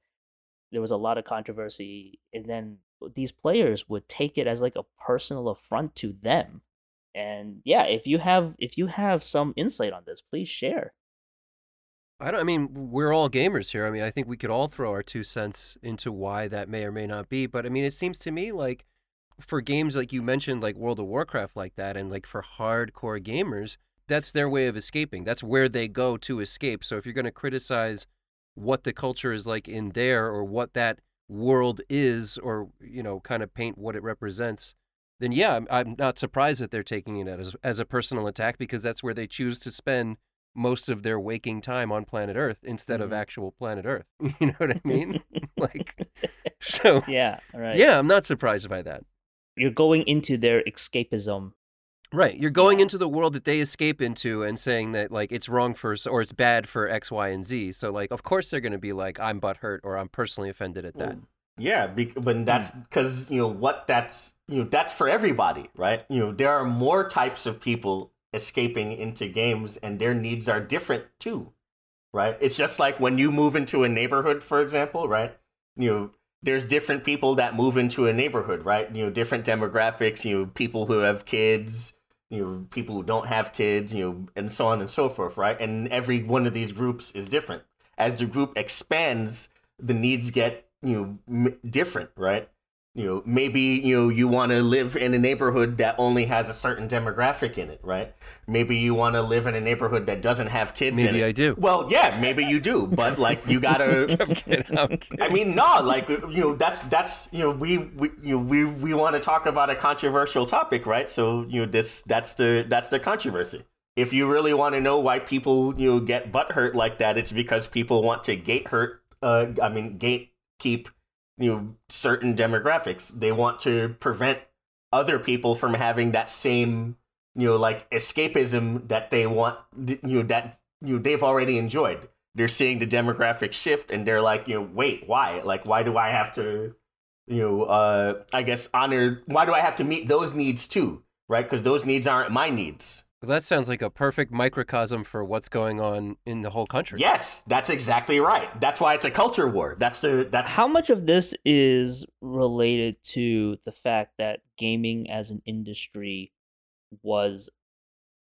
there 0.71 0.81
was 0.81 0.91
a 0.91 0.97
lot 0.97 1.17
of 1.17 1.25
controversy, 1.25 2.19
and 2.33 2.45
then 2.45 2.77
these 3.15 3.31
players 3.31 3.89
would 3.89 4.07
take 4.07 4.37
it 4.37 4.47
as 4.47 4.61
like 4.61 4.75
a 4.75 4.85
personal 5.03 5.49
affront 5.49 5.95
to 5.95 6.15
them. 6.21 6.61
And 7.15 7.61
yeah, 7.65 7.85
if 7.85 8.05
you 8.05 8.19
have 8.19 8.53
if 8.59 8.77
you 8.77 8.87
have 8.87 9.23
some 9.23 9.53
insight 9.55 9.93
on 9.93 10.03
this, 10.05 10.21
please 10.21 10.47
share. 10.47 10.93
I 12.19 12.29
don't. 12.29 12.39
I 12.39 12.43
mean, 12.43 12.91
we're 12.91 13.13
all 13.13 13.29
gamers 13.29 13.71
here. 13.71 13.87
I 13.87 13.91
mean, 13.91 14.03
I 14.03 14.11
think 14.11 14.27
we 14.27 14.37
could 14.37 14.51
all 14.51 14.67
throw 14.67 14.91
our 14.91 15.03
two 15.03 15.23
cents 15.23 15.77
into 15.81 16.11
why 16.11 16.47
that 16.47 16.69
may 16.69 16.83
or 16.83 16.91
may 16.91 17.07
not 17.07 17.29
be. 17.29 17.47
But 17.47 17.65
I 17.65 17.69
mean, 17.69 17.83
it 17.83 17.93
seems 17.93 18.19
to 18.19 18.31
me 18.31 18.51
like 18.51 18.85
for 19.39 19.61
games 19.61 19.95
like 19.95 20.13
you 20.13 20.21
mentioned, 20.21 20.61
like 20.61 20.75
World 20.75 20.99
of 20.99 21.05
Warcraft, 21.05 21.55
like 21.55 21.75
that, 21.75 21.97
and 21.97 22.11
like 22.11 22.27
for 22.27 22.43
hardcore 22.43 23.21
gamers, 23.23 23.77
that's 24.07 24.31
their 24.31 24.49
way 24.49 24.67
of 24.67 24.77
escaping. 24.77 25.23
That's 25.23 25.43
where 25.43 25.67
they 25.69 25.87
go 25.87 26.17
to 26.17 26.39
escape. 26.39 26.83
So 26.83 26.97
if 26.97 27.05
you're 27.05 27.13
going 27.13 27.25
to 27.25 27.31
criticize 27.31 28.07
what 28.55 28.83
the 28.83 28.93
culture 28.93 29.31
is 29.33 29.45
like 29.45 29.67
in 29.67 29.89
there, 29.91 30.27
or 30.27 30.43
what 30.43 30.73
that 30.73 30.99
world 31.29 31.81
is, 31.89 32.37
or 32.37 32.69
you 32.81 33.03
know, 33.03 33.19
kind 33.19 33.43
of 33.43 33.53
paint 33.53 33.77
what 33.77 33.95
it 33.95 34.03
represents, 34.03 34.73
then 35.19 35.31
yeah, 35.31 35.55
I'm, 35.55 35.67
I'm 35.69 35.95
not 35.97 36.17
surprised 36.17 36.61
that 36.61 36.71
they're 36.71 36.83
taking 36.83 37.17
it 37.17 37.27
as 37.27 37.55
as 37.63 37.79
a 37.79 37.85
personal 37.85 38.27
attack 38.27 38.57
because 38.57 38.81
that's 38.83 39.03
where 39.03 39.13
they 39.13 39.27
choose 39.27 39.59
to 39.59 39.71
spend 39.71 40.17
most 40.55 40.89
of 40.89 41.03
their 41.03 41.19
waking 41.19 41.61
time 41.61 41.91
on 41.91 42.03
planet 42.03 42.35
Earth 42.35 42.57
instead 42.63 42.99
of 42.99 43.11
Mhm. 43.11 43.15
actual 43.17 43.51
planet 43.51 43.85
Earth. 43.85 44.05
You 44.39 44.47
know 44.47 44.53
what 44.57 44.71
I 44.71 44.81
mean? 44.83 45.21
like, 45.57 45.95
so 46.59 47.03
yeah, 47.07 47.39
right. 47.53 47.77
yeah, 47.77 47.99
I'm 47.99 48.07
not 48.07 48.25
surprised 48.25 48.67
by 48.69 48.81
that. 48.83 49.03
you're 49.55 49.69
going 49.71 50.03
into 50.07 50.37
their 50.37 50.63
escapism. 50.63 51.51
Right, 52.13 52.39
you're 52.39 52.51
going 52.51 52.79
into 52.79 52.97
the 52.97 53.09
world 53.09 53.33
that 53.33 53.43
they 53.43 53.59
escape 53.59 54.01
into 54.01 54.41
and 54.41 54.57
saying 54.57 54.93
that 54.93 55.11
like 55.11 55.31
it's 55.31 55.49
wrong 55.49 55.73
for 55.73 55.95
or 56.09 56.21
it's 56.21 56.31
bad 56.31 56.67
for 56.67 56.87
X, 56.87 57.11
Y, 57.11 57.27
and 57.29 57.45
Z. 57.45 57.73
So 57.73 57.91
like, 57.91 58.11
of 58.11 58.23
course 58.23 58.49
they're 58.49 58.61
going 58.61 58.71
to 58.71 58.77
be 58.77 58.93
like, 58.93 59.19
I'm 59.19 59.41
butthurt 59.41 59.79
or 59.83 59.97
I'm 59.97 60.07
personally 60.07 60.49
offended 60.49 60.85
at 60.85 60.97
that. 60.97 61.17
Yeah, 61.57 61.87
bec- 61.87 62.13
but 62.15 62.35
hmm. 62.35 62.43
that's 62.43 62.71
because 62.71 63.29
you 63.31 63.41
know 63.41 63.47
what 63.47 63.87
that's 63.87 64.33
you 64.47 64.59
know 64.59 64.69
that's 64.69 64.93
for 64.93 65.09
everybody, 65.09 65.69
right? 65.75 66.05
You 66.09 66.19
know 66.19 66.31
there 66.31 66.51
are 66.51 66.65
more 66.65 67.09
types 67.09 67.45
of 67.45 67.59
people 67.59 68.11
escaping 68.33 68.91
into 68.91 69.27
games, 69.27 69.77
and 69.77 69.99
their 69.99 70.13
needs 70.13 70.47
are 70.47 70.59
different 70.59 71.05
too, 71.19 71.51
right? 72.13 72.37
It's 72.39 72.57
just 72.57 72.79
like 72.79 72.99
when 72.99 73.17
you 73.17 73.31
move 73.31 73.55
into 73.55 73.83
a 73.83 73.89
neighborhood, 73.89 74.43
for 74.43 74.61
example, 74.61 75.07
right? 75.07 75.35
You 75.75 75.89
know 75.89 76.09
there's 76.43 76.65
different 76.65 77.03
people 77.03 77.33
that 77.35 77.55
move 77.55 77.75
into 77.75 78.05
a 78.05 78.13
neighborhood, 78.13 78.63
right? 78.63 78.93
You 78.95 79.05
know 79.05 79.09
different 79.09 79.43
demographics, 79.43 80.23
you 80.23 80.37
know 80.37 80.45
people 80.45 80.85
who 80.85 80.99
have 80.99 81.25
kids, 81.25 81.93
you 82.29 82.43
know 82.43 82.67
people 82.71 82.95
who 82.95 83.03
don't 83.03 83.27
have 83.27 83.53
kids, 83.53 83.93
you 83.93 84.05
know, 84.05 84.25
and 84.35 84.51
so 84.51 84.67
on 84.67 84.79
and 84.79 84.89
so 84.89 85.09
forth, 85.09 85.37
right? 85.37 85.59
And 85.59 85.87
every 85.89 86.23
one 86.23 86.45
of 86.45 86.53
these 86.53 86.71
groups 86.71 87.11
is 87.11 87.27
different. 87.27 87.63
As 87.97 88.15
the 88.15 88.25
group 88.25 88.57
expands, 88.57 89.49
the 89.79 89.93
needs 89.93 90.29
get 90.29 90.67
you 90.81 91.19
know 91.27 91.45
m- 91.47 91.59
different 91.67 92.09
right 92.15 92.49
you 92.97 93.05
know 93.05 93.23
maybe 93.25 93.61
you 93.61 93.95
know 93.95 94.09
you 94.09 94.27
want 94.27 94.51
to 94.51 94.61
live 94.61 94.97
in 94.97 95.13
a 95.13 95.19
neighborhood 95.19 95.77
that 95.77 95.95
only 95.97 96.25
has 96.25 96.49
a 96.49 96.53
certain 96.53 96.89
demographic 96.89 97.57
in 97.57 97.69
it 97.69 97.79
right 97.83 98.13
maybe 98.47 98.75
you 98.75 98.93
want 98.95 99.15
to 99.15 99.21
live 99.21 99.45
in 99.45 99.53
a 99.55 99.61
neighborhood 99.61 100.07
that 100.07 100.21
doesn't 100.21 100.47
have 100.47 100.73
kids 100.73 100.97
in 100.99 101.05
Maybe 101.05 101.21
it 101.21 101.27
I 101.27 101.31
do. 101.31 101.55
well 101.59 101.87
yeah 101.91 102.17
maybe 102.19 102.43
you 102.43 102.59
do 102.59 102.87
but 102.87 103.19
like 103.19 103.45
you 103.47 103.59
gotta 103.59 104.17
I'm 104.19 104.33
kidding. 104.33 104.77
I'm 104.77 104.87
kidding. 104.97 105.21
I 105.21 105.29
mean, 105.29 105.55
no, 105.55 105.81
like 105.81 106.09
you 106.09 106.41
know, 106.41 106.55
that's 106.55 106.81
that's 106.81 107.29
you 107.31 107.39
know, 107.39 107.51
we, 107.51 107.77
we 107.77 108.09
you 108.21 108.37
know, 108.37 108.43
we 108.43 108.65
we 108.65 108.93
want 108.93 109.15
to 109.15 109.19
talk 109.19 109.45
about 109.45 109.69
a 109.69 109.75
controversial 109.75 110.45
topic, 110.45 110.85
right? 110.85 111.09
So 111.09 111.45
you 111.47 111.61
know, 111.61 111.65
this 111.71 112.01
that's 112.03 112.33
the 112.33 112.65
that's 112.67 112.89
the 112.89 112.99
controversy. 112.99 113.63
If 113.95 114.13
you 114.13 114.31
really 114.31 114.53
want 114.53 114.75
to 114.75 114.81
know 114.81 114.99
why 114.99 115.19
people 115.19 115.77
you 115.79 115.91
know 115.91 115.99
get 115.99 116.31
butthurt 116.31 116.73
like 116.73 116.97
that, 116.99 117.17
it's 117.17 117.31
because 117.31 117.67
people 117.67 118.01
want 118.01 118.23
to 118.25 118.35
gate 118.35 118.69
hurt. 118.69 119.01
Uh, 119.21 119.47
I 119.61 119.69
mean, 119.69 119.97
gate 119.97 120.31
keep 120.59 120.89
you 121.37 121.51
know 121.51 121.75
certain 121.89 122.35
demographics. 122.35 123.07
They 123.17 123.31
want 123.31 123.59
to 123.61 123.95
prevent 123.99 124.39
other 124.91 125.19
people 125.19 125.55
from 125.55 125.73
having 125.73 126.11
that 126.11 126.29
same 126.29 126.95
you 127.35 127.47
know 127.47 127.55
like 127.57 127.89
escapism 127.91 128.87
that 128.87 129.11
they 129.11 129.27
want 129.27 129.57
you 129.85 129.99
know 130.03 130.23
that 130.23 130.59
you 130.81 130.95
know 130.95 131.01
they've 131.01 131.23
already 131.23 131.57
enjoyed 131.57 132.07
they're 132.37 132.47
seeing 132.47 132.77
the 132.77 132.85
demographic 132.85 133.51
shift 133.51 133.89
and 133.89 134.05
they're 134.05 134.21
like, 134.21 134.47
you 134.47 134.53
know, 134.53 134.69
wait, 134.71 135.05
why? 135.07 135.41
Like, 135.41 135.67
why 135.67 135.81
do 135.81 135.97
I 135.97 136.09
have 136.09 136.33
to, 136.35 136.75
you 137.25 137.41
know, 137.41 137.63
uh, 137.63 138.21
I 138.31 138.43
guess 138.43 138.69
honor, 138.75 139.23
why 139.25 139.45
do 139.45 139.53
I 139.53 139.59
have 139.59 139.75
to 139.77 139.83
meet 139.83 140.07
those 140.07 140.35
needs 140.35 140.67
too? 140.67 141.01
Right? 141.27 141.43
Because 141.43 141.63
those 141.63 141.83
needs 141.83 142.05
aren't 142.05 142.31
my 142.31 142.51
needs. 142.51 143.03
Well, 143.21 143.29
that 143.29 143.43
sounds 143.43 143.67
like 143.67 143.81
a 143.81 143.89
perfect 143.89 144.31
microcosm 144.31 145.03
for 145.03 145.23
what's 145.23 145.49
going 145.49 145.81
on 145.81 146.17
in 146.25 146.41
the 146.41 146.51
whole 146.51 146.67
country. 146.67 146.99
Yes, 146.99 147.43
that's 147.47 147.69
exactly 147.69 148.19
right. 148.19 148.47
That's 148.61 148.79
why 148.79 148.93
it's 148.93 149.05
a 149.05 149.11
culture 149.11 149.47
war. 149.47 149.75
That's 149.79 150.01
the, 150.01 150.27
that's 150.29 150.51
How 150.51 150.67
much 150.67 150.91
of 150.91 151.07
this 151.07 151.33
is 151.43 152.05
related 152.21 153.03
to 153.05 153.57
the 153.65 153.71
fact 153.71 154.13
that 154.19 154.41
gaming 154.55 155.09
as 155.09 155.31
an 155.31 155.41
industry 155.47 156.31
was 157.01 157.49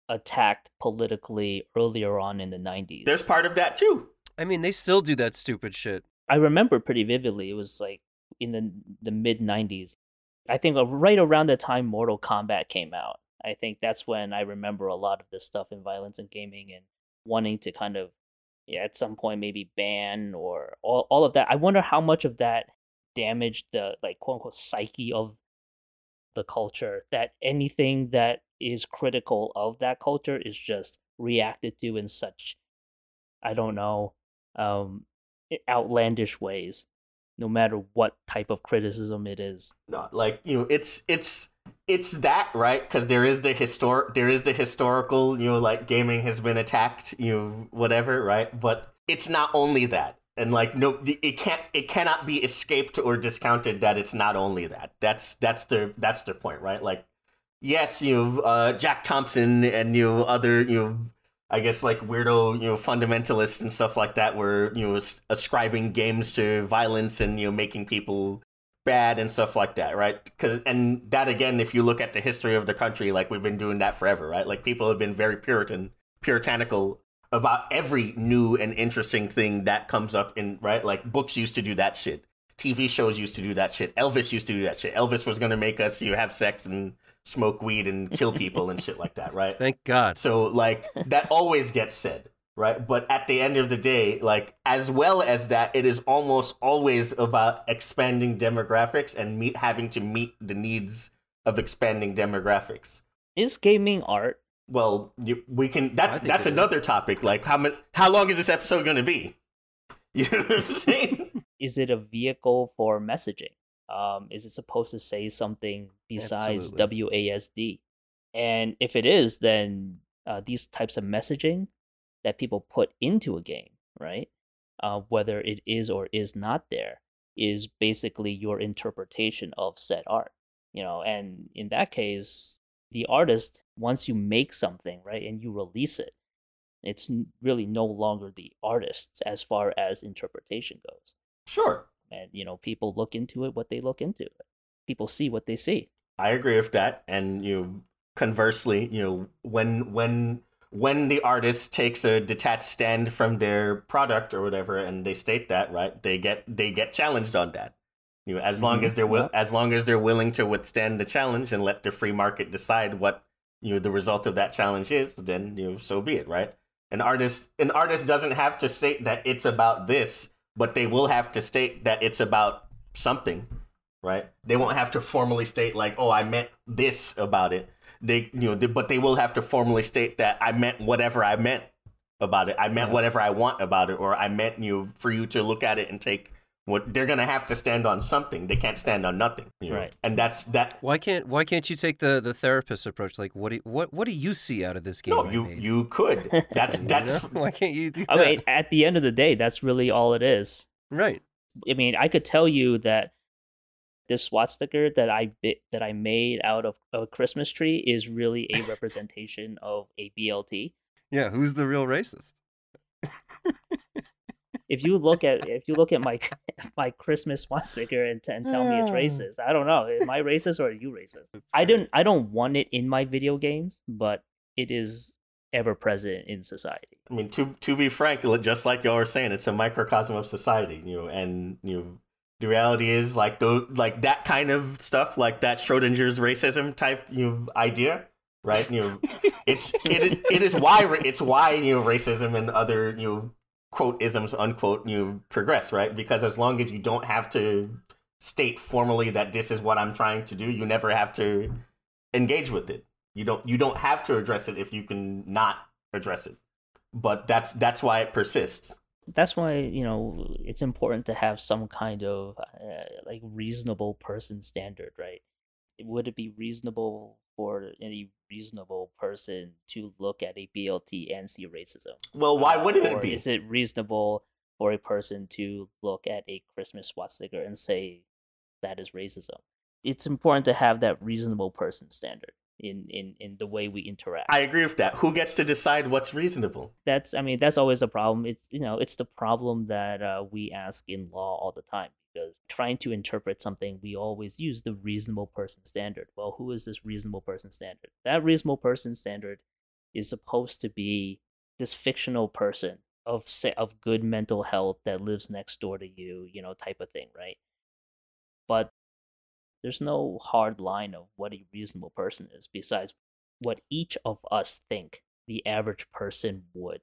attacked 0.10 0.70
politically 0.82 1.64
earlier 1.78 2.20
on 2.20 2.42
in 2.42 2.50
the 2.50 2.58
90s? 2.58 3.06
there's 3.06 3.24
part 3.24 3.46
of 3.46 3.56
that 3.56 3.78
too. 3.78 4.10
I 4.38 4.44
mean, 4.44 4.62
they 4.62 4.72
still 4.72 5.02
do 5.02 5.16
that 5.16 5.36
stupid 5.36 5.76
shit. 5.76 6.04
I 6.30 6.36
remember 6.36 6.80
pretty 6.80 7.04
vividly. 7.04 7.50
It 7.50 7.54
was 7.54 7.80
like 7.80 8.02
in 8.40 8.52
the 8.52 8.72
the 9.02 9.12
mid 9.12 9.40
'90s. 9.40 9.98
I 10.50 10.58
think 10.58 10.76
uh, 10.76 10.86
right 10.86 11.20
around 11.20 11.48
the 11.48 11.58
time 11.58 11.86
Mortal 11.86 12.18
Kombat 12.18 12.68
came 12.68 12.94
out. 12.94 13.20
I 13.46 13.56
think 13.56 13.80
that's 13.82 14.08
when 14.08 14.34
I 14.34 14.42
remember 14.42 14.88
a 14.88 14.96
lot 14.96 15.20
of 15.20 15.28
this 15.32 15.46
stuff 15.46 15.68
in 15.72 15.84
violence 15.84 16.20
and 16.20 16.30
gaming 16.30 16.72
and 16.74 16.86
wanting 17.26 17.60
to 17.60 17.72
kind 17.72 17.98
of, 17.98 18.12
yeah, 18.68 18.84
at 18.84 18.96
some 18.96 19.16
point 19.16 19.42
maybe 19.42 19.72
ban 19.76 20.34
or 20.34 20.78
all 20.82 21.08
all 21.10 21.26
of 21.26 21.34
that. 21.34 21.48
I 21.50 21.56
wonder 21.56 21.82
how 21.82 22.02
much 22.02 22.26
of 22.26 22.38
that 22.38 22.68
damaged 23.16 23.66
the 23.72 23.98
like 24.02 24.20
quote 24.20 24.36
unquote 24.36 24.56
psyche 24.56 25.12
of 25.12 25.38
the 26.36 26.44
culture. 26.44 27.02
That 27.12 27.34
anything 27.42 28.10
that 28.12 28.42
is 28.60 28.86
critical 28.86 29.52
of 29.56 29.80
that 29.80 30.00
culture 30.00 30.38
is 30.38 30.58
just 30.58 31.00
reacted 31.18 31.80
to 31.82 31.98
in 31.98 32.08
such, 32.08 32.58
I 33.44 33.54
don't 33.54 33.76
know, 33.76 34.14
um, 34.56 35.06
outlandish 35.70 36.40
ways 36.40 36.86
no 37.38 37.50
matter 37.50 37.82
what 37.94 38.16
type 38.28 38.50
of 38.50 38.64
criticism 38.64 39.28
it 39.28 39.40
is 39.40 39.74
Not 39.88 40.14
like 40.14 40.40
you 40.44 40.60
know, 40.60 40.68
it's 40.70 41.04
it's 41.08 41.50
it's 41.88 42.12
that 42.12 42.50
right 42.54 42.82
because 42.82 43.08
there 43.08 43.26
is 43.26 43.42
the 43.42 43.54
historic, 43.54 44.14
there 44.14 44.30
is 44.30 44.44
the 44.44 44.54
historical, 44.54 45.40
you 45.40 45.46
know, 45.46 45.60
like 45.60 45.88
gaming 45.88 46.22
has 46.22 46.40
been 46.40 46.58
attacked, 46.58 47.14
you 47.18 47.34
know, 47.34 47.68
whatever, 47.72 48.24
right? 48.24 48.58
But 48.58 48.94
it's 49.08 49.28
not 49.28 49.50
only 49.54 49.86
that, 49.88 50.18
and 50.38 50.52
like 50.54 50.76
no, 50.76 51.00
it 51.06 51.38
can't, 51.38 51.62
it 51.74 51.88
cannot 51.88 52.26
be 52.26 52.38
escaped 52.38 52.98
or 52.98 53.18
discounted 53.18 53.82
that 53.82 53.98
it's 53.98 54.14
not 54.14 54.36
only 54.36 54.68
that. 54.68 54.94
That's 55.02 55.36
that's 55.36 55.66
the 55.66 55.94
that's 55.98 56.22
the 56.24 56.34
point, 56.34 56.62
right? 56.62 56.82
Like, 56.82 57.06
yes, 57.62 58.02
you 58.02 58.16
know, 58.16 58.40
uh, 58.42 58.74
Jack 58.74 59.04
Thompson 59.04 59.64
and 59.66 59.96
you 59.96 60.10
know 60.10 60.24
other 60.24 60.62
you 60.62 60.84
know. 60.84 60.98
I 61.50 61.60
guess 61.60 61.84
like 61.84 62.00
weirdo, 62.00 62.56
you 62.60 62.68
know, 62.68 62.78
fundamentalists 62.78 63.62
and 63.62 63.72
stuff 63.72 63.96
like 63.96 64.16
that 64.16 64.36
were, 64.36 64.72
you 64.74 64.88
know, 64.88 64.96
as- 64.96 65.22
ascribing 65.30 65.92
games 65.92 66.34
to 66.34 66.66
violence 66.66 67.22
and 67.22 67.40
you 67.40 67.46
know 67.46 67.52
making 67.52 67.86
people 67.86 68.42
bad 68.86 69.20
and 69.20 69.32
stuff 69.32 69.56
like 69.56 69.76
that, 69.76 69.96
right? 69.96 70.20
Cause, 70.38 70.60
and 70.66 71.02
that 71.10 71.28
again, 71.28 71.60
if 71.60 71.74
you 71.74 71.84
look 71.84 72.02
at 72.02 72.14
the 72.14 72.20
history 72.20 72.56
of 72.56 72.66
the 72.66 72.74
country, 72.74 73.12
like 73.12 73.30
we've 73.30 73.42
been 73.42 73.58
doing 73.58 73.80
that 73.80 73.96
forever, 73.96 74.28
right? 74.28 74.46
Like 74.48 74.64
people 74.64 74.90
have 74.90 74.98
been 74.98 75.14
very 75.14 75.38
Puritan, 75.38 75.92
puritanical 76.22 77.00
about 77.32 77.66
every 77.72 78.14
new 78.16 78.56
and 78.56 78.74
interesting 78.74 79.28
thing 79.28 79.64
that 79.64 79.88
comes 79.88 80.14
up 80.14 80.38
in 80.38 80.60
right. 80.62 80.86
Like 80.86 81.04
books 81.04 81.36
used 81.36 81.56
to 81.56 81.62
do 81.62 81.76
that 81.76 81.96
shit. 81.96 82.26
TV 82.58 82.88
shows 82.90 83.18
used 83.18 83.36
to 83.36 83.42
do 83.42 83.56
that 83.56 83.74
shit. 83.74 83.96
Elvis 83.96 84.32
used 84.32 84.48
to 84.48 84.54
do 84.54 84.64
that 84.64 84.78
shit. 84.78 84.94
Elvis 84.96 85.26
was 85.26 85.40
gonna 85.40 85.58
make 85.58 85.80
us 85.80 86.02
you 86.02 86.16
have 86.16 86.34
sex 86.34 86.66
and 86.66 86.94
smoke 87.26 87.62
weed 87.62 87.88
and 87.88 88.12
kill 88.12 88.32
people 88.32 88.70
and 88.70 88.82
shit 88.82 89.00
like 89.00 89.16
that, 89.16 89.34
right? 89.34 89.58
Thank 89.60 89.84
God. 89.84 90.18
So 90.18 90.44
like 90.44 90.86
that 91.08 91.28
always 91.32 91.72
gets 91.72 91.96
said, 91.96 92.30
right? 92.56 92.86
But 92.86 93.10
at 93.10 93.28
the 93.28 93.42
end 93.42 93.58
of 93.58 93.70
the 93.70 93.78
day, 93.78 94.20
like 94.20 94.56
as 94.66 94.92
well 94.92 95.22
as 95.22 95.48
that, 95.50 95.76
it 95.76 95.86
is 95.86 96.00
almost 96.02 96.56
always 96.62 97.12
about 97.18 97.64
expanding 97.68 98.38
demographics 98.38 99.16
and 99.16 99.40
meet 99.40 99.58
having 99.58 99.90
to 99.92 100.00
meet 100.00 100.36
the 100.42 100.54
needs 100.54 101.12
of 101.46 101.60
expanding 101.60 102.16
demographics. 102.16 103.02
is 103.36 103.58
gaming 103.58 104.04
art 104.04 104.40
Well, 104.68 105.14
you, 105.18 105.44
we 105.48 105.68
can. 105.68 105.96
That's 105.96 106.20
that's 106.20 106.46
it 106.46 106.50
is. 106.50 106.54
another 106.54 106.80
topic. 106.80 107.24
Like 107.24 107.44
how 107.44 107.58
many, 107.58 107.76
how 107.94 108.10
long 108.10 108.30
is 108.30 108.38
this 108.38 108.50
episode 108.50 108.84
going 108.86 108.98
to 108.98 109.04
be? 109.04 109.36
You 110.16 110.26
know 110.32 110.44
what 110.46 110.52
I'm 110.60 110.66
saying? 110.68 111.44
is 111.60 111.78
it 111.78 111.90
a 111.90 111.98
vehicle 111.98 112.72
for 112.78 113.00
messaging 113.00 113.56
um 113.90 114.28
is 114.30 114.46
it 114.46 114.52
supposed 114.52 114.92
to 114.92 115.00
say 115.00 115.28
something 115.30 115.90
besides 116.08 116.72
Absolutely. 116.74 117.04
wasd 117.04 117.80
and 118.34 118.76
if 118.80 118.96
it 118.96 119.06
is 119.06 119.40
then 119.40 119.98
uh, 120.28 120.42
these 120.46 120.68
types 120.68 120.98
of 120.98 121.04
messaging 121.04 121.68
that 122.24 122.38
people 122.38 122.66
put 122.74 122.94
into 123.02 123.38
a 123.38 123.42
game 123.42 123.70
right 124.00 124.30
uh, 124.82 125.02
whether 125.10 125.40
it 125.42 125.62
is 125.66 125.90
or 125.90 126.08
is 126.12 126.36
not 126.36 126.66
there 126.70 127.02
is 127.38 127.68
basically 127.80 128.32
your 128.32 128.60
interpretation 128.60 129.54
of 129.58 129.78
said 129.80 130.04
art 130.08 130.32
you 130.74 130.84
know 130.84 131.02
and 131.02 131.50
in 131.56 131.70
that 131.70 131.92
case 131.92 132.60
the 132.92 133.06
artist 133.08 133.64
once 133.78 134.08
you 134.08 134.14
make 134.16 134.54
something 134.54 135.02
right 135.04 135.24
and 135.24 135.42
you 135.42 135.52
release 135.52 136.00
it 136.00 136.14
it's 136.84 137.10
really 137.42 137.66
no 137.66 137.86
longer 137.86 138.32
the 138.36 138.52
artist's 138.62 139.22
as 139.22 139.42
far 139.42 139.74
as 139.78 140.04
interpretation 140.04 140.80
goes 140.90 141.16
Sure. 141.48 141.86
and 142.12 142.30
you 142.32 142.46
know 142.46 142.58
people 142.58 142.94
look 142.96 143.16
into 143.16 143.46
it 143.46 143.56
what 143.56 143.70
they 143.70 143.82
look 143.82 144.02
into 144.02 144.28
people 144.86 145.08
see 145.08 145.30
what 145.30 145.46
they 145.46 145.56
see 145.56 145.90
I 146.20 146.30
agree 146.30 146.56
with 146.56 146.72
that. 146.74 147.04
And 147.08 147.44
you 147.44 147.56
know, 147.60 147.82
conversely, 148.16 148.88
you 148.92 149.02
know, 149.02 149.28
when 149.42 149.94
when 149.94 150.42
when 150.74 151.08
the 151.08 151.22
artist 151.22 151.72
takes 151.72 152.04
a 152.04 152.20
detached 152.20 152.64
stand 152.64 153.14
from 153.14 153.38
their 153.38 153.76
product 153.76 154.34
or 154.34 154.42
whatever, 154.42 154.78
and 154.78 155.06
they 155.06 155.14
state 155.14 155.50
that, 155.50 155.72
right, 155.72 156.02
they 156.04 156.18
get 156.18 156.44
they 156.48 156.72
get 156.72 156.94
challenged 156.94 157.36
on 157.36 157.52
that. 157.54 157.76
You 158.26 158.36
know, 158.36 158.42
as 158.42 158.64
long 158.64 158.82
Mhm, 158.82 158.86
as 158.86 158.94
they're 158.96 159.16
yeah. 159.16 159.28
as 159.34 159.52
long 159.52 159.74
as 159.74 159.86
they're 159.86 160.00
willing 160.00 160.32
to 160.34 160.46
withstand 160.46 161.00
the 161.00 161.06
challenge 161.06 161.54
and 161.54 161.64
let 161.64 161.84
the 161.84 161.92
free 161.92 162.12
market 162.12 162.52
decide 162.52 162.96
what 163.00 163.24
you 163.62 163.74
know 163.74 163.80
the 163.80 163.92
result 163.92 164.26
of 164.26 164.36
that 164.36 164.52
challenge 164.54 164.92
is, 164.92 165.16
then 165.16 165.56
you 165.58 165.72
know, 165.72 165.78
so 165.78 166.02
be 166.02 166.16
it, 166.16 166.28
right? 166.28 166.56
An 166.92 167.02
artist 167.02 167.50
an 167.60 167.70
artist 167.72 168.08
doesn't 168.08 168.32
have 168.32 168.58
to 168.60 168.70
state 168.70 169.04
that 169.04 169.22
it's 169.26 169.46
about 169.46 169.88
this, 169.88 170.30
but 170.56 170.74
they 170.76 170.88
will 170.88 171.08
have 171.08 171.32
to 171.34 171.42
state 171.42 171.84
that 171.84 172.02
it's 172.02 172.20
about 172.20 172.66
something 172.96 173.48
right? 174.04 174.26
They 174.44 174.58
won't 174.58 174.76
have 174.76 174.92
to 174.92 175.00
formally 175.02 175.46
state 175.46 175.76
like, 175.78 175.96
"Oh, 175.98 176.12
I 176.12 176.26
meant 176.26 176.50
this 176.68 177.18
about 177.18 177.54
it." 177.54 177.70
They, 178.06 178.30
you 178.34 178.50
know, 178.50 178.56
they, 178.56 178.68
but 178.68 178.90
they 178.90 179.00
will 179.00 179.16
have 179.16 179.34
to 179.34 179.42
formally 179.42 179.82
state 179.84 180.18
that 180.18 180.38
I 180.42 180.52
meant 180.52 180.82
whatever 180.82 181.24
I 181.24 181.36
meant 181.38 181.64
about 182.20 182.50
it. 182.50 182.56
I 182.60 182.68
meant 182.68 182.90
Yeah. 182.90 182.94
whatever 182.94 183.20
I 183.22 183.30
want 183.30 183.62
about 183.62 183.90
it, 183.90 183.94
or 184.00 184.16
I 184.16 184.28
meant 184.30 184.60
you 184.60 184.78
know, 184.78 184.90
for 185.00 185.10
you 185.12 185.26
to 185.28 185.42
look 185.42 185.64
at 185.64 185.80
it 185.80 185.90
and 185.90 186.00
take 186.02 186.32
what 186.66 186.94
they're 186.94 187.06
gonna 187.06 187.26
have 187.26 187.46
to 187.48 187.56
stand 187.56 187.86
on 187.86 188.00
something. 188.00 188.48
They 188.48 188.56
can't 188.56 188.78
stand 188.78 189.06
on 189.06 189.18
nothing, 189.18 189.48
you 189.60 189.70
know? 189.72 189.76
Right. 189.78 189.96
And 190.04 190.18
that's 190.18 190.46
that. 190.46 190.78
Why 190.82 190.98
can't 190.98 191.28
Why 191.28 191.44
can't 191.44 191.70
you 191.70 191.76
take 191.76 192.00
the 192.00 192.22
the 192.24 192.34
therapist 192.34 192.86
approach? 192.86 193.18
Like, 193.20 193.34
what 193.36 193.50
do 193.52 193.60
what 193.66 193.94
What 193.94 194.06
do 194.06 194.12
you 194.14 194.34
see 194.34 194.64
out 194.64 194.78
of 194.78 194.84
this 194.84 195.02
game? 195.02 195.16
No, 195.16 195.30
you 195.30 195.44
made? 195.44 195.62
you 195.62 195.86
could. 195.86 196.30
That's 196.52 196.80
that's 196.80 197.22
why 197.34 197.52
can't 197.52 197.74
you 197.74 197.92
do 197.92 198.06
i 198.08 198.16
that? 198.18 198.26
mean 198.26 198.42
at 198.48 198.70
the 198.70 198.86
end 198.86 198.96
of 198.96 199.04
the 199.04 199.12
day 199.12 199.36
that's 199.36 199.62
really 199.64 199.90
all 199.92 200.14
it 200.14 200.22
is 200.24 200.68
right. 200.92 201.22
I 201.70 201.74
mean, 201.74 201.96
I 201.96 202.08
could 202.08 202.24
tell 202.26 202.48
you 202.48 202.78
that 202.80 203.12
this 204.08 204.24
SWAT 204.24 204.50
sticker 204.50 204.90
that 204.92 205.10
I 205.10 205.32
bit, 205.42 205.62
that 205.72 205.84
I 205.84 205.94
made 205.94 206.42
out 206.44 206.66
of 206.66 206.76
a 206.92 207.08
Christmas 207.08 207.50
tree 207.50 207.78
is 207.78 208.08
really 208.08 208.50
a 208.54 208.62
representation 208.70 209.58
of 209.62 209.88
a 209.98 210.12
BLT. 210.18 210.74
Yeah, 211.12 211.30
who's 211.30 211.54
the 211.54 211.68
real 211.68 211.86
racist? 211.86 212.34
If 214.70 214.84
you 214.84 214.98
look 214.98 215.24
at 215.24 215.48
if 215.48 215.68
you 215.68 215.76
look 215.76 215.92
at 215.92 216.02
my 216.02 216.20
my 216.78 216.90
Christmas 216.90 217.42
SWAT 217.44 217.68
sticker 217.68 218.04
and, 218.04 218.20
and 218.28 218.48
tell 218.48 218.68
me 218.68 218.80
it's 218.80 218.90
racist, 218.90 219.40
I 219.40 219.54
don't 219.54 219.68
know. 219.68 219.88
Am 220.02 220.10
I 220.10 220.22
racist 220.22 220.60
or 220.60 220.70
are 220.70 220.72
you 220.72 220.90
racist? 220.90 221.28
I 221.54 221.66
don't 221.66 221.88
I 221.94 222.02
don't 222.02 222.32
want 222.32 222.58
it 222.58 222.70
in 222.72 222.90
my 222.90 223.06
video 223.06 223.38
games, 223.38 223.82
but 223.88 224.24
it 224.58 224.72
is 224.72 225.20
ever 225.54 225.76
present 225.76 226.26
in 226.28 226.42
society. 226.42 226.98
I 227.12 227.14
mean, 227.14 227.30
to 227.32 227.56
to 227.62 227.76
be 227.76 227.88
frank, 227.88 228.22
just 228.42 228.66
like 228.66 228.84
y'all 228.84 228.98
are 228.98 229.06
saying, 229.06 229.32
it's 229.32 229.46
a 229.46 229.52
microcosm 229.52 230.16
of 230.16 230.26
society, 230.26 230.82
you 230.84 231.04
know, 231.04 231.08
and 231.08 231.58
you 231.62 231.78
know, 231.78 232.00
the 232.40 232.48
reality 232.48 232.90
is 232.90 233.16
like 233.16 233.40
the 233.40 233.68
like 233.70 234.02
that 234.02 234.26
kind 234.26 234.52
of 234.52 234.82
stuff, 234.82 235.18
like 235.18 235.42
that 235.42 235.58
Schrodinger's 235.58 236.20
racism 236.20 236.76
type, 236.76 237.08
you 237.12 237.30
know, 237.30 237.48
idea, 237.56 238.06
right? 238.44 238.70
You 238.70 238.82
know, 238.82 239.00
it's 239.46 239.74
it 239.86 240.24
it 240.30 240.42
is 240.42 240.56
why 240.56 240.86
it's 241.06 241.22
why 241.22 241.54
you 241.54 241.76
know 241.76 241.84
racism 241.84 242.36
and 242.36 242.50
other 242.50 242.96
you 242.98 243.08
know 243.08 243.32
quote 243.72 244.02
isms 244.02 244.34
unquote 244.34 244.88
you 244.88 244.98
know, 244.98 245.22
progress, 245.30 245.72
right? 245.72 245.96
Because 245.96 246.24
as 246.24 246.38
long 246.38 246.62
as 246.62 246.72
you 246.72 246.80
don't 246.80 247.06
have 247.06 247.30
to 247.32 247.78
state 248.20 248.60
formally 248.60 249.10
that 249.12 249.34
this 249.34 249.52
is 249.52 249.62
what 249.62 249.78
I'm 249.78 249.94
trying 249.94 250.26
to 250.26 250.36
do, 250.36 250.46
you 250.46 250.66
never 250.66 250.90
have 250.90 251.14
to 251.14 251.54
engage 252.14 252.50
with 252.50 252.70
it. 252.70 252.86
You 253.14 253.24
don't 253.24 253.48
you 253.48 253.58
don't 253.58 253.78
have 253.78 254.04
to 254.06 254.18
address 254.18 254.48
it 254.48 254.58
if 254.58 254.74
you 254.74 254.84
can 254.84 255.24
not 255.32 255.58
address 255.94 256.28
it 256.28 256.38
but 256.94 257.28
that's 257.28 257.54
that's 257.54 257.82
why 257.82 258.00
it 258.00 258.14
persists. 258.14 258.78
That's 259.08 259.36
why 259.36 259.58
you 259.58 259.84
know 259.84 260.36
it's 260.40 260.62
important 260.62 261.06
to 261.08 261.14
have 261.14 261.40
some 261.40 261.68
kind 261.68 262.04
of 262.04 262.38
uh, 262.40 262.84
like 263.06 263.22
reasonable 263.24 263.96
person 263.96 264.42
standard, 264.42 264.92
right? 264.98 265.22
Would 265.82 266.08
it 266.08 266.16
be 266.16 266.30
reasonable 266.30 267.18
for 267.36 267.72
any 267.82 268.12
reasonable 268.30 268.92
person 268.98 269.54
to 269.70 269.92
look 270.00 270.22
at 270.22 270.38
a 270.38 270.50
BLT 270.56 271.16
and 271.16 271.30
see 271.30 271.48
racism? 271.48 271.96
Well, 272.14 272.38
why 272.38 272.56
Uh, 272.56 272.64
wouldn't 272.64 272.86
it 272.86 273.02
be? 273.02 273.14
Is 273.14 273.28
it 273.28 273.44
reasonable 273.44 274.24
for 274.58 274.72
a 274.72 274.78
person 274.78 275.28
to 275.28 275.68
look 275.82 276.06
at 276.08 276.24
a 276.30 276.44
Christmas 276.54 276.90
SWAT 276.90 277.12
sticker 277.12 277.42
and 277.42 277.58
say 277.58 278.04
that 278.62 278.80
is 278.80 278.92
racism? 278.92 279.40
It's 279.84 280.06
important 280.06 280.46
to 280.46 280.54
have 280.54 280.80
that 280.82 281.02
reasonable 281.02 281.52
person 281.52 281.90
standard 281.90 282.32
in 282.64 282.86
in 282.90 283.16
in 283.20 283.36
the 283.38 283.48
way 283.48 283.68
we 283.68 283.82
interact. 283.82 284.28
I 284.30 284.40
agree 284.40 284.64
with 284.64 284.78
that. 284.78 284.96
Who 284.96 285.14
gets 285.14 285.36
to 285.36 285.44
decide 285.44 285.88
what's 285.88 286.14
reasonable? 286.14 286.74
that's 286.86 287.14
I 287.14 287.22
mean 287.22 287.40
that's 287.40 287.58
always 287.58 287.82
a 287.82 287.88
problem. 287.88 288.26
It's 288.26 288.48
you 288.50 288.60
know 288.60 288.80
it's 288.80 288.96
the 288.96 289.06
problem 289.06 289.68
that 289.68 290.02
uh, 290.02 290.24
we 290.32 290.52
ask 290.52 290.84
in 290.88 291.10
law 291.12 291.38
all 291.38 291.52
the 291.56 291.62
time 291.62 291.90
because 292.14 292.40
trying 292.48 292.78
to 292.78 292.92
interpret 292.92 293.42
something 293.42 293.80
we 293.82 293.96
always 293.96 294.40
use 294.40 294.62
the 294.62 294.74
reasonable 294.74 295.28
person 295.28 295.66
standard. 295.66 296.08
Well, 296.16 296.36
who 296.38 296.52
is 296.52 296.66
this 296.66 296.86
reasonable 296.86 297.22
person 297.22 297.52
standard? 297.52 297.92
That 298.06 298.24
reasonable 298.24 298.58
person 298.58 298.96
standard 298.96 299.40
is 299.94 300.10
supposed 300.10 300.62
to 300.62 300.70
be 300.70 301.20
this 301.60 301.74
fictional 301.74 302.28
person 302.28 302.80
of 303.06 303.28
say 303.28 303.54
of 303.54 303.82
good 303.82 304.04
mental 304.04 304.44
health 304.44 304.78
that 304.86 305.02
lives 305.02 305.30
next 305.30 305.60
door 305.60 305.78
to 305.78 305.88
you, 305.88 306.28
you 306.32 306.42
know, 306.42 306.54
type 306.54 306.80
of 306.80 306.90
thing, 306.92 307.10
right? 307.18 307.38
But 308.48 308.72
there's 309.64 309.82
no 309.82 310.20
hard 310.22 310.60
line 310.60 310.94
of 310.94 311.08
what 311.16 311.34
a 311.34 311.46
reasonable 311.54 311.94
person 311.96 312.28
is 312.38 312.48
besides 312.52 312.94
what 313.40 313.62
each 313.70 313.98
of 314.06 314.20
us 314.32 314.60
think 314.70 315.02
the 315.28 315.46
average 315.46 315.88
person 315.92 316.44
would 316.54 316.82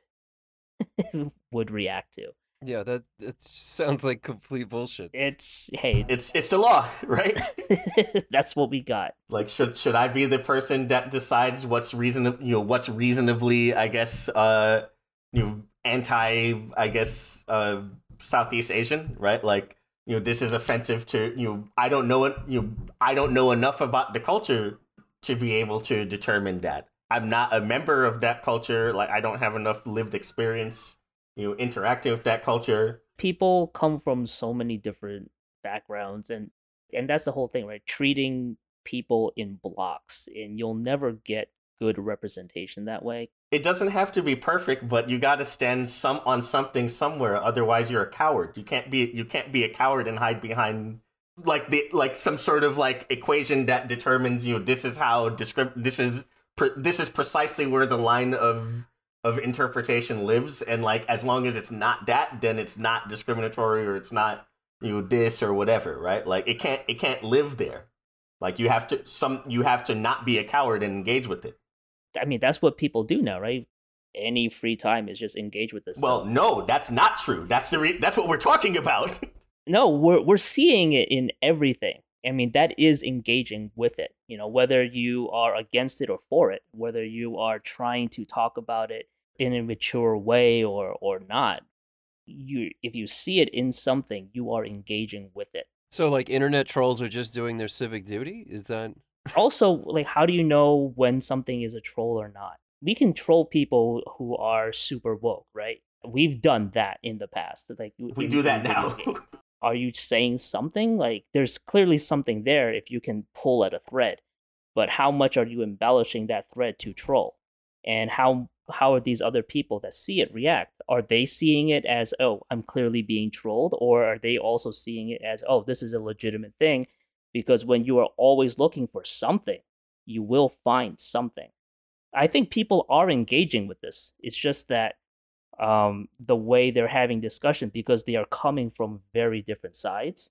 would 1.53 1.71
react 1.71 2.15
to. 2.15 2.29
Yeah, 2.63 2.83
that 2.83 3.05
that 3.19 3.41
sounds 3.43 4.05
like 4.05 4.23
complete 4.23 4.69
bullshit. 4.69 5.11
It's 5.15 5.71
hey, 5.73 6.05
It's 6.09 6.31
it's 6.35 6.51
the 6.51 6.59
law, 6.59 6.87
right? 7.07 7.41
that's 8.31 8.55
what 8.55 8.69
we 8.71 8.83
got. 8.83 9.15
like 9.31 9.49
should 9.49 9.77
should 9.77 9.95
I 9.95 10.09
be 10.09 10.27
the 10.27 10.39
person 10.39 10.89
that 10.89 11.11
decides 11.11 11.67
what's 11.67 11.95
reasonable, 11.95 12.45
you 12.45 12.53
know, 12.53 12.61
what's 12.61 12.89
reasonably, 12.91 13.75
I 13.75 13.89
guess, 13.89 14.29
uh, 14.29 14.87
you 15.33 15.43
know, 15.43 15.63
anti, 15.87 16.55
I 16.77 16.89
guess, 16.89 17.45
uh, 17.49 17.83
Southeast 18.19 18.71
Asian, 18.71 19.17
right? 19.19 19.43
Like, 19.43 19.77
you 20.11 20.17
know, 20.17 20.21
this 20.21 20.43
is 20.43 20.53
offensive 20.53 21.07
to 21.07 21.33
you. 21.37 21.49
Know, 21.49 21.69
I 21.79 21.89
don't 21.89 22.09
know. 22.09 22.35
You, 22.49 22.63
know, 22.63 22.71
I 23.01 23.15
don't 23.15 23.33
know 23.33 23.53
enough 23.53 23.81
about 23.81 24.13
the 24.13 24.19
culture 24.19 24.81
to 25.23 25.37
be 25.37 25.53
able 25.53 25.79
to 25.83 26.05
determine 26.05 26.63
that. 26.63 26.89
I'm 27.13 27.29
not 27.29 27.55
a 27.55 27.61
member 27.61 28.05
of 28.05 28.21
that 28.23 28.43
culture. 28.43 28.93
Like, 28.93 29.09
I 29.09 29.21
don't 29.21 29.39
have 29.39 29.55
enough 29.55 29.87
lived 29.87 30.17
experience, 30.17 30.97
you 31.37 31.47
know, 31.47 31.55
interacting 31.55 32.11
with 32.11 32.25
that 32.25 32.43
culture. 32.43 33.03
People 33.19 33.69
come 33.69 34.01
from 34.01 34.27
so 34.27 34.53
many 34.53 34.77
different 34.77 35.31
backgrounds 35.63 36.29
and 36.29 36.51
and 36.93 37.09
that's 37.09 37.25
the 37.25 37.33
whole 37.33 37.47
thing, 37.47 37.67
right? 37.67 37.87
Treating 37.87 38.57
people 38.85 39.33
in 39.37 39.61
blocks 39.63 40.29
and 40.35 40.59
you'll 40.59 40.75
never 40.75 41.13
get 41.13 41.53
good 41.81 41.99
representation 41.99 42.85
that 42.85 43.05
way. 43.05 43.31
It 43.51 43.63
doesn't 43.63 43.89
have 43.89 44.13
to 44.13 44.23
be 44.23 44.37
perfect, 44.37 44.89
but 44.89 45.09
you 45.09 45.19
got 45.19 45.37
to 45.37 45.45
stand 45.45 45.89
some 45.89 46.21
on 46.27 46.43
something 46.43 46.89
somewhere. 46.89 47.37
Otherwise, 47.43 47.91
you're 47.91 48.03
a 48.03 48.11
coward. 48.11 48.57
You 48.57 48.63
can't 48.63 48.91
be 48.91 49.11
you 49.13 49.25
can't 49.25 49.51
be 49.51 49.65
a 49.65 49.69
coward 49.69 50.07
and 50.07 50.19
hide 50.19 50.41
behind 50.41 51.01
like 51.45 51.71
the 51.71 51.89
like 51.93 52.17
some 52.17 52.39
sort 52.39 52.65
of 52.65 52.79
like 52.79 53.07
equation 53.11 53.67
that 53.67 53.89
determines 53.89 54.47
you 54.47 54.59
know 54.59 54.65
this 54.65 54.85
is 54.85 54.97
how 54.97 55.29
descript 55.29 55.83
this 55.83 55.99
is 55.99 56.27
pre- 56.57 56.71
this 56.77 57.01
is 57.01 57.09
precisely 57.09 57.67
where 57.67 57.87
the 57.87 57.99
line 57.99 58.35
of 58.35 58.87
of 59.23 59.39
interpretation 59.39 60.25
lives 60.25 60.63
and 60.63 60.83
like 60.83 61.07
as 61.09 61.25
long 61.25 61.47
as 61.47 61.57
it's 61.57 61.71
not 61.71 62.07
that 62.07 62.41
then 62.41 62.59
it's 62.59 62.77
not 62.77 63.09
discriminatory 63.09 63.87
or 63.87 63.97
it's 63.97 64.13
not 64.13 64.47
you 64.81 64.91
know 64.91 65.03
this 65.03 65.43
or 65.43 65.53
whatever 65.53 65.99
right 65.99 66.27
like 66.27 66.47
it 66.49 66.59
can't 66.59 66.83
it 66.89 66.99
can't 66.99 67.23
live 67.23 67.57
there 67.57 67.87
like 68.41 68.59
you 68.59 68.69
have 68.69 68.87
to 68.87 69.05
some 69.07 69.43
you 69.47 69.63
have 69.63 69.85
to 69.85 69.95
not 69.95 70.25
be 70.25 70.39
a 70.39 70.45
coward 70.45 70.83
and 70.83 70.95
engage 70.95 71.29
with 71.29 71.45
it 71.45 71.59
I 72.21 72.25
mean, 72.25 72.41
that's 72.41 72.63
what 72.63 72.77
people 72.79 73.05
do 73.05 73.21
now, 73.23 73.41
right? 73.41 73.67
Any 74.15 74.49
free 74.49 74.77
time 74.77 75.09
is 75.09 75.19
just 75.19 75.37
engage 75.37 75.73
with 75.73 75.85
this 75.85 76.01
Well, 76.03 76.21
stuff. 76.23 76.33
no, 76.33 76.65
that's 76.67 76.91
not 76.91 77.17
true. 77.17 77.47
That's 77.49 77.71
the 77.71 77.79
re- 77.79 77.99
that's 77.99 78.17
what 78.17 78.29
we're 78.29 78.37
talking 78.39 78.77
about. 78.77 79.19
no 79.67 79.89
we're 79.91 80.21
we're 80.23 80.39
seeing 80.39 80.93
it 80.93 81.07
in 81.11 81.31
everything 81.43 82.01
i 82.27 82.31
mean 82.33 82.51
that 82.53 82.73
is 82.79 83.03
engaging 83.03 83.71
with 83.77 83.99
it 83.99 84.15
you 84.27 84.37
know 84.39 84.49
whether 84.49 84.83
you 84.83 85.29
are 85.31 85.55
against 85.55 86.01
it 86.01 86.09
or 86.09 86.17
for 86.19 86.51
it 86.51 86.63
whether 86.73 87.05
you 87.05 87.37
are 87.39 87.59
trying 87.59 88.09
to 88.09 88.25
talk 88.25 88.57
about 88.57 88.91
it 88.91 89.07
in 89.39 89.53
a 89.53 89.63
mature 89.63 90.17
way 90.17 90.65
or 90.65 90.97
or 91.03 91.21
not 91.29 91.61
you 92.27 92.71
if 92.83 92.95
you 92.97 93.07
see 93.07 93.41
it 93.41 93.51
in 93.51 93.71
something 93.71 94.31
you 94.33 94.51
are 94.51 94.65
engaging 94.65 95.31
with 95.35 95.55
it 95.55 95.67
So, 95.91 96.09
like, 96.09 96.31
internet 96.31 96.67
trolls 96.67 97.03
are 97.03 97.09
just 97.09 97.35
doing 97.35 97.59
their 97.59 97.69
civic 97.69 98.07
duty? 98.07 98.47
Is 98.49 98.65
that? 98.65 98.93
Also 99.37 99.71
like 99.71 100.07
how 100.07 100.27
do 100.27 100.33
you 100.33 100.45
know 100.45 100.93
when 100.97 101.21
something 101.21 101.63
is 101.63 101.75
a 101.75 101.81
troll 101.81 102.21
or 102.21 102.29
not? 102.29 102.57
We 102.83 102.95
can 102.95 103.13
troll 103.13 103.45
people 103.45 104.03
who 104.17 104.37
are 104.37 104.73
super 104.73 105.15
woke 105.15 105.47
right? 105.55 105.83
We've 106.07 106.41
done 106.41 106.71
that 106.75 106.99
in 107.03 107.19
the 107.19 107.29
past 107.29 107.71
like 107.79 107.95
we 107.99 108.27
do 108.27 108.43
that 108.43 108.65
now. 108.65 108.97
are 109.63 109.75
you 109.75 109.93
saying 109.93 110.39
something? 110.39 110.97
Like 110.97 111.25
there's 111.33 111.59
clearly 111.59 111.99
something 111.99 112.45
there 112.45 112.73
if 112.73 112.91
you 112.91 113.01
can 113.01 113.25
pull 113.35 113.65
at 113.65 113.75
a 113.75 113.81
thread. 113.81 114.21
But 114.75 114.89
how 114.89 115.11
much 115.11 115.37
are 115.37 115.47
you 115.47 115.63
embellishing 115.63 116.29
that 116.29 116.47
thread 116.53 116.79
to 116.81 116.93
troll? 116.93 117.37
And 117.85 118.11
how 118.11 118.49
how 118.71 118.95
are 118.95 119.01
these 119.01 119.21
other 119.21 119.43
people 119.43 119.81
that 119.81 119.95
see 119.95 120.21
it 120.21 120.33
react? 120.33 120.81
Are 120.89 121.03
they 121.03 121.27
seeing 121.27 121.69
it 121.69 121.85
as 121.85 122.13
oh 122.19 122.43
i'm 122.51 122.63
clearly 122.63 123.01
being 123.01 123.31
trolled 123.31 123.75
or 123.79 124.05
are 124.05 124.19
they 124.19 124.37
also 124.37 124.71
seeing 124.71 125.11
it 125.11 125.23
as 125.23 125.43
oh 125.49 125.63
this 125.63 125.83
is 125.83 125.93
a 125.93 126.01
legitimate 126.01 126.55
thing 126.59 126.87
because 127.33 127.65
when 127.65 127.85
you 127.85 127.99
are 127.99 128.09
always 128.17 128.59
looking 128.59 128.87
for 128.87 129.05
something 129.05 129.61
you 130.07 130.23
will 130.23 130.49
find 130.65 130.99
something 131.01 131.51
i 132.15 132.27
think 132.27 132.51
people 132.51 132.87
are 132.89 133.11
engaging 133.11 133.67
with 133.69 133.81
this 133.81 134.13
it's 134.21 134.37
just 134.37 134.69
that 134.69 134.97
um, 135.59 136.09
the 136.19 136.37
way 136.37 136.71
they're 136.71 136.89
having 136.89 137.21
discussion 137.21 137.69
because 137.69 138.05
they 138.05 138.17
are 138.17 138.25
coming 138.25 138.71
from 138.71 139.01
very 139.13 139.43
different 139.43 139.77
sides 139.77 140.31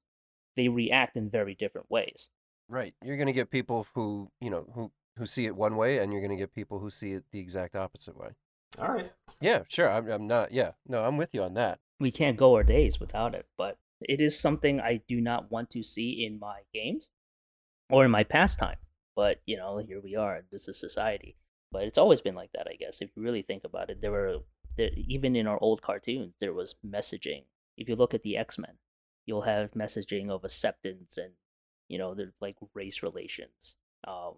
they 0.56 0.68
react 0.70 1.16
in 1.16 1.30
very 1.30 1.54
different 1.56 1.90
ways 1.92 2.30
Right. 2.72 2.94
You're 3.04 3.18
going 3.18 3.26
to 3.26 3.34
get 3.34 3.50
people 3.50 3.88
who, 3.96 4.30
you 4.40 4.52
know, 4.52 4.68
who 4.76 4.92
who 5.18 5.26
see 5.26 5.48
it 5.48 5.56
one 5.56 5.76
way 5.76 5.98
and 5.98 6.12
you're 6.14 6.22
going 6.22 6.30
to 6.30 6.38
get 6.38 6.54
people 6.54 6.78
who 6.78 6.92
see 6.92 7.14
it 7.14 7.24
the 7.32 7.40
exact 7.40 7.76
opposite 7.76 8.16
way. 8.16 8.30
All 8.78 8.90
right. 8.90 9.12
Yeah, 9.42 9.64
sure. 9.70 9.90
I'm 9.90 10.08
I'm 10.08 10.28
not 10.28 10.52
yeah. 10.52 10.74
No, 10.88 11.04
I'm 11.04 11.18
with 11.18 11.34
you 11.34 11.42
on 11.42 11.56
that. 11.56 11.80
we 12.00 12.12
can't 12.12 12.38
go 12.38 12.54
our 12.54 12.64
days 12.64 13.00
without 13.00 13.34
it 13.34 13.48
but 13.58 13.78
it 14.02 14.22
is 14.22 14.40
something 14.40 14.80
i 14.80 15.02
do 15.08 15.20
not 15.20 15.52
want 15.52 15.70
to 15.70 15.84
see 15.84 16.26
in 16.26 16.40
my 16.40 16.62
games 16.74 17.10
or 17.90 18.06
in 18.06 18.12
my 18.12 18.24
pastime 18.24 18.78
but 19.16 19.42
you 19.46 19.58
know 19.58 19.78
here 19.80 20.00
we 20.02 20.16
are 20.16 20.44
this 20.52 20.68
is 20.68 20.80
society. 20.80 21.36
But 21.72 21.84
it's 21.84 21.98
always 22.00 22.22
been 22.22 22.36
like 22.36 22.52
that 22.54 22.68
i 22.70 22.76
guess 22.76 23.02
if 23.02 23.10
you 23.16 23.22
really 23.22 23.42
think 23.44 23.64
about 23.64 23.90
it. 23.90 24.02
There 24.02 24.12
were 24.12 24.38
there, 24.78 24.90
even 24.96 25.36
in 25.36 25.46
our 25.46 25.62
old 25.62 25.82
cartoons 25.82 26.34
there 26.40 26.54
was 26.54 26.76
messaging. 26.86 27.44
If 27.78 27.88
you 27.90 27.96
look 27.96 28.14
at 28.14 28.24
the 28.24 28.38
x-men 28.38 28.78
you'll 29.26 29.42
have 29.42 29.72
messaging 29.72 30.30
of 30.30 30.44
acceptance 30.44 31.18
and 31.18 31.34
you 31.88 31.98
know 31.98 32.16
like 32.42 32.56
race 32.74 33.04
relations 33.04 33.76
um 34.08 34.36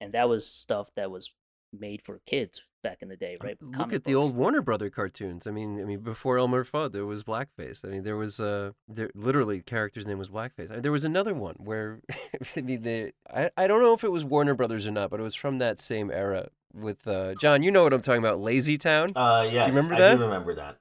and 0.00 0.12
that 0.12 0.28
was 0.28 0.46
stuff 0.46 0.90
that 0.96 1.10
was 1.10 1.30
made 1.72 2.02
for 2.02 2.20
kids 2.26 2.62
back 2.82 2.98
in 3.00 3.08
the 3.08 3.16
day 3.16 3.36
right 3.42 3.56
Look 3.60 3.74
Comic 3.74 3.94
at 3.94 4.04
the 4.04 4.14
old 4.14 4.34
Warner 4.36 4.60
Brother 4.62 4.90
cartoons. 4.90 5.46
I 5.46 5.50
mean, 5.50 5.80
I 5.80 5.84
mean 5.84 6.00
before 6.00 6.38
Elmer 6.38 6.64
Fudd 6.64 6.92
there 6.92 7.06
was 7.06 7.22
blackface. 7.24 7.84
I 7.84 7.88
mean, 7.88 8.02
there 8.02 8.16
was 8.16 8.40
uh 8.40 8.72
there 8.88 9.10
literally 9.14 9.58
the 9.58 9.62
character's 9.62 10.06
name 10.06 10.18
was 10.18 10.30
blackface. 10.30 10.70
Uh, 10.70 10.80
There 10.80 10.92
was 10.92 11.04
another 11.04 11.34
one 11.34 11.56
where 11.58 12.00
I 12.56 12.60
mean 12.60 12.82
the 12.82 13.12
I, 13.32 13.50
I 13.56 13.66
don't 13.66 13.80
know 13.82 13.94
if 13.94 14.04
it 14.04 14.10
was 14.12 14.24
Warner 14.24 14.54
Brothers 14.54 14.86
or 14.86 14.90
not, 14.90 15.10
but 15.10 15.20
it 15.20 15.22
was 15.22 15.34
from 15.34 15.58
that 15.58 15.78
same 15.80 16.10
era 16.10 16.48
with 16.74 17.06
uh 17.06 17.34
John, 17.40 17.62
you 17.62 17.70
know 17.70 17.82
what 17.84 17.92
I'm 17.92 18.02
talking 18.02 18.18
about, 18.22 18.40
Lazy 18.40 18.76
Town? 18.78 19.08
Uh, 19.14 19.46
yes. 19.50 19.68
remember 19.74 19.94
I 19.94 20.14
do 20.14 20.22
remember 20.22 20.54
that. 20.56 20.78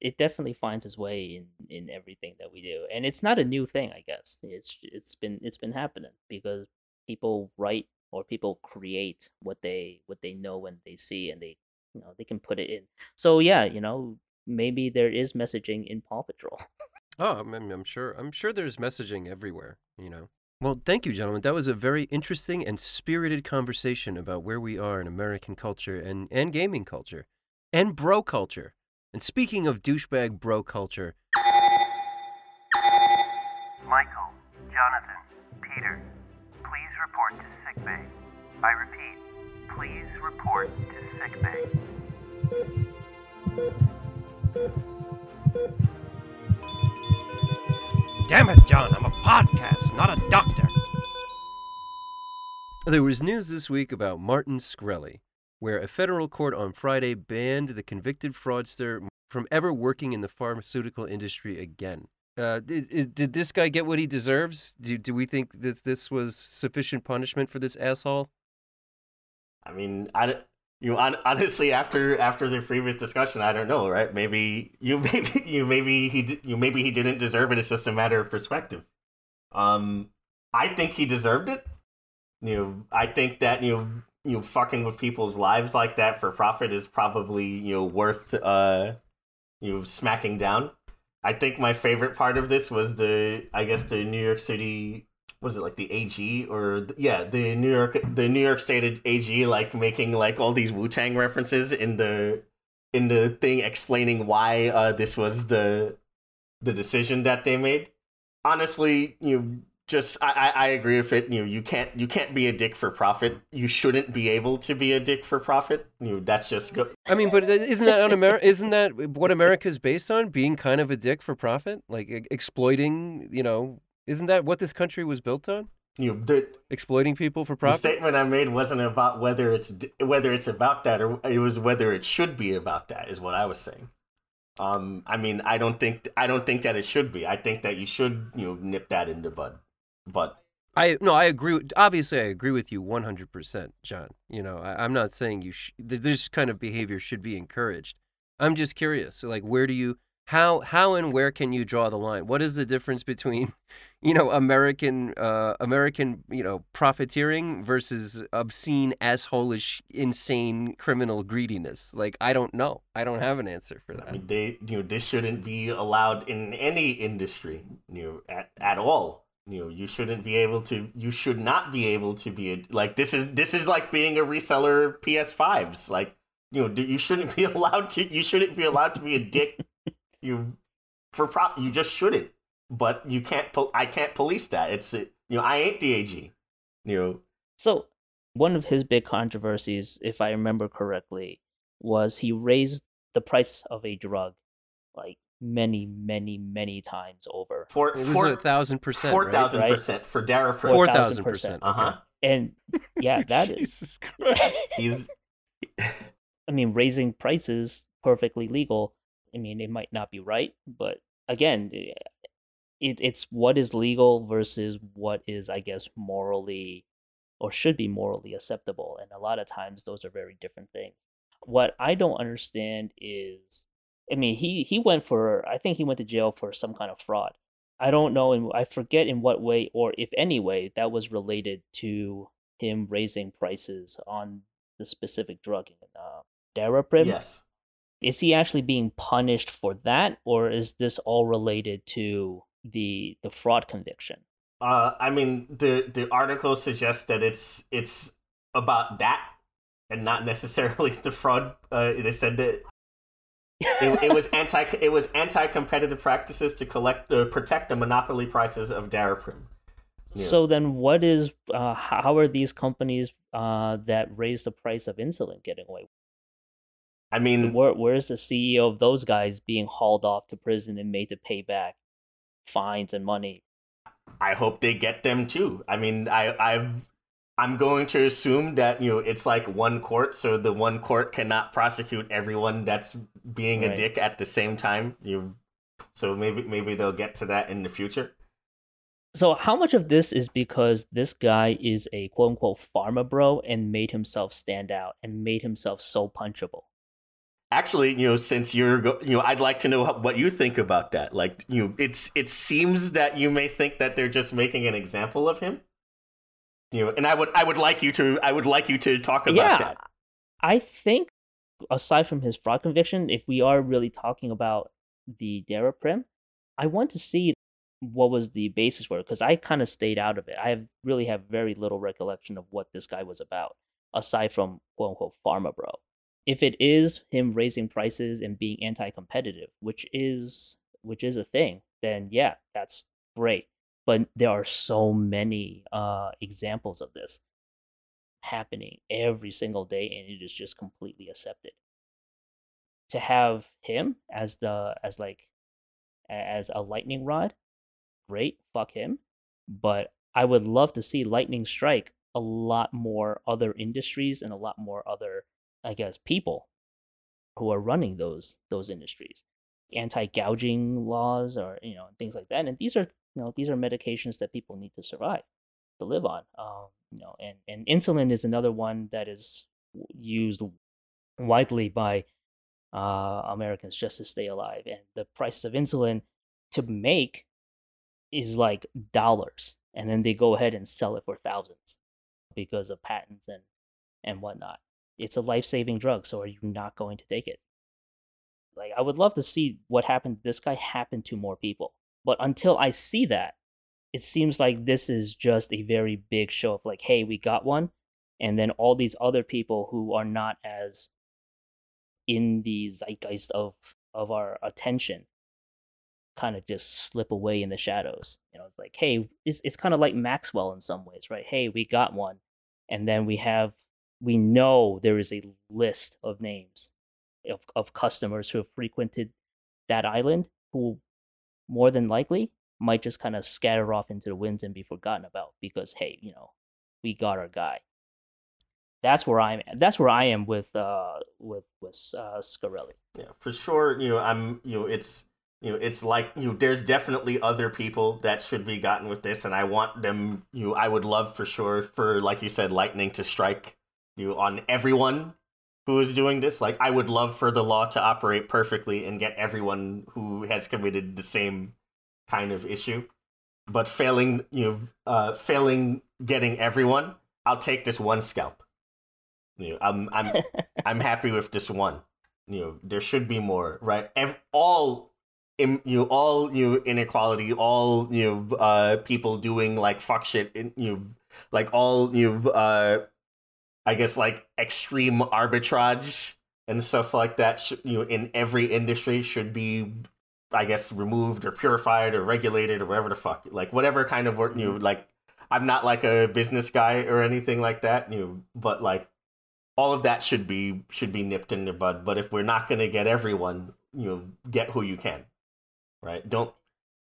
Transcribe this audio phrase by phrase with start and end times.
[0.00, 3.44] it definitely finds its way in in everything that we do and it's not a
[3.44, 6.66] new thing i guess it's it's been it's been happening because
[7.06, 11.56] people write or people create what they what they know and they see and they
[11.94, 12.82] you know they can put it in
[13.16, 16.60] so yeah you know maybe there is messaging in paw patrol
[17.18, 18.12] Oh, I'm, I'm I'm sure.
[18.12, 20.28] I'm sure there's messaging everywhere, you know.
[20.60, 21.42] Well, thank you, gentlemen.
[21.42, 25.98] That was a very interesting and spirited conversation about where we are in American culture
[25.98, 27.26] and, and gaming culture
[27.72, 28.74] and bro culture.
[29.12, 31.16] And speaking of douchebag bro culture,
[33.84, 34.30] Michael,
[34.70, 35.16] Jonathan,
[35.60, 36.17] Peter, please
[37.18, 37.98] report to sickbay.
[38.62, 39.18] I repeat,
[39.74, 41.64] please report to sickbay.
[48.28, 50.68] damn it, John, I'm a podcast, not a doctor.
[52.86, 55.20] There was news this week about Martin Shkreli,
[55.58, 60.28] where a federal court on Friday banned the convicted fraudster from ever working in the
[60.28, 62.06] pharmaceutical industry again.
[62.38, 64.74] Uh, did, did this guy get what he deserves?
[64.80, 68.30] Do, do we think that this was sufficient punishment for this asshole?
[69.64, 70.36] I mean, I
[70.80, 74.12] you honestly after after the previous discussion, I don't know, right?
[74.14, 77.58] Maybe you maybe you maybe he you maybe he didn't deserve it.
[77.58, 78.84] It's just a matter of perspective.
[79.52, 80.10] Um,
[80.54, 81.66] I think he deserved it.
[82.40, 86.72] You know, I think that you you fucking with people's lives like that for profit
[86.72, 88.92] is probably you know worth uh
[89.60, 90.70] you smacking down.
[91.24, 95.06] I think my favorite part of this was the I guess the New York City
[95.40, 99.00] was it like the AG or th- yeah the New York the New York State
[99.04, 102.42] AG like making like all these Wu Tang references in the
[102.92, 105.96] in the thing explaining why uh, this was the
[106.60, 107.90] the decision that they made.
[108.44, 111.32] Honestly, you just I, I agree with it.
[111.32, 113.38] You you can't you can't be a dick for profit.
[113.50, 115.86] You shouldn't be able to be a dick for profit.
[116.00, 116.88] You that's just go.
[117.08, 120.28] I mean, but isn't that un Amer- Isn't that what America's based on?
[120.28, 123.28] Being kind of a dick for profit, like e- exploiting.
[123.32, 125.68] You know, isn't that what this country was built on?
[125.96, 127.82] You know, the Exploiting people for profit.
[127.82, 131.58] the statement I made wasn't about whether it's whether it's about that or it was
[131.58, 133.88] whether it should be about that is what I was saying.
[134.60, 137.26] Um, I mean, I don't think I don't think that it should be.
[137.26, 139.58] I think that you should you know nip that in the bud.
[140.12, 140.42] But
[140.76, 141.60] I no, I agree.
[141.76, 144.08] Obviously, I agree with you one hundred percent, John.
[144.28, 147.96] You know, I, I'm not saying you sh- this kind of behavior should be encouraged.
[148.40, 151.98] I'm just curious, like, where do you, how, how, and where can you draw the
[151.98, 152.26] line?
[152.26, 153.52] What is the difference between,
[154.02, 161.92] you know, American, uh, American, you know, profiteering versus obscene, assholish, insane criminal greediness?
[161.94, 162.82] Like, I don't know.
[162.94, 164.08] I don't have an answer for that.
[164.08, 168.50] I mean, they you know this shouldn't be allowed in any industry you know at,
[168.60, 169.24] at all.
[169.48, 170.90] You know, you shouldn't be able to.
[170.94, 174.18] You should not be able to be a like this is this is like being
[174.18, 175.88] a reseller of PS5s.
[175.88, 176.14] Like
[176.52, 178.04] you know, you shouldn't be allowed to.
[178.06, 179.58] You shouldn't be allowed to be a dick.
[180.20, 180.52] you
[181.14, 181.58] for prop.
[181.58, 182.30] You just shouldn't.
[182.70, 183.50] But you can't.
[183.54, 184.70] pol- I can't police that.
[184.70, 185.42] It's you know.
[185.42, 186.32] I ain't the AG.
[186.84, 187.20] You know.
[187.56, 187.86] So,
[188.34, 191.40] one of his big controversies, if I remember correctly,
[191.80, 192.82] was he raised
[193.14, 194.34] the price of a drug
[194.94, 197.66] like many, many, many times over.
[197.70, 199.12] For It was four a thousand percent.
[199.12, 199.70] four right?
[199.70, 200.72] percent for Daraprim.
[200.72, 201.58] Four 4,000%.
[201.62, 201.96] Uh huh.
[202.22, 202.52] And
[203.00, 203.58] yeah, that is.
[203.58, 204.54] Jesus Christ.
[204.76, 205.08] He's
[206.48, 208.94] I mean, raising prices perfectly legal.
[209.34, 211.92] I mean, it might not be right, but again, eh,
[212.80, 216.84] it, it's what is legal versus what is, I guess, morally
[217.40, 218.98] or should be morally acceptable.
[219.00, 220.94] And a lot of times, those are very different things.
[221.44, 223.66] What I don't understand is,
[224.10, 226.90] I mean, he he went for I think he went to jail for some kind
[226.90, 227.32] of fraud.
[227.80, 231.12] I don't know, and I forget in what way or if any way that was
[231.12, 232.28] related to
[232.58, 234.42] him raising prices on
[234.78, 236.22] the specific drug, uh,
[236.56, 237.06] Daraprim.
[237.06, 237.42] Yes.
[238.00, 243.30] Is he actually being punished for that, or is this all related to the the
[243.30, 244.20] fraud conviction?
[244.60, 248.12] Uh, I mean, the the article suggests that it's it's
[248.54, 249.20] about that
[249.90, 251.54] and not necessarily the fraud.
[251.70, 252.62] Uh, they said that
[253.60, 258.26] it, it was anti it was anti competitive practices to collect uh, protect the monopoly
[258.26, 259.42] prices of Daraprim.
[260.14, 260.24] Yeah.
[260.24, 264.96] So then, what is uh, how are these companies uh, that raise the price of
[264.96, 265.88] insulin getting away?
[267.10, 270.92] I mean, where where's the CEO of those guys being hauled off to prison and
[270.92, 271.76] made to pay back
[272.46, 273.42] fines and money?
[274.20, 275.64] I hope they get them too.
[275.68, 276.86] I mean, I I've
[277.38, 281.12] I'm going to assume that you know it's like one court, so the one court
[281.12, 282.96] cannot prosecute everyone that's
[283.32, 283.70] being right.
[283.70, 284.96] a dick at the same time.
[285.02, 285.36] You,
[285.94, 288.10] so maybe maybe they'll get to that in the future.
[289.14, 293.40] So how much of this is because this guy is a quote unquote pharma bro
[293.40, 296.62] and made himself stand out and made himself so punchable?
[297.50, 300.92] Actually, you know, since you're, you know, I'd like to know what you think about
[300.92, 301.14] that.
[301.14, 304.74] Like, you, know, it's it seems that you may think that they're just making an
[304.74, 305.62] example of him
[306.72, 308.98] you know, and I would I would like you to I would like you to
[308.98, 309.76] talk about yeah, that.
[310.40, 311.08] I think
[311.70, 314.70] aside from his fraud conviction, if we are really talking about
[315.18, 316.04] the Daraprim,
[316.56, 317.34] I want to see
[317.80, 320.36] what was the basis for it because I kind of stayed out of it.
[320.42, 323.56] I have, really have very little recollection of what this guy was about,
[323.94, 325.70] aside from quote unquote pharma bro.
[326.26, 331.62] If it is him raising prices and being anti-competitive, which is which is a thing,
[331.82, 332.84] then yeah, that's
[333.16, 333.48] great
[333.88, 337.20] but there are so many uh, examples of this
[338.20, 341.52] happening every single day and it is just completely accepted.
[342.90, 345.20] To have him as the as like
[346.10, 347.32] as a lightning rod
[348.08, 348.98] great fuck him
[349.46, 354.36] but i would love to see lightning strike a lot more other industries and a
[354.36, 355.24] lot more other
[355.62, 356.48] i guess people
[357.38, 359.22] who are running those those industries.
[359.74, 363.56] Anti-gouging laws or you know things like that and these are you know these are
[363.56, 365.22] medications that people need to survive
[365.78, 369.44] to live on um, you know and, and insulin is another one that is
[369.94, 370.40] used
[371.18, 372.04] widely by
[372.72, 376.02] uh, americans just to stay alive and the price of insulin
[376.50, 377.26] to make
[378.12, 381.76] is like dollars and then they go ahead and sell it for thousands
[382.34, 383.42] because of patents and
[384.04, 384.60] and whatnot.
[384.96, 387.40] It's a life-saving drug so are you not going to take it?
[388.56, 391.74] Like i would love to see what happened this guy happened to more people
[392.04, 393.34] but until I see that,
[393.92, 397.44] it seems like this is just a very big show of like, hey, we got
[397.44, 397.70] one.
[398.20, 400.88] And then all these other people who are not as
[402.06, 403.54] in the zeitgeist of
[403.94, 405.06] of our attention
[406.16, 408.18] kind of just slip away in the shadows.
[408.32, 411.24] You know, it's like, hey, it's it's kind of like Maxwell in some ways, right?
[411.24, 412.16] Hey, we got one.
[412.68, 413.52] And then we have
[414.00, 416.70] we know there is a list of names
[417.28, 419.10] of, of customers who have frequented
[419.68, 420.78] that island who
[421.48, 422.30] more than likely
[422.60, 425.98] might just kind of scatter off into the winds and be forgotten about because hey,
[426.00, 426.30] you know,
[426.82, 427.60] we got our guy.
[428.82, 429.42] That's where I'm.
[429.56, 432.74] That's where I am with uh with with uh, Shkreli.
[432.96, 433.80] Yeah, for sure.
[433.80, 434.40] You know, I'm.
[434.44, 435.04] You know, it's
[435.40, 436.28] you know, it's like you.
[436.28, 440.24] Know, there's definitely other people that should be gotten with this, and I want them.
[440.32, 443.56] You, know, I would love for sure for like you said, lightning to strike
[443.96, 445.14] you know, on everyone
[445.68, 446.40] who is doing this.
[446.40, 450.48] Like, I would love for the law to operate perfectly and get everyone who has
[450.48, 451.52] committed the same
[452.08, 452.84] kind of issue.
[453.46, 456.94] But failing, you know, uh, failing getting everyone,
[457.26, 458.42] I'll take this one scalp.
[459.36, 460.22] You know, I'm I'm
[460.64, 461.82] I'm happy with this one.
[462.26, 463.90] You know, there should be more, right?
[463.94, 464.92] Every, all
[465.38, 470.32] you know, all you know, inequality, all you know, uh, people doing like fuck shit,
[470.34, 470.82] in, you know,
[471.30, 472.86] like all you know, uh,
[473.68, 476.14] I guess like extreme arbitrage
[476.46, 477.38] and stuff like that.
[477.38, 479.74] Should, you know, in every industry should be,
[480.32, 484.16] I guess, removed or purified or regulated or whatever the fuck, like whatever kind of
[484.16, 484.34] work.
[484.36, 484.88] You know, like
[485.30, 487.92] I'm not like a business guy or anything like that.
[487.92, 488.88] You know, but like
[489.54, 491.84] all of that should be should be nipped in the bud.
[491.84, 495.04] But if we're not gonna get everyone, you know, get who you can,
[495.82, 496.08] right?
[496.08, 496.32] Don't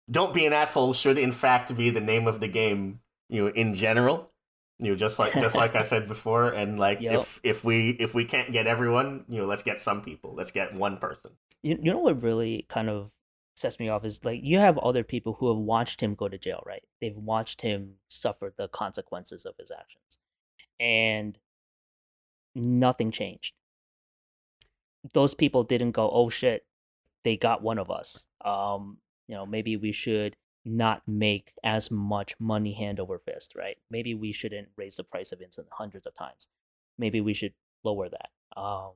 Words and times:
don't 0.10 0.34
be 0.34 0.46
an 0.46 0.54
asshole. 0.54 0.94
Should 0.94 1.18
in 1.18 1.34
fact 1.34 1.76
be 1.76 1.90
the 1.90 2.00
name 2.00 2.28
of 2.28 2.40
the 2.40 2.48
game. 2.48 3.02
You 3.30 3.44
know, 3.44 3.52
in 3.52 3.74
general 3.74 4.32
you 4.80 4.92
know, 4.92 4.96
just 4.96 5.20
like 5.20 5.34
just 5.34 5.56
like 5.56 5.76
I 5.76 5.82
said 5.82 6.08
before, 6.08 6.50
and 6.52 6.80
like 6.80 7.02
yep. 7.02 7.22
if 7.22 7.40
if 7.44 7.64
we 7.64 7.92
if 7.92 8.14
we 8.14 8.26
can't 8.26 8.52
get 8.52 8.68
everyone, 8.68 9.26
you 9.28 9.40
know, 9.40 9.46
let's 9.48 9.64
get 9.64 9.80
some 9.80 10.02
people. 10.02 10.34
Let's 10.36 10.52
get 10.52 10.74
one 10.74 10.98
person. 10.98 11.32
You 11.64 11.78
you 11.82 11.92
know 11.92 12.00
what 12.00 12.22
really 12.22 12.66
kind 12.70 12.90
of 12.90 13.12
sets 13.56 13.80
me 13.80 13.90
off 13.90 14.06
is 14.06 14.24
like 14.24 14.40
you 14.44 14.60
have 14.60 14.78
other 14.78 15.04
people 15.04 15.34
who 15.34 15.48
have 15.48 15.58
watched 15.58 16.02
him 16.02 16.14
go 16.14 16.28
to 16.30 16.38
jail, 16.38 16.62
right? 16.66 16.84
They've 17.02 17.18
watched 17.18 17.62
him 17.62 17.96
suffer 18.08 18.54
the 18.56 18.68
consequences 18.68 19.46
of 19.46 19.56
his 19.58 19.72
actions. 19.72 20.20
And 20.80 21.38
nothing 22.56 23.12
changed. 23.12 23.54
those 25.14 25.34
people 25.34 25.64
didn't 25.64 25.92
go, 25.92 26.10
oh 26.12 26.30
shit, 26.30 26.66
they 27.24 27.38
got 27.38 27.62
one 27.62 27.80
of 27.80 27.90
us. 27.90 28.26
Um, 28.44 28.98
you 29.28 29.36
know, 29.36 29.46
maybe 29.46 29.78
we 29.78 29.92
should 29.92 30.36
not 30.68 31.02
make 31.08 31.54
as 31.64 31.90
much 31.90 32.36
money 32.40 32.74
hand 32.74 33.00
over 33.00 33.20
fist, 33.20 33.54
right? 33.56 33.78
Maybe 33.90 34.14
we 34.14 34.32
shouldn't 34.32 34.70
raise 34.78 34.98
the 34.98 35.04
price 35.04 35.32
of 35.32 35.40
insulin 35.40 35.66
hundreds 35.72 36.06
of 36.06 36.16
times. 36.16 36.48
Maybe 36.98 37.22
we 37.22 37.34
should 37.34 37.54
lower 37.84 38.10
that. 38.10 38.30
Um, 38.60 38.92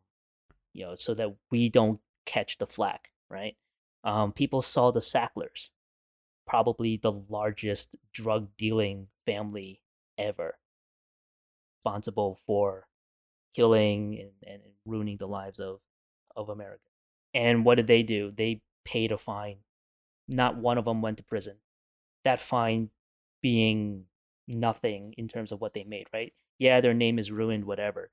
you 0.74 0.86
know, 0.86 0.96
so 0.96 1.14
that 1.14 1.36
we 1.50 1.70
don't 1.70 2.00
catch 2.26 2.58
the 2.58 2.68
flack, 2.68 3.10
right? 3.30 3.56
Um, 4.04 4.32
people 4.32 4.62
saw 4.62 4.92
the 4.92 5.02
Sacklers, 5.02 5.70
probably 6.48 6.98
the 6.98 7.12
largest 7.12 7.96
drug 8.14 8.50
dealing 8.58 9.08
family 9.26 9.82
ever, 10.18 10.56
responsible 11.78 12.40
for 12.46 12.88
killing 13.56 14.20
and, 14.20 14.54
and 14.54 14.62
ruining 14.86 15.18
the 15.18 15.28
lives 15.28 15.60
of 15.60 15.80
of 16.36 16.50
America. 16.50 16.82
And 17.34 17.66
what 17.66 17.76
did 17.76 17.88
they 17.88 18.04
do? 18.04 18.32
They 18.36 18.62
paid 18.86 19.12
a 19.12 19.18
fine. 19.18 19.58
Not 20.32 20.58
one 20.58 20.78
of 20.78 20.86
them 20.86 21.02
went 21.02 21.18
to 21.18 21.24
prison. 21.24 21.58
That 22.24 22.40
fine 22.40 22.90
being 23.42 24.06
nothing 24.48 25.14
in 25.18 25.28
terms 25.28 25.52
of 25.52 25.60
what 25.62 25.74
they 25.74 25.84
made, 25.84 26.08
right? 26.14 26.34
Yeah, 26.60 26.82
their 26.82 26.94
name 26.94 27.20
is 27.20 27.32
ruined, 27.32 27.66
whatever. 27.66 28.12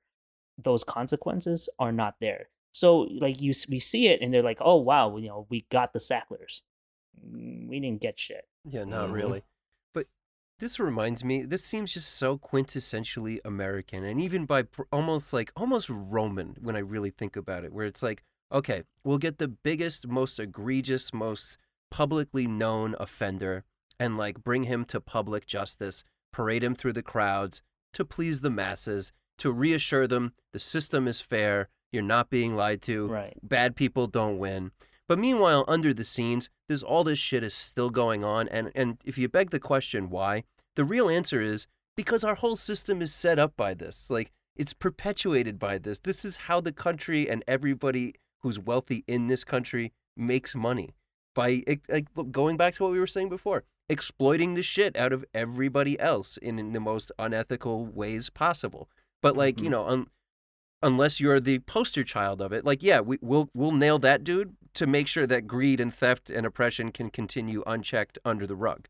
Those 0.57 0.83
consequences 0.83 1.69
are 1.79 1.91
not 1.91 2.15
there. 2.19 2.49
So, 2.71 2.99
like 2.99 3.41
you, 3.41 3.53
we 3.69 3.79
see 3.79 4.07
it, 4.07 4.21
and 4.21 4.33
they're 4.33 4.43
like, 4.43 4.59
"Oh 4.61 4.75
wow, 4.75 5.17
you 5.17 5.27
know, 5.27 5.47
we 5.49 5.65
got 5.69 5.93
the 5.93 5.99
Sacklers. 5.99 6.61
Mm, 7.25 7.67
We 7.67 7.79
didn't 7.79 8.01
get 8.01 8.19
shit." 8.19 8.47
Yeah, 8.67 8.83
not 8.83 9.09
Mhm. 9.09 9.13
really. 9.13 9.43
But 9.93 10.07
this 10.59 10.79
reminds 10.79 11.23
me, 11.23 11.43
this 11.43 11.63
seems 11.63 11.93
just 11.93 12.09
so 12.09 12.37
quintessentially 12.37 13.39
American 13.45 14.03
and 14.03 14.19
even 14.21 14.45
by 14.45 14.63
pr- 14.63 14.83
almost 14.91 15.33
like 15.33 15.51
almost 15.55 15.89
Roman 15.89 16.57
when 16.61 16.75
I 16.75 16.79
really 16.79 17.11
think 17.11 17.35
about 17.35 17.63
it, 17.63 17.73
where 17.73 17.85
it's 17.85 18.03
like, 18.03 18.23
okay, 18.51 18.83
we'll 19.03 19.17
get 19.17 19.37
the 19.37 19.47
biggest, 19.47 20.07
most 20.07 20.39
egregious, 20.39 21.13
most 21.13 21.57
publicly 21.91 22.47
known 22.47 22.95
offender 22.99 23.63
and 23.99 24.17
like 24.17 24.43
bring 24.43 24.63
him 24.63 24.85
to 24.85 25.01
public 25.01 25.45
justice, 25.45 26.03
parade 26.31 26.63
him 26.63 26.75
through 26.75 26.93
the 26.93 27.03
crowds 27.03 27.61
to 27.93 28.05
please 28.05 28.41
the 28.41 28.49
masses, 28.49 29.11
to 29.37 29.51
reassure 29.51 30.07
them 30.07 30.33
the 30.53 30.59
system 30.59 31.07
is 31.07 31.21
fair, 31.21 31.69
you're 31.91 32.03
not 32.03 32.29
being 32.29 32.55
lied 32.55 32.81
to 32.83 33.07
Right. 33.07 33.37
bad 33.41 33.75
people 33.75 34.07
don't 34.07 34.37
win. 34.37 34.71
But 35.07 35.17
meanwhile, 35.17 35.65
under 35.67 35.91
the 35.91 36.05
scenes, 36.05 36.49
there's 36.67 36.83
all 36.83 37.03
this 37.03 37.17
shit 37.17 37.43
is 37.43 37.53
still 37.53 37.89
going 37.89 38.23
on, 38.23 38.47
and 38.47 38.71
and 38.75 38.99
if 39.03 39.17
you 39.17 39.27
beg 39.27 39.49
the 39.49 39.59
question 39.59 40.11
why, 40.11 40.43
the 40.75 40.85
real 40.85 41.09
answer 41.09 41.41
is 41.41 41.65
because 41.95 42.23
our 42.23 42.35
whole 42.35 42.55
system 42.55 43.01
is 43.01 43.11
set 43.11 43.39
up 43.39 43.57
by 43.57 43.73
this. 43.73 44.11
Like 44.11 44.31
it's 44.55 44.73
perpetuated 44.73 45.57
by 45.57 45.79
this. 45.79 45.99
This 45.99 46.23
is 46.23 46.37
how 46.47 46.61
the 46.61 46.71
country 46.71 47.27
and 47.27 47.43
everybody 47.47 48.13
who's 48.41 48.59
wealthy 48.59 49.03
in 49.07 49.27
this 49.27 49.43
country 49.43 49.93
makes 50.15 50.53
money 50.53 50.93
by 51.35 51.63
ex- 51.67 52.07
going 52.31 52.57
back 52.57 52.73
to 52.75 52.83
what 52.83 52.91
we 52.91 52.99
were 52.99 53.07
saying 53.07 53.29
before, 53.29 53.63
exploiting 53.87 54.53
the 54.53 54.63
shit 54.63 54.95
out 54.95 55.13
of 55.13 55.25
everybody 55.33 55.99
else 55.99 56.37
in, 56.37 56.59
in 56.59 56.73
the 56.73 56.79
most 56.79 57.11
unethical 57.17 57.85
ways 57.85 58.29
possible. 58.29 58.89
But 59.21 59.35
like 59.35 59.59
you 59.59 59.65
mm-hmm. 59.65 59.71
know, 59.71 59.87
un- 59.87 60.07
unless 60.81 61.19
you're 61.19 61.39
the 61.39 61.59
poster 61.59 62.03
child 62.03 62.41
of 62.41 62.53
it. 62.53 62.65
Like, 62.65 62.83
yeah, 62.83 62.99
we, 63.01 63.17
we'll 63.21 63.49
we'll 63.53 63.71
nail 63.71 63.99
that 63.99 64.23
dude 64.23 64.55
to 64.75 64.87
make 64.87 65.07
sure 65.07 65.27
that 65.27 65.47
greed 65.47 65.79
and 65.79 65.93
theft 65.93 66.29
and 66.29 66.45
oppression 66.45 66.91
can 66.91 67.09
continue 67.09 67.63
unchecked 67.65 68.19
under 68.23 68.45
the 68.45 68.55
rug. 68.55 68.87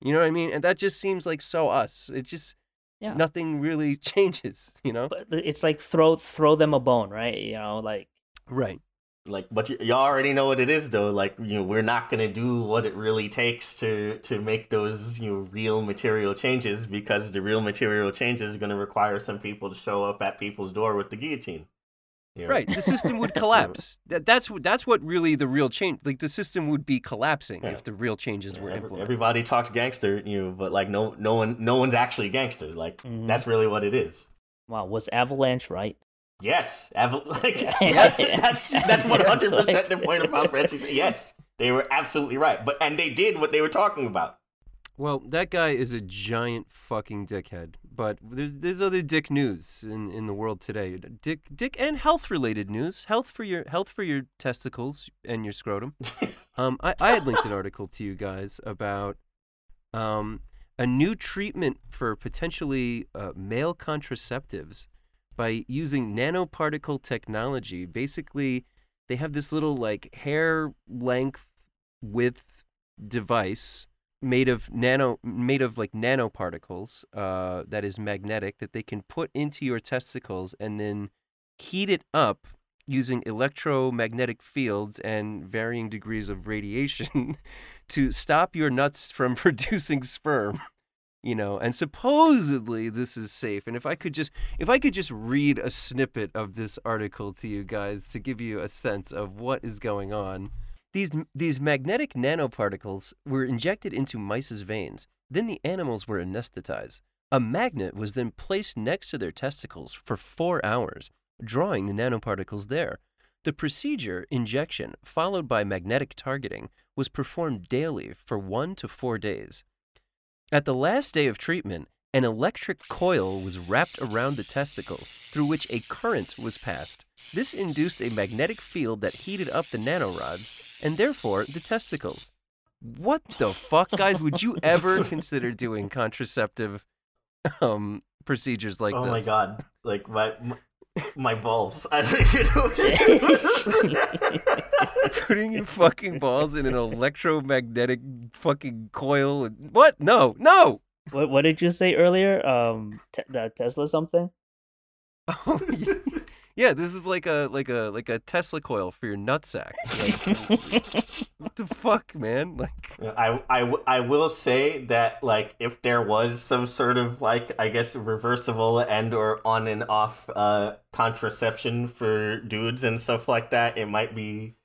You 0.00 0.12
know 0.12 0.20
what 0.20 0.26
I 0.26 0.30
mean? 0.30 0.50
And 0.52 0.64
that 0.64 0.78
just 0.78 1.00
seems 1.00 1.26
like 1.26 1.42
so 1.42 1.68
us. 1.68 2.10
It 2.12 2.22
just 2.22 2.56
Yeah. 3.00 3.14
nothing 3.14 3.60
really 3.60 3.96
changes. 4.12 4.72
You 4.82 4.92
know? 4.92 5.08
But 5.08 5.32
uh, 5.32 5.40
it's 5.44 5.62
like 5.62 5.80
throw 5.80 6.16
throw 6.16 6.56
them 6.56 6.74
a 6.74 6.80
bone, 6.80 7.10
right? 7.10 7.38
You 7.38 7.54
know, 7.54 7.78
like 7.78 8.08
Right. 8.48 8.80
Like, 9.26 9.46
but 9.50 9.68
y- 9.68 9.76
y'all 9.80 10.00
already 10.00 10.32
know 10.32 10.46
what 10.46 10.60
it 10.60 10.70
is, 10.70 10.88
though. 10.90 11.10
Like, 11.10 11.36
you 11.38 11.54
know, 11.54 11.62
we're 11.62 11.82
not 11.82 12.08
gonna 12.08 12.32
do 12.32 12.62
what 12.62 12.86
it 12.86 12.94
really 12.94 13.28
takes 13.28 13.78
to 13.80 14.18
to 14.20 14.40
make 14.40 14.70
those 14.70 15.18
you 15.18 15.30
know 15.30 15.38
real 15.52 15.82
material 15.82 16.34
changes 16.34 16.86
because 16.86 17.30
the 17.32 17.42
real 17.42 17.60
material 17.60 18.10
changes 18.12 18.50
is 18.52 18.56
gonna 18.56 18.76
require 18.76 19.18
some 19.18 19.38
people 19.38 19.68
to 19.68 19.74
show 19.74 20.04
up 20.04 20.22
at 20.22 20.38
people's 20.38 20.72
door 20.72 20.94
with 20.96 21.10
the 21.10 21.16
guillotine. 21.16 21.66
You 22.36 22.44
know? 22.44 22.50
Right. 22.50 22.66
The 22.68 22.80
system 22.80 23.18
would 23.18 23.34
collapse. 23.42 23.98
That, 24.06 24.24
that's 24.24 24.48
what 24.48 24.62
that's 24.62 24.86
what 24.86 25.02
really 25.02 25.34
the 25.34 25.48
real 25.48 25.68
change. 25.68 25.98
Like 26.04 26.20
the 26.20 26.28
system 26.28 26.68
would 26.68 26.86
be 26.86 26.98
collapsing 26.98 27.60
Yeah. 27.62 27.70
if 27.70 27.82
the 27.84 27.92
real 27.92 28.16
changes 28.16 28.58
were 28.58 28.70
Every- 28.70 28.76
implemented. 28.84 29.02
everybody 29.02 29.42
talks 29.42 29.68
gangster, 29.68 30.22
you 30.24 30.42
know, 30.44 30.50
but 30.52 30.72
like 30.72 30.88
no 30.88 31.14
no 31.18 31.34
one 31.34 31.56
no 31.58 31.76
one's 31.76 31.92
actually 31.94 32.30
gangster. 32.30 32.68
Like 32.68 33.02
Mhm. 33.02 33.26
that's 33.26 33.46
really 33.46 33.66
what 33.66 33.84
it 33.84 33.92
is. 33.94 34.28
wow, 34.68 34.84
was 34.86 35.08
Avalanche 35.12 35.68
right? 35.68 35.96
Yes, 36.40 36.90
Aval- 36.96 37.26
like 37.42 37.60
Yeah. 37.60 37.92
that's 37.92 38.16
that's 38.40 38.70
that's 38.70 39.04
one 39.04 39.20
hundred 39.20 39.52
It's 39.52 39.66
percent 39.66 39.88
the 39.88 39.96
like- 39.96 40.04
point 40.04 40.24
of 40.24 40.30
Final 40.30 40.48
Fantasy. 40.52 40.92
Yes, 40.94 41.34
they 41.58 41.70
were 41.72 41.86
absolutely 41.90 42.36
right, 42.38 42.64
but 42.64 42.76
and 42.80 42.98
they 42.98 43.10
did 43.10 43.38
what 43.40 43.52
they 43.52 43.60
were 43.60 43.68
talking 43.68 44.06
about. 44.06 44.36
Well, 44.96 45.20
that 45.28 45.48
guy 45.48 45.70
is 45.70 45.94
a 45.94 46.00
giant 46.02 46.66
fucking 46.70 47.26
dickhead. 47.26 47.76
But 47.90 48.18
there's 48.22 48.58
there's 48.58 48.82
other 48.82 49.00
dick 49.02 49.30
news 49.30 49.82
in, 49.86 50.10
in 50.10 50.26
the 50.26 50.34
world 50.34 50.60
today. 50.60 50.96
Dick 50.98 51.40
dick 51.54 51.76
and 51.78 51.96
health 51.98 52.30
related 52.30 52.70
news. 52.70 53.04
Health 53.04 53.28
for 53.30 53.44
your 53.44 53.64
health 53.68 53.88
for 53.88 54.02
your 54.02 54.22
testicles 54.38 55.08
and 55.24 55.44
your 55.44 55.52
scrotum. 55.52 55.94
Um, 56.56 56.76
I, 56.82 56.94
I 57.00 57.12
had 57.12 57.26
linked 57.26 57.44
an 57.46 57.52
article 57.52 57.86
to 57.88 58.04
you 58.04 58.14
guys 58.14 58.60
about 58.64 59.16
um 59.92 60.40
a 60.78 60.86
new 60.86 61.14
treatment 61.14 61.78
for 61.90 62.16
potentially 62.16 63.06
uh, 63.14 63.32
male 63.36 63.74
contraceptives 63.74 64.86
by 65.40 65.64
using 65.68 66.14
nanoparticle 66.14 67.00
technology. 67.02 67.86
Basically, 67.86 68.66
they 69.08 69.16
have 69.16 69.32
this 69.32 69.54
little 69.54 69.74
like 69.74 70.14
hair 70.14 70.74
length 70.86 71.46
width 72.02 72.66
device 73.08 73.86
made 74.20 74.50
of 74.50 74.70
nano 74.70 75.18
made 75.24 75.62
of 75.62 75.78
like 75.78 75.92
nanoparticles 75.92 77.04
uh, 77.16 77.62
that 77.66 77.86
is 77.86 77.98
magnetic 77.98 78.58
that 78.58 78.74
they 78.74 78.82
can 78.82 79.00
put 79.00 79.30
into 79.32 79.64
your 79.64 79.80
testicles 79.80 80.54
and 80.60 80.78
then 80.78 81.08
heat 81.56 81.88
it 81.88 82.04
up 82.12 82.46
using 82.86 83.22
electromagnetic 83.24 84.42
fields 84.42 84.98
and 84.98 85.42
varying 85.42 85.88
degrees 85.88 86.28
of 86.28 86.46
radiation 86.46 87.38
to 87.88 88.10
stop 88.10 88.54
your 88.54 88.68
nuts 88.68 89.10
from 89.10 89.34
producing 89.44 90.02
sperm 90.02 90.60
you 91.22 91.34
know 91.34 91.58
and 91.58 91.74
supposedly 91.74 92.88
this 92.88 93.16
is 93.16 93.30
safe 93.30 93.66
and 93.66 93.76
if 93.76 93.84
i 93.84 93.94
could 93.94 94.14
just 94.14 94.30
if 94.58 94.68
i 94.68 94.78
could 94.78 94.94
just 94.94 95.10
read 95.10 95.58
a 95.58 95.70
snippet 95.70 96.30
of 96.34 96.54
this 96.54 96.78
article 96.84 97.32
to 97.32 97.46
you 97.46 97.62
guys 97.62 98.08
to 98.08 98.18
give 98.18 98.40
you 98.40 98.60
a 98.60 98.68
sense 98.68 99.12
of 99.12 99.40
what 99.40 99.62
is 99.62 99.78
going 99.78 100.12
on 100.12 100.50
these 100.92 101.10
these 101.34 101.60
magnetic 101.60 102.14
nanoparticles 102.14 103.12
were 103.26 103.44
injected 103.44 103.92
into 103.92 104.18
mice's 104.18 104.62
veins 104.62 105.06
then 105.30 105.46
the 105.46 105.60
animals 105.62 106.08
were 106.08 106.18
anesthetized. 106.18 107.00
A 107.30 107.38
magnet 107.38 107.94
was 107.94 108.14
then 108.14 108.32
placed 108.32 108.76
next 108.76 109.10
to 109.10 109.18
their 109.18 109.30
testicles 109.30 109.94
for 109.94 110.16
4 110.16 110.64
hours 110.66 111.10
drawing 111.42 111.86
the 111.86 111.92
nanoparticles 111.94 112.68
there. 112.68 112.98
The 113.44 113.52
procedure 113.52 114.26
injection 114.30 114.94
followed 115.02 115.48
by 115.48 115.64
magnetic 115.64 116.14
targeting 116.14 116.68
was 116.96 117.08
performed 117.08 117.68
daily 117.68 118.12
for 118.12 118.38
1 118.38 118.74
to 118.74 118.88
4 118.88 119.16
days 119.16 119.64
at 120.52 120.64
the 120.64 120.74
last 120.74 121.14
day 121.14 121.26
of 121.26 121.38
treatment, 121.38 121.88
an 122.12 122.24
electric 122.24 122.88
coil 122.88 123.40
was 123.40 123.58
wrapped 123.58 123.98
around 124.00 124.36
the 124.36 124.42
testicle 124.42 124.98
through 124.98 125.44
which 125.44 125.70
a 125.70 125.80
current 125.88 126.34
was 126.38 126.58
passed. 126.58 127.04
This 127.32 127.54
induced 127.54 128.00
a 128.00 128.10
magnetic 128.10 128.60
field 128.60 129.00
that 129.02 129.14
heated 129.14 129.48
up 129.48 129.66
the 129.66 129.78
nanorods 129.78 130.82
and 130.84 130.96
therefore 130.96 131.44
the 131.44 131.60
testicles. 131.60 132.32
What 132.80 133.22
the 133.38 133.52
fuck, 133.52 133.90
guys? 133.90 134.20
Would 134.20 134.42
you 134.42 134.56
ever 134.62 135.04
consider 135.04 135.52
doing 135.52 135.88
contraceptive 135.88 136.84
um, 137.60 138.02
procedures 138.24 138.80
like 138.80 138.94
oh 138.94 139.04
this? 139.04 139.08
Oh 139.08 139.12
my 139.12 139.20
god! 139.20 139.64
Like 139.84 140.08
my 140.08 140.34
my, 140.96 141.04
my 141.16 141.34
balls. 141.34 141.86
I 141.92 142.02
don't 142.02 142.20
even 142.20 143.92
know. 143.92 144.40
Putting 145.26 145.52
your 145.52 145.64
fucking 145.64 146.18
balls 146.18 146.54
in 146.54 146.66
an 146.66 146.74
electromagnetic 146.74 148.00
fucking 148.32 148.90
coil. 148.92 149.44
And... 149.44 149.70
What? 149.72 150.00
No, 150.00 150.34
no! 150.38 150.80
What 151.12 151.30
what 151.30 151.42
did 151.42 151.62
you 151.62 151.70
say 151.70 151.94
earlier? 151.94 152.44
Um, 152.46 153.00
te- 153.12 153.22
the 153.28 153.52
Tesla 153.56 153.88
something. 153.88 154.30
Oh, 155.46 155.60
yeah. 155.78 155.94
Yeah, 156.60 156.74
this 156.74 156.92
is 156.92 157.06
like 157.06 157.24
a 157.24 157.48
like 157.50 157.70
a 157.70 157.90
like 157.90 158.10
a 158.10 158.18
Tesla 158.18 158.60
coil 158.60 158.90
for 158.90 159.06
your 159.06 159.16
nutsack. 159.16 159.72
Like, 159.88 161.28
what 161.38 161.56
the 161.56 161.66
fuck, 161.66 162.14
man? 162.14 162.58
Like, 162.58 162.98
I, 163.00 163.42
I, 163.48 163.60
w- 163.60 163.82
I 163.86 164.00
will 164.00 164.28
say 164.28 164.84
that 164.84 165.24
like 165.24 165.56
if 165.58 165.80
there 165.80 166.02
was 166.02 166.42
some 166.42 166.66
sort 166.66 166.98
of 166.98 167.22
like 167.22 167.52
I 167.58 167.70
guess 167.70 167.96
reversible 167.96 168.78
and 168.78 169.14
or 169.14 169.40
on 169.42 169.68
and 169.68 169.84
off 169.84 170.28
uh 170.36 170.74
contraception 170.92 171.88
for 171.88 172.40
dudes 172.42 172.84
and 172.84 173.00
stuff 173.00 173.26
like 173.26 173.48
that, 173.52 173.78
it 173.78 173.86
might 173.86 174.14
be 174.14 174.56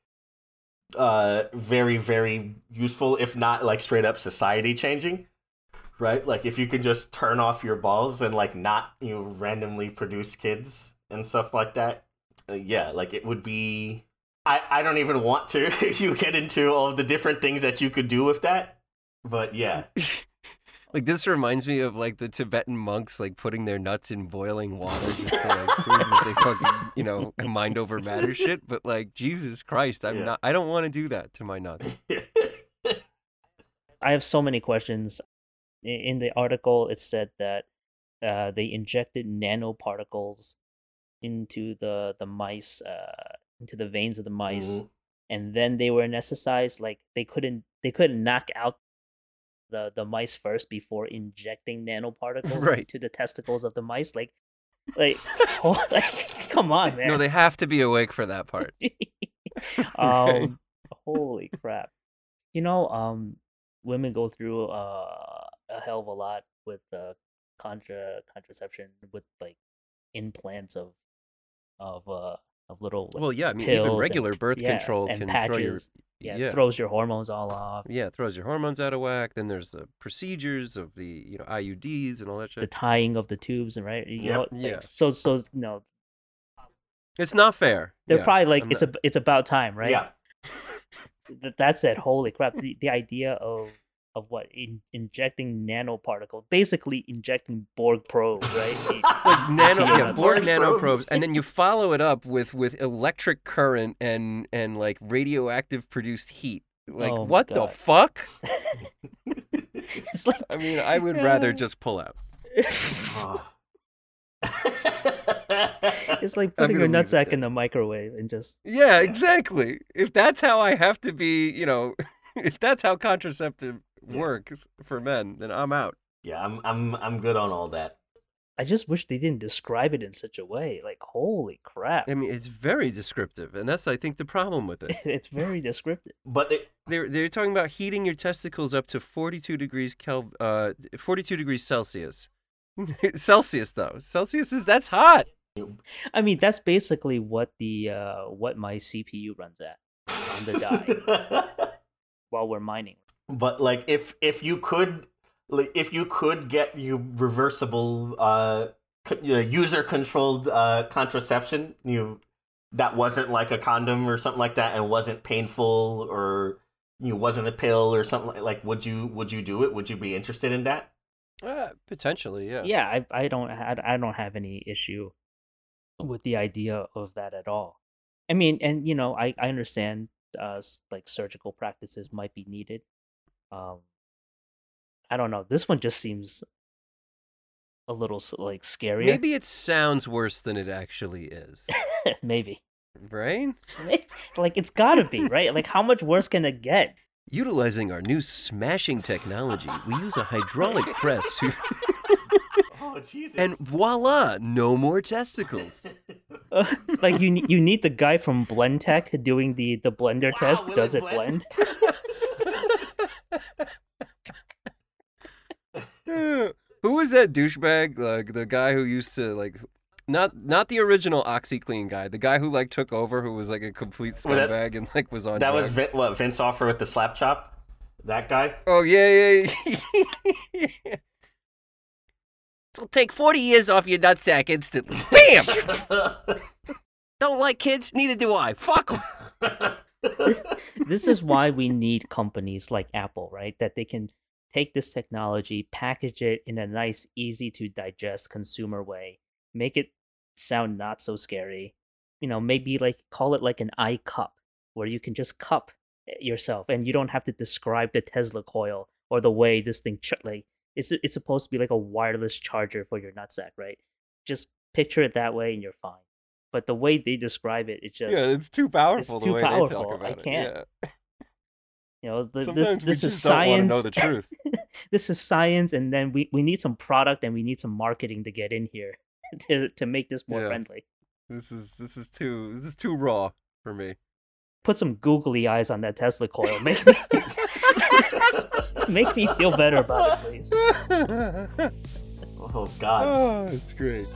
uh 0.97 1.43
very 1.53 1.95
very 1.95 2.55
useful 2.69 3.15
if 3.15 3.37
not 3.37 3.63
like 3.63 3.79
straight 3.79 4.03
up 4.03 4.17
society 4.17 4.73
changing. 4.73 5.27
Right? 5.97 6.27
Like 6.27 6.45
if 6.45 6.59
you 6.59 6.67
could 6.67 6.83
just 6.83 7.13
turn 7.13 7.39
off 7.39 7.63
your 7.63 7.77
balls 7.77 8.21
and 8.21 8.35
like 8.35 8.53
not 8.53 8.91
you 8.99 9.11
know 9.11 9.21
randomly 9.21 9.89
produce 9.89 10.35
kids 10.35 10.94
and 11.09 11.25
stuff 11.25 11.53
like 11.53 11.73
that. 11.75 12.05
uh, 12.49 12.53
yeah, 12.53 12.91
like 12.91 13.13
it 13.13 13.25
would 13.25 13.43
be. 13.43 14.05
I 14.45 14.61
I 14.69 14.81
don't 14.83 14.97
even 14.97 15.21
want 15.23 15.47
to. 15.49 15.71
you 15.97 16.15
get 16.15 16.35
into 16.35 16.71
all 16.73 16.93
the 16.93 17.03
different 17.03 17.41
things 17.41 17.61
that 17.61 17.81
you 17.81 17.89
could 17.89 18.07
do 18.07 18.23
with 18.23 18.41
that, 18.43 18.77
but 19.23 19.55
yeah, 19.55 19.85
Like 20.93 21.03
this 21.05 21.27
reminds 21.27 21.67
me 21.67 21.79
of 21.81 21.93
like 21.95 22.19
the 22.19 22.29
Tibetan 22.29 22.77
monks 22.77 23.19
like 23.19 23.35
putting 23.35 23.65
their 23.65 23.77
nuts 23.77 24.11
in 24.11 24.27
boiling 24.27 24.77
water 24.79 24.93
just 24.95 25.41
to 25.41 25.47
like 25.49 25.69
prove 25.83 25.97
that 26.09 26.23
they 26.23 26.33
fucking 26.35 26.91
you 26.95 27.03
know 27.03 27.33
mind 27.45 27.77
over 27.77 27.99
matter 27.99 28.33
shit. 28.33 28.65
But 28.65 28.85
like 28.85 29.13
Jesus 29.13 29.61
Christ, 29.61 30.05
I'm 30.05 30.19
Yeah. 30.19 30.25
not. 30.25 30.39
I 30.41 30.53
don't 30.53 30.69
want 30.69 30.85
to 30.85 30.89
do 30.89 31.09
that 31.09 31.33
to 31.33 31.43
my 31.43 31.59
nuts. 31.59 31.97
I 34.01 34.11
have 34.11 34.23
so 34.23 34.41
many 34.41 34.59
questions. 34.59 35.19
In 35.83 36.19
the 36.19 36.31
article, 36.35 36.87
it 36.87 36.99
said 36.99 37.29
that 37.39 37.65
uh, 38.25 38.51
they 38.51 38.71
injected 38.71 39.25
nanoparticles 39.27 40.55
into 41.25 41.75
the 41.83 42.15
the 42.19 42.25
mice, 42.25 42.81
uh, 42.81 43.33
into 43.59 43.75
the 43.75 43.89
veins 43.89 44.17
of 44.19 44.25
the 44.29 44.37
mice, 44.45 44.79
Mhm. 44.79 44.89
and 45.33 45.53
then 45.57 45.77
they 45.77 45.89
were 45.91 46.03
anesthetized. 46.07 46.79
Like 46.79 46.99
they 47.15 47.25
couldn't 47.25 47.63
they 47.83 47.91
couldn't 47.91 48.21
knock 48.23 48.47
out 48.55 48.77
the 49.73 49.91
the 49.95 50.05
mice 50.05 50.35
first 50.35 50.69
before 50.69 51.05
injecting 51.07 51.85
nanoparticles 51.89 52.61
Right. 52.61 52.79
into 52.85 52.99
the 52.99 53.09
testicles 53.09 53.63
of 53.63 53.73
the 53.73 53.81
mice. 53.81 54.13
Like, 54.15 54.31
like, 54.95 55.17
oh, 55.63 55.79
like 55.91 56.49
come 56.55 56.71
on, 56.71 56.95
man. 56.95 57.07
No, 57.07 57.17
they 57.17 57.29
have 57.29 57.57
to 57.57 57.67
be 57.67 57.81
awake 57.81 58.13
for 58.13 58.25
that 58.27 58.45
part. 58.47 58.73
um 59.97 60.59
holy 61.05 61.49
crap 61.61 61.89
you 62.53 62.61
know 62.61 62.87
um 62.89 63.37
women 63.83 64.11
go 64.13 64.27
through 64.27 64.65
uh, 64.67 65.45
a 65.69 65.79
hell 65.85 65.99
of 66.01 66.07
a 66.07 66.11
lot 66.13 66.43
with 66.65 66.81
uh 66.93 67.13
contra 67.57 68.19
contraception 68.33 68.89
with 69.13 69.23
like 69.39 69.55
implants 70.13 70.75
of 70.75 70.91
of 71.79 72.07
uh 72.07 72.35
of 72.69 72.81
little 72.81 73.11
Well, 73.13 73.31
yeah, 73.31 73.49
I 73.49 73.53
mean 73.53 73.69
even 73.69 73.89
and- 73.89 73.97
regular 73.97 74.33
birth 74.33 74.59
yeah, 74.59 74.77
control 74.77 75.07
and 75.07 75.19
can 75.19 75.29
patches 75.29 75.55
throw 75.55 75.63
your 75.63 75.77
yeah, 76.19 76.37
yeah. 76.37 76.49
throws 76.51 76.79
your 76.79 76.87
hormones 76.87 77.29
all 77.29 77.51
off 77.51 77.85
yeah 77.89 78.09
throws 78.09 78.35
your 78.37 78.45
hormones 78.45 78.79
out 78.79 78.93
of 78.93 79.01
whack. 79.01 79.33
Then 79.35 79.47
there's 79.49 79.71
the 79.71 79.87
procedures 79.99 80.75
of 80.77 80.95
the 80.95 81.05
you 81.05 81.37
know 81.37 81.43
IUDs 81.45 82.21
and 82.21 82.29
all 82.29 82.37
that 82.39 82.51
shit 82.51 82.61
the 82.61 82.67
tying 82.67 83.15
of 83.17 83.27
the 83.27 83.37
tubes 83.37 83.77
and 83.77 83.85
right 83.85 84.07
you 84.07 84.21
Yep. 84.21 84.33
know, 84.33 84.39
like, 84.39 84.49
Yeah. 84.71 84.79
so 84.79 85.11
so 85.11 85.35
you 85.35 85.43
know 85.53 85.83
It's 87.19 87.33
not 87.33 87.53
fair. 87.55 87.93
they're 88.07 88.17
Yeah, 88.19 88.23
probably 88.23 88.45
like 88.45 88.63
I'm 88.63 88.71
it's 88.71 88.81
not- 88.81 88.95
a 88.95 88.99
it's 89.03 89.15
about 89.15 89.45
time 89.45 89.75
right 89.75 89.91
yeah. 89.91 90.07
Th- 91.41 91.53
that's 91.57 91.83
it. 91.83 91.97
Holy 91.97 92.31
crap! 92.31 92.55
The 92.55 92.77
the 92.79 92.89
idea 92.89 93.33
of 93.33 93.69
of 94.15 94.25
what 94.29 94.47
in, 94.51 94.81
injecting 94.93 95.67
nanoparticles, 95.67 96.43
basically 96.49 97.03
injecting 97.07 97.67
Borg 97.75 98.01
probes, 98.07 98.47
right? 98.55 99.03
like 99.25 99.49
Into 99.49 99.53
nano 99.55 99.83
yeah. 99.83 99.97
Borg 100.13 100.15
Borg 100.15 100.45
nano 100.45 100.69
probes. 100.77 100.81
probes, 100.81 101.07
and 101.09 101.21
then 101.21 101.35
you 101.35 101.41
follow 101.41 101.93
it 101.93 102.01
up 102.01 102.25
with 102.25 102.53
with 102.53 102.79
electric 102.81 103.43
current 103.43 103.97
and 103.99 104.47
and 104.51 104.77
like 104.77 104.97
radioactive 105.01 105.89
produced 105.89 106.29
heat. 106.29 106.63
Like 106.87 107.11
Oh 107.11 107.17
my 107.17 107.23
what 107.23 107.47
the 107.47 107.67
fuck? 107.67 108.27
like 109.25 110.41
I 110.49 110.57
mean, 110.57 110.79
I 110.79 110.97
would 110.97 111.17
rather 111.17 111.51
just 111.51 111.79
pull 111.79 111.99
out. 111.99 112.15
Oh. 113.17 113.45
it's 116.21 116.37
like 116.37 116.55
putting 116.55 116.77
your 116.77 116.87
gonna 116.87 116.97
leave 116.97 117.05
it 117.05 117.07
nutsack 117.07 117.33
in 117.33 117.39
the 117.39 117.49
microwave 117.49 118.13
and 118.13 118.29
just 118.29 118.59
Yeah, 118.63 118.99
exactly. 118.99 119.79
If 119.93 120.13
that's 120.13 120.41
how 120.41 120.61
I 120.61 120.75
have 120.75 121.01
to 121.01 121.11
be, 121.11 121.49
you 121.49 121.65
know, 121.65 121.95
if 122.35 122.59
that's 122.59 122.83
how 122.83 122.95
contraceptive 122.95 123.79
works 124.07 124.67
for 124.83 124.99
men, 124.99 125.37
then 125.39 125.51
I'm 125.51 125.71
out. 125.73 125.95
yeah, 126.23 126.43
I'm 126.43 126.59
I'm 126.63 126.95
I'm 126.95 127.19
good 127.19 127.35
on 127.35 127.51
all 127.51 127.67
that. 127.69 127.97
I 128.57 128.63
just 128.63 128.87
wish 128.87 129.05
they 129.05 129.17
didn't 129.17 129.39
describe 129.39 129.93
it 129.93 130.01
in 130.01 130.13
such 130.13 130.37
a 130.37 130.45
way. 130.45 130.79
Like 130.83 130.99
holy 131.01 131.59
crap! 131.63 132.09
I 132.09 132.13
mean, 132.15 132.31
it's 132.33 132.47
very 132.47 132.89
descriptive, 132.89 133.53
and 133.53 133.67
that's 133.67 133.85
I 133.87 133.97
think 133.97 134.17
the 134.17 134.25
problem 134.25 134.65
with 134.65 134.81
it. 134.81 134.95
it's 135.05 135.27
very 135.27 135.59
descriptive. 135.59 136.13
But 136.25 136.51
it, 136.51 136.71
They're 136.87 137.09
they're 137.09 137.29
talking 137.29 137.51
about 137.51 137.71
heating 137.71 138.05
your 138.05 138.15
testicles 138.15 138.73
up 138.73 138.87
to 138.87 138.99
42 138.99 139.57
degrees 139.57 139.93
Kelv 139.93 140.31
uh 140.39 140.73
42 140.97 141.35
degrees 141.35 141.65
Celsius. 141.65 142.29
Celsius 143.15 143.71
though. 143.73 143.97
Celsius 143.99 144.53
is 144.53 144.63
that's 144.65 144.87
hot. 144.89 145.25
I 146.13 146.21
mean, 146.21 146.37
that's 146.39 146.59
basically 146.59 147.19
what 147.19 147.51
the 147.59 147.89
uh 147.89 148.23
what 148.25 148.57
my 148.57 148.75
CPU 148.75 149.37
runs 149.37 149.59
at 149.61 149.77
on 150.37 150.45
the 150.45 150.59
die 150.59 151.69
while 152.29 152.47
we're 152.47 152.59
mining. 152.59 152.95
But 153.29 153.61
like 153.61 153.83
if 153.87 154.15
if 154.21 154.43
you 154.43 154.57
could 154.57 155.07
like, 155.49 155.71
if 155.75 155.93
you 155.93 156.05
could 156.05 156.49
get 156.49 156.77
you 156.77 157.05
reversible 157.15 158.15
uh 158.19 158.67
user 159.21 159.83
controlled 159.83 160.47
uh 160.47 160.83
contraception 160.89 161.75
you 161.83 162.19
that 162.71 162.95
wasn't 162.95 163.29
like 163.29 163.51
a 163.51 163.57
condom 163.57 164.07
or 164.09 164.17
something 164.17 164.39
like 164.39 164.55
that 164.55 164.75
and 164.75 164.89
wasn't 164.89 165.23
painful 165.23 166.07
or 166.09 166.59
you 166.99 167.09
know, 167.09 167.15
wasn't 167.15 167.47
a 167.47 167.51
pill 167.51 167.93
or 167.93 168.03
something 168.03 168.29
like, 168.29 168.41
like 168.41 168.63
would 168.63 168.85
you 168.85 169.07
would 169.07 169.31
you 169.31 169.41
do 169.41 169.63
it? 169.63 169.73
Would 169.73 169.89
you 169.89 169.97
be 169.97 170.15
interested 170.15 170.51
in 170.51 170.63
that? 170.63 170.91
Uh, 171.43 171.69
potentially, 171.87 172.49
yeah. 172.49 172.63
yeah 172.63 172.87
i, 172.87 173.05
I 173.11 173.27
don't 173.27 173.49
I, 173.49 173.75
I 173.83 173.97
don't 173.97 174.13
have 174.13 174.35
any 174.35 174.63
issue 174.65 175.11
with 176.01 176.23
the 176.23 176.37
idea 176.37 176.85
of 176.95 177.13
that 177.15 177.33
at 177.33 177.47
all. 177.47 177.81
I 178.29 178.33
mean 178.33 178.57
and 178.61 178.87
you 178.87 178.95
know 178.95 179.15
i 179.15 179.33
i 179.37 179.49
understand 179.49 180.09
uh 180.39 180.61
like 180.91 181.07
surgical 181.07 181.51
practices 181.53 182.09
might 182.11 182.33
be 182.33 182.45
needed 182.47 182.81
um 183.55 183.77
i 185.09 185.15
don't 185.17 185.31
know 185.31 185.45
this 185.47 185.67
one 185.69 185.79
just 185.79 185.99
seems 185.99 186.43
a 187.87 187.93
little 187.93 188.21
like 188.39 188.63
scarier 188.63 189.05
Maybe 189.05 189.33
it 189.35 189.45
sounds 189.45 190.07
worse 190.07 190.41
than 190.41 190.57
it 190.57 190.67
actually 190.67 191.25
is. 191.25 191.67
maybe 192.23 192.59
right? 193.11 193.53
like 194.37 194.53
it's 194.57 194.71
gotta 194.71 195.03
be 195.03 195.19
right 195.37 195.53
like 195.53 195.67
how 195.67 195.83
much 195.83 196.01
worse 196.01 196.27
can 196.27 196.45
it 196.45 196.61
get 196.61 196.95
Utilizing 197.31 197.91
our 197.91 198.01
new 198.01 198.21
smashing 198.21 199.01
technology, 199.01 199.69
we 199.87 199.95
use 199.95 200.15
a 200.15 200.23
hydraulic 200.23 200.85
press 200.93 201.39
to 201.39 201.51
oh 202.81 202.99
jesus 202.99 203.35
and 203.35 203.57
voila, 203.57 204.37
no 204.39 204.77
more 204.77 205.01
testicles. 205.01 205.85
Uh, 206.51 206.65
like 207.01 207.19
you 207.19 207.43
you 207.47 207.59
need 207.59 207.81
the 207.81 207.89
guy 207.89 208.17
from 208.17 208.45
Blendtec 208.45 209.23
doing 209.23 209.55
the 209.55 209.77
the 209.83 209.91
blender 209.91 210.31
Wow, 210.33 210.37
test 210.39 210.67
does 210.75 210.93
it 210.93 211.03
it 211.03 211.09
blend? 211.09 211.43
blend? 211.55 211.95
Who 216.05 216.53
was 216.83 217.11
that 217.11 217.33
douchebag? 217.33 217.97
Like 217.97 218.33
the 218.33 218.45
guy 218.45 218.73
who 218.73 218.83
used 218.83 219.15
to 219.15 219.33
like 219.33 219.55
not 220.07 220.35
not 220.37 220.67
the 220.67 220.79
original 220.79 221.23
OxiClean 221.23 221.89
guy, 221.89 222.07
the 222.07 222.17
guy 222.19 222.37
who 222.39 222.49
like 222.49 222.69
took 222.69 222.93
over 222.93 223.21
who 223.23 223.33
was 223.33 223.49
like 223.49 223.63
a 223.63 223.71
complete 223.71 224.13
Was 224.13 224.23
that- 224.23 224.49
scumbag 224.49 224.75
and 224.75 224.87
like 224.93 225.11
was 225.11 225.25
on 225.25 225.39
that 225.39 225.53
was. 225.53 225.69
Vin, 225.69 225.87
what 225.93 226.15
vince 226.17 226.39
offer 226.39 226.65
with 226.67 226.79
the 226.79 226.85
slap 226.85 227.15
chop 227.15 227.51
that 228.03 228.29
guy 228.29 228.53
Oh 228.67 228.81
yeah, 228.83 229.09
yeah. 229.41 229.51
yeah. 230.53 230.67
It'll 232.75 232.87
take 232.89 233.11
forty 233.11 233.39
years 233.39 233.69
off 233.69 233.87
your 233.87 233.99
nutsack 233.99 234.49
instantly. 234.49 234.97
Bam! 235.09 235.45
Don't 237.19 237.39
like 237.39 237.57
kids? 237.57 237.91
Neither 237.93 238.15
do 238.15 238.33
I. 238.35 238.53
Fuck. 238.53 238.91
this 240.87 241.07
is 241.07 241.23
why 241.23 241.49
we 241.49 241.69
need 241.69 242.09
companies 242.09 242.71
like 242.71 242.87
Apple, 242.93 243.29
right? 243.31 243.55
That 243.59 243.75
they 243.75 243.85
can 243.85 244.09
take 244.53 244.73
this 244.73 244.93
technology, 244.93 245.67
package 245.71 246.21
it 246.21 246.41
in 246.45 246.57
a 246.57 246.67
nice, 246.67 247.07
easy 247.15 247.51
to 247.51 247.67
digest 247.69 248.29
consumer 248.29 248.81
way, 248.81 249.19
make 249.53 249.77
it 249.77 249.89
sound 250.35 250.77
not 250.77 251.01
so 251.01 251.15
scary. 251.15 251.75
You 252.21 252.29
know, 252.29 252.39
maybe 252.39 252.77
like 252.77 252.99
call 253.11 253.35
it 253.35 253.43
like 253.43 253.59
an 253.59 253.71
iCup 253.77 254.29
where 254.73 254.87
you 254.87 254.99
can 254.99 255.13
just 255.13 255.37
cup 255.39 255.71
yourself 256.19 256.69
and 256.69 256.85
you 256.85 256.93
don't 256.93 257.09
have 257.09 257.23
to 257.25 257.31
describe 257.31 257.91
the 257.91 258.01
Tesla 258.01 258.43
coil 258.43 258.87
or 259.09 259.21
the 259.21 259.31
way 259.31 259.61
this 259.61 259.81
thing 259.81 259.97
ch- 260.01 260.13
like 260.23 260.45
it's 260.75 260.91
it's 260.91 261.13
supposed 261.13 261.45
to 261.45 261.51
be 261.51 261.57
like 261.57 261.71
a 261.71 261.77
wireless 261.77 262.37
charger 262.39 262.85
for 262.85 262.97
your 262.99 263.11
nutsack, 263.11 263.51
right? 263.57 263.77
Just 264.25 264.47
picture 264.73 265.03
it 265.03 265.13
that 265.13 265.33
way 265.33 265.53
and 265.53 265.63
you're 265.63 265.71
fine. 265.71 265.93
But 266.55 266.67
the 266.67 266.73
way 266.73 266.97
they 266.97 267.17
describe 267.17 267.67
it, 267.67 267.81
it 267.83 267.93
just 267.93 268.15
yeah, 268.15 268.27
it's 268.27 268.47
too 268.47 268.69
powerful. 268.69 269.19
the 269.19 269.25
too 269.25 269.33
way 269.33 269.41
they 269.41 269.47
powerful. 269.47 269.83
talk 269.83 270.01
I 270.01 270.13
can't. 270.13 270.55
It. 270.55 270.67
Yeah. 270.83 270.89
you 272.01 272.09
know, 272.09 272.23
the, 272.33 272.53
this 272.53 272.77
this 272.77 273.03
is 273.03 273.21
science. 273.21 273.69
know 273.69 273.81
the 273.81 273.91
truth. 273.91 274.29
this 274.89 275.09
is 275.09 275.19
science, 275.19 275.73
and 275.73 275.91
then 275.91 276.13
we, 276.13 276.29
we 276.31 276.41
need 276.41 276.61
some 276.61 276.77
product 276.77 277.25
and 277.25 277.33
we 277.33 277.43
need 277.43 277.59
some 277.59 277.71
marketing 277.71 278.23
to 278.23 278.31
get 278.31 278.53
in 278.53 278.69
here 278.71 278.93
to 279.49 279.67
to 279.67 279.85
make 279.85 280.07
this 280.07 280.29
more 280.29 280.43
Yeah. 280.43 280.47
friendly. 280.47 280.85
This 281.29 281.51
is 281.51 281.71
this 281.71 281.97
is 281.97 282.07
too 282.07 282.53
this 282.55 282.63
is 282.63 282.77
too 282.77 282.95
raw 282.95 283.31
for 283.61 283.73
me. 283.73 283.95
Put 284.63 284.77
some 284.77 284.95
googly 284.95 285.49
eyes 285.49 285.69
on 285.69 285.81
that 285.81 285.97
Tesla 285.97 286.29
coil. 286.29 286.57
Make 286.61 286.85
me 286.87 286.93
make 288.87 289.13
me 289.13 289.27
feel 289.35 289.51
better 289.57 289.79
about 289.79 290.19
it, 290.19 290.23
please. 290.23 290.53
oh 292.53 292.71
god 292.79 293.03
oh, 293.05 293.53
it's 293.53 293.73
great. 293.73 294.07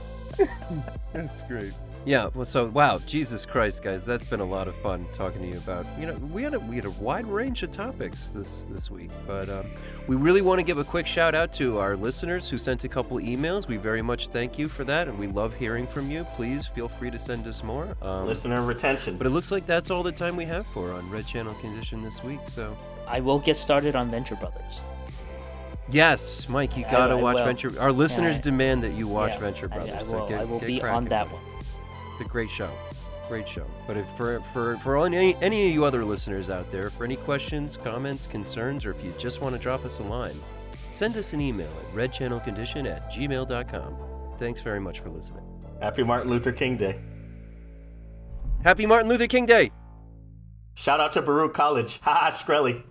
it's 1.12 1.42
great. 1.46 1.74
Yeah, 2.06 2.30
well, 2.34 2.46
so 2.46 2.64
wow, 2.66 2.98
Jesus 3.06 3.44
Christ, 3.44 3.82
guys, 3.82 4.06
that's 4.06 4.24
been 4.24 4.40
a 4.40 4.44
lot 4.44 4.68
of 4.68 4.74
fun 4.76 5.06
talking 5.12 5.42
to 5.42 5.48
you 5.48 5.58
about. 5.58 5.84
You 5.98 6.06
know, 6.06 6.14
we 6.32 6.42
had 6.42 6.54
a 6.54 6.58
we 6.60 6.76
had 6.76 6.86
a 6.86 6.90
wide 6.92 7.26
range 7.26 7.62
of 7.62 7.72
topics 7.72 8.28
this 8.28 8.66
this 8.70 8.90
week, 8.90 9.10
but 9.26 9.50
um, 9.50 9.66
we 10.06 10.16
really 10.16 10.40
want 10.40 10.60
to 10.60 10.62
give 10.62 10.78
a 10.78 10.84
quick 10.84 11.06
shout 11.06 11.34
out 11.34 11.52
to 11.54 11.78
our 11.78 11.96
listeners 11.96 12.48
who 12.48 12.56
sent 12.56 12.84
a 12.84 12.88
couple 12.88 13.18
emails. 13.18 13.68
We 13.68 13.76
very 13.76 14.00
much 14.00 14.28
thank 14.28 14.58
you 14.58 14.66
for 14.66 14.82
that, 14.84 15.08
and 15.08 15.18
we 15.18 15.26
love 15.26 15.52
hearing 15.54 15.86
from 15.86 16.10
you. 16.10 16.24
Please 16.36 16.66
feel 16.66 16.88
free 16.88 17.10
to 17.10 17.18
send 17.18 17.46
us 17.46 17.62
more. 17.62 17.94
Um, 18.00 18.24
Listener 18.24 18.62
retention. 18.64 19.18
but 19.18 19.26
it 19.26 19.30
looks 19.30 19.50
like 19.52 19.66
that's 19.66 19.90
all 19.90 20.02
the 20.02 20.10
time 20.12 20.36
we 20.36 20.46
have 20.46 20.66
for 20.68 20.92
on 20.94 21.08
Red 21.10 21.26
Channel 21.26 21.52
Condition 21.60 22.02
this 22.02 22.24
week. 22.24 22.40
So 22.46 22.74
I 23.06 23.20
will 23.20 23.38
get 23.40 23.58
started 23.58 23.94
on 23.94 24.10
Venture 24.10 24.36
Brothers. 24.36 24.80
yes, 25.90 26.48
Mike, 26.48 26.78
you 26.78 26.84
gotta 26.84 27.12
I 27.12 27.16
watch 27.16 27.36
will. 27.36 27.44
Venture. 27.44 27.78
Our 27.78 27.92
listeners 27.92 28.36
I- 28.36 28.40
demand 28.40 28.82
that 28.84 28.92
you 28.94 29.06
watch 29.06 29.32
Yeah, 29.34 29.38
Venture 29.40 29.68
Brothers. 29.68 29.90
I, 29.94 30.02
so 30.02 30.20
will, 30.20 30.28
get- 30.30 30.40
I 30.40 30.44
will 30.44 30.60
get 30.60 30.66
be 30.66 30.80
on 30.82 31.04
that 31.06 31.30
one. 31.30 31.42
A 32.20 32.24
great 32.24 32.50
show. 32.50 32.70
Great 33.28 33.48
show. 33.48 33.66
But 33.86 33.96
if 33.96 34.06
for 34.10 34.40
for 34.52 34.76
for 34.78 35.04
any 35.06 35.34
any 35.36 35.68
of 35.68 35.74
you 35.74 35.84
other 35.84 36.04
listeners 36.04 36.50
out 36.50 36.70
there, 36.70 36.90
for 36.90 37.04
any 37.04 37.16
questions, 37.16 37.76
comments, 37.76 38.26
concerns, 38.26 38.84
or 38.84 38.90
if 38.90 39.02
you 39.02 39.14
just 39.16 39.40
want 39.40 39.54
to 39.54 39.60
drop 39.60 39.84
us 39.84 40.00
a 40.00 40.02
line, 40.02 40.34
send 40.92 41.16
us 41.16 41.32
an 41.32 41.40
email 41.40 41.70
at 41.70 41.94
redchannelcondition 41.94 42.86
at 42.90 43.10
gmail.com. 43.10 43.96
Thanks 44.38 44.60
very 44.60 44.80
much 44.80 45.00
for 45.00 45.08
listening. 45.10 45.44
Happy 45.80 46.02
Martin 46.02 46.30
Luther 46.30 46.52
King 46.52 46.76
Day. 46.76 47.00
Happy 48.62 48.84
Martin 48.84 49.08
Luther 49.08 49.26
King 49.26 49.46
Day! 49.46 49.70
Shout 50.74 51.00
out 51.00 51.12
to 51.12 51.22
Baruch 51.22 51.54
College. 51.54 52.00
Ha 52.00 52.14
ha, 52.14 52.30
Skrelly. 52.30 52.82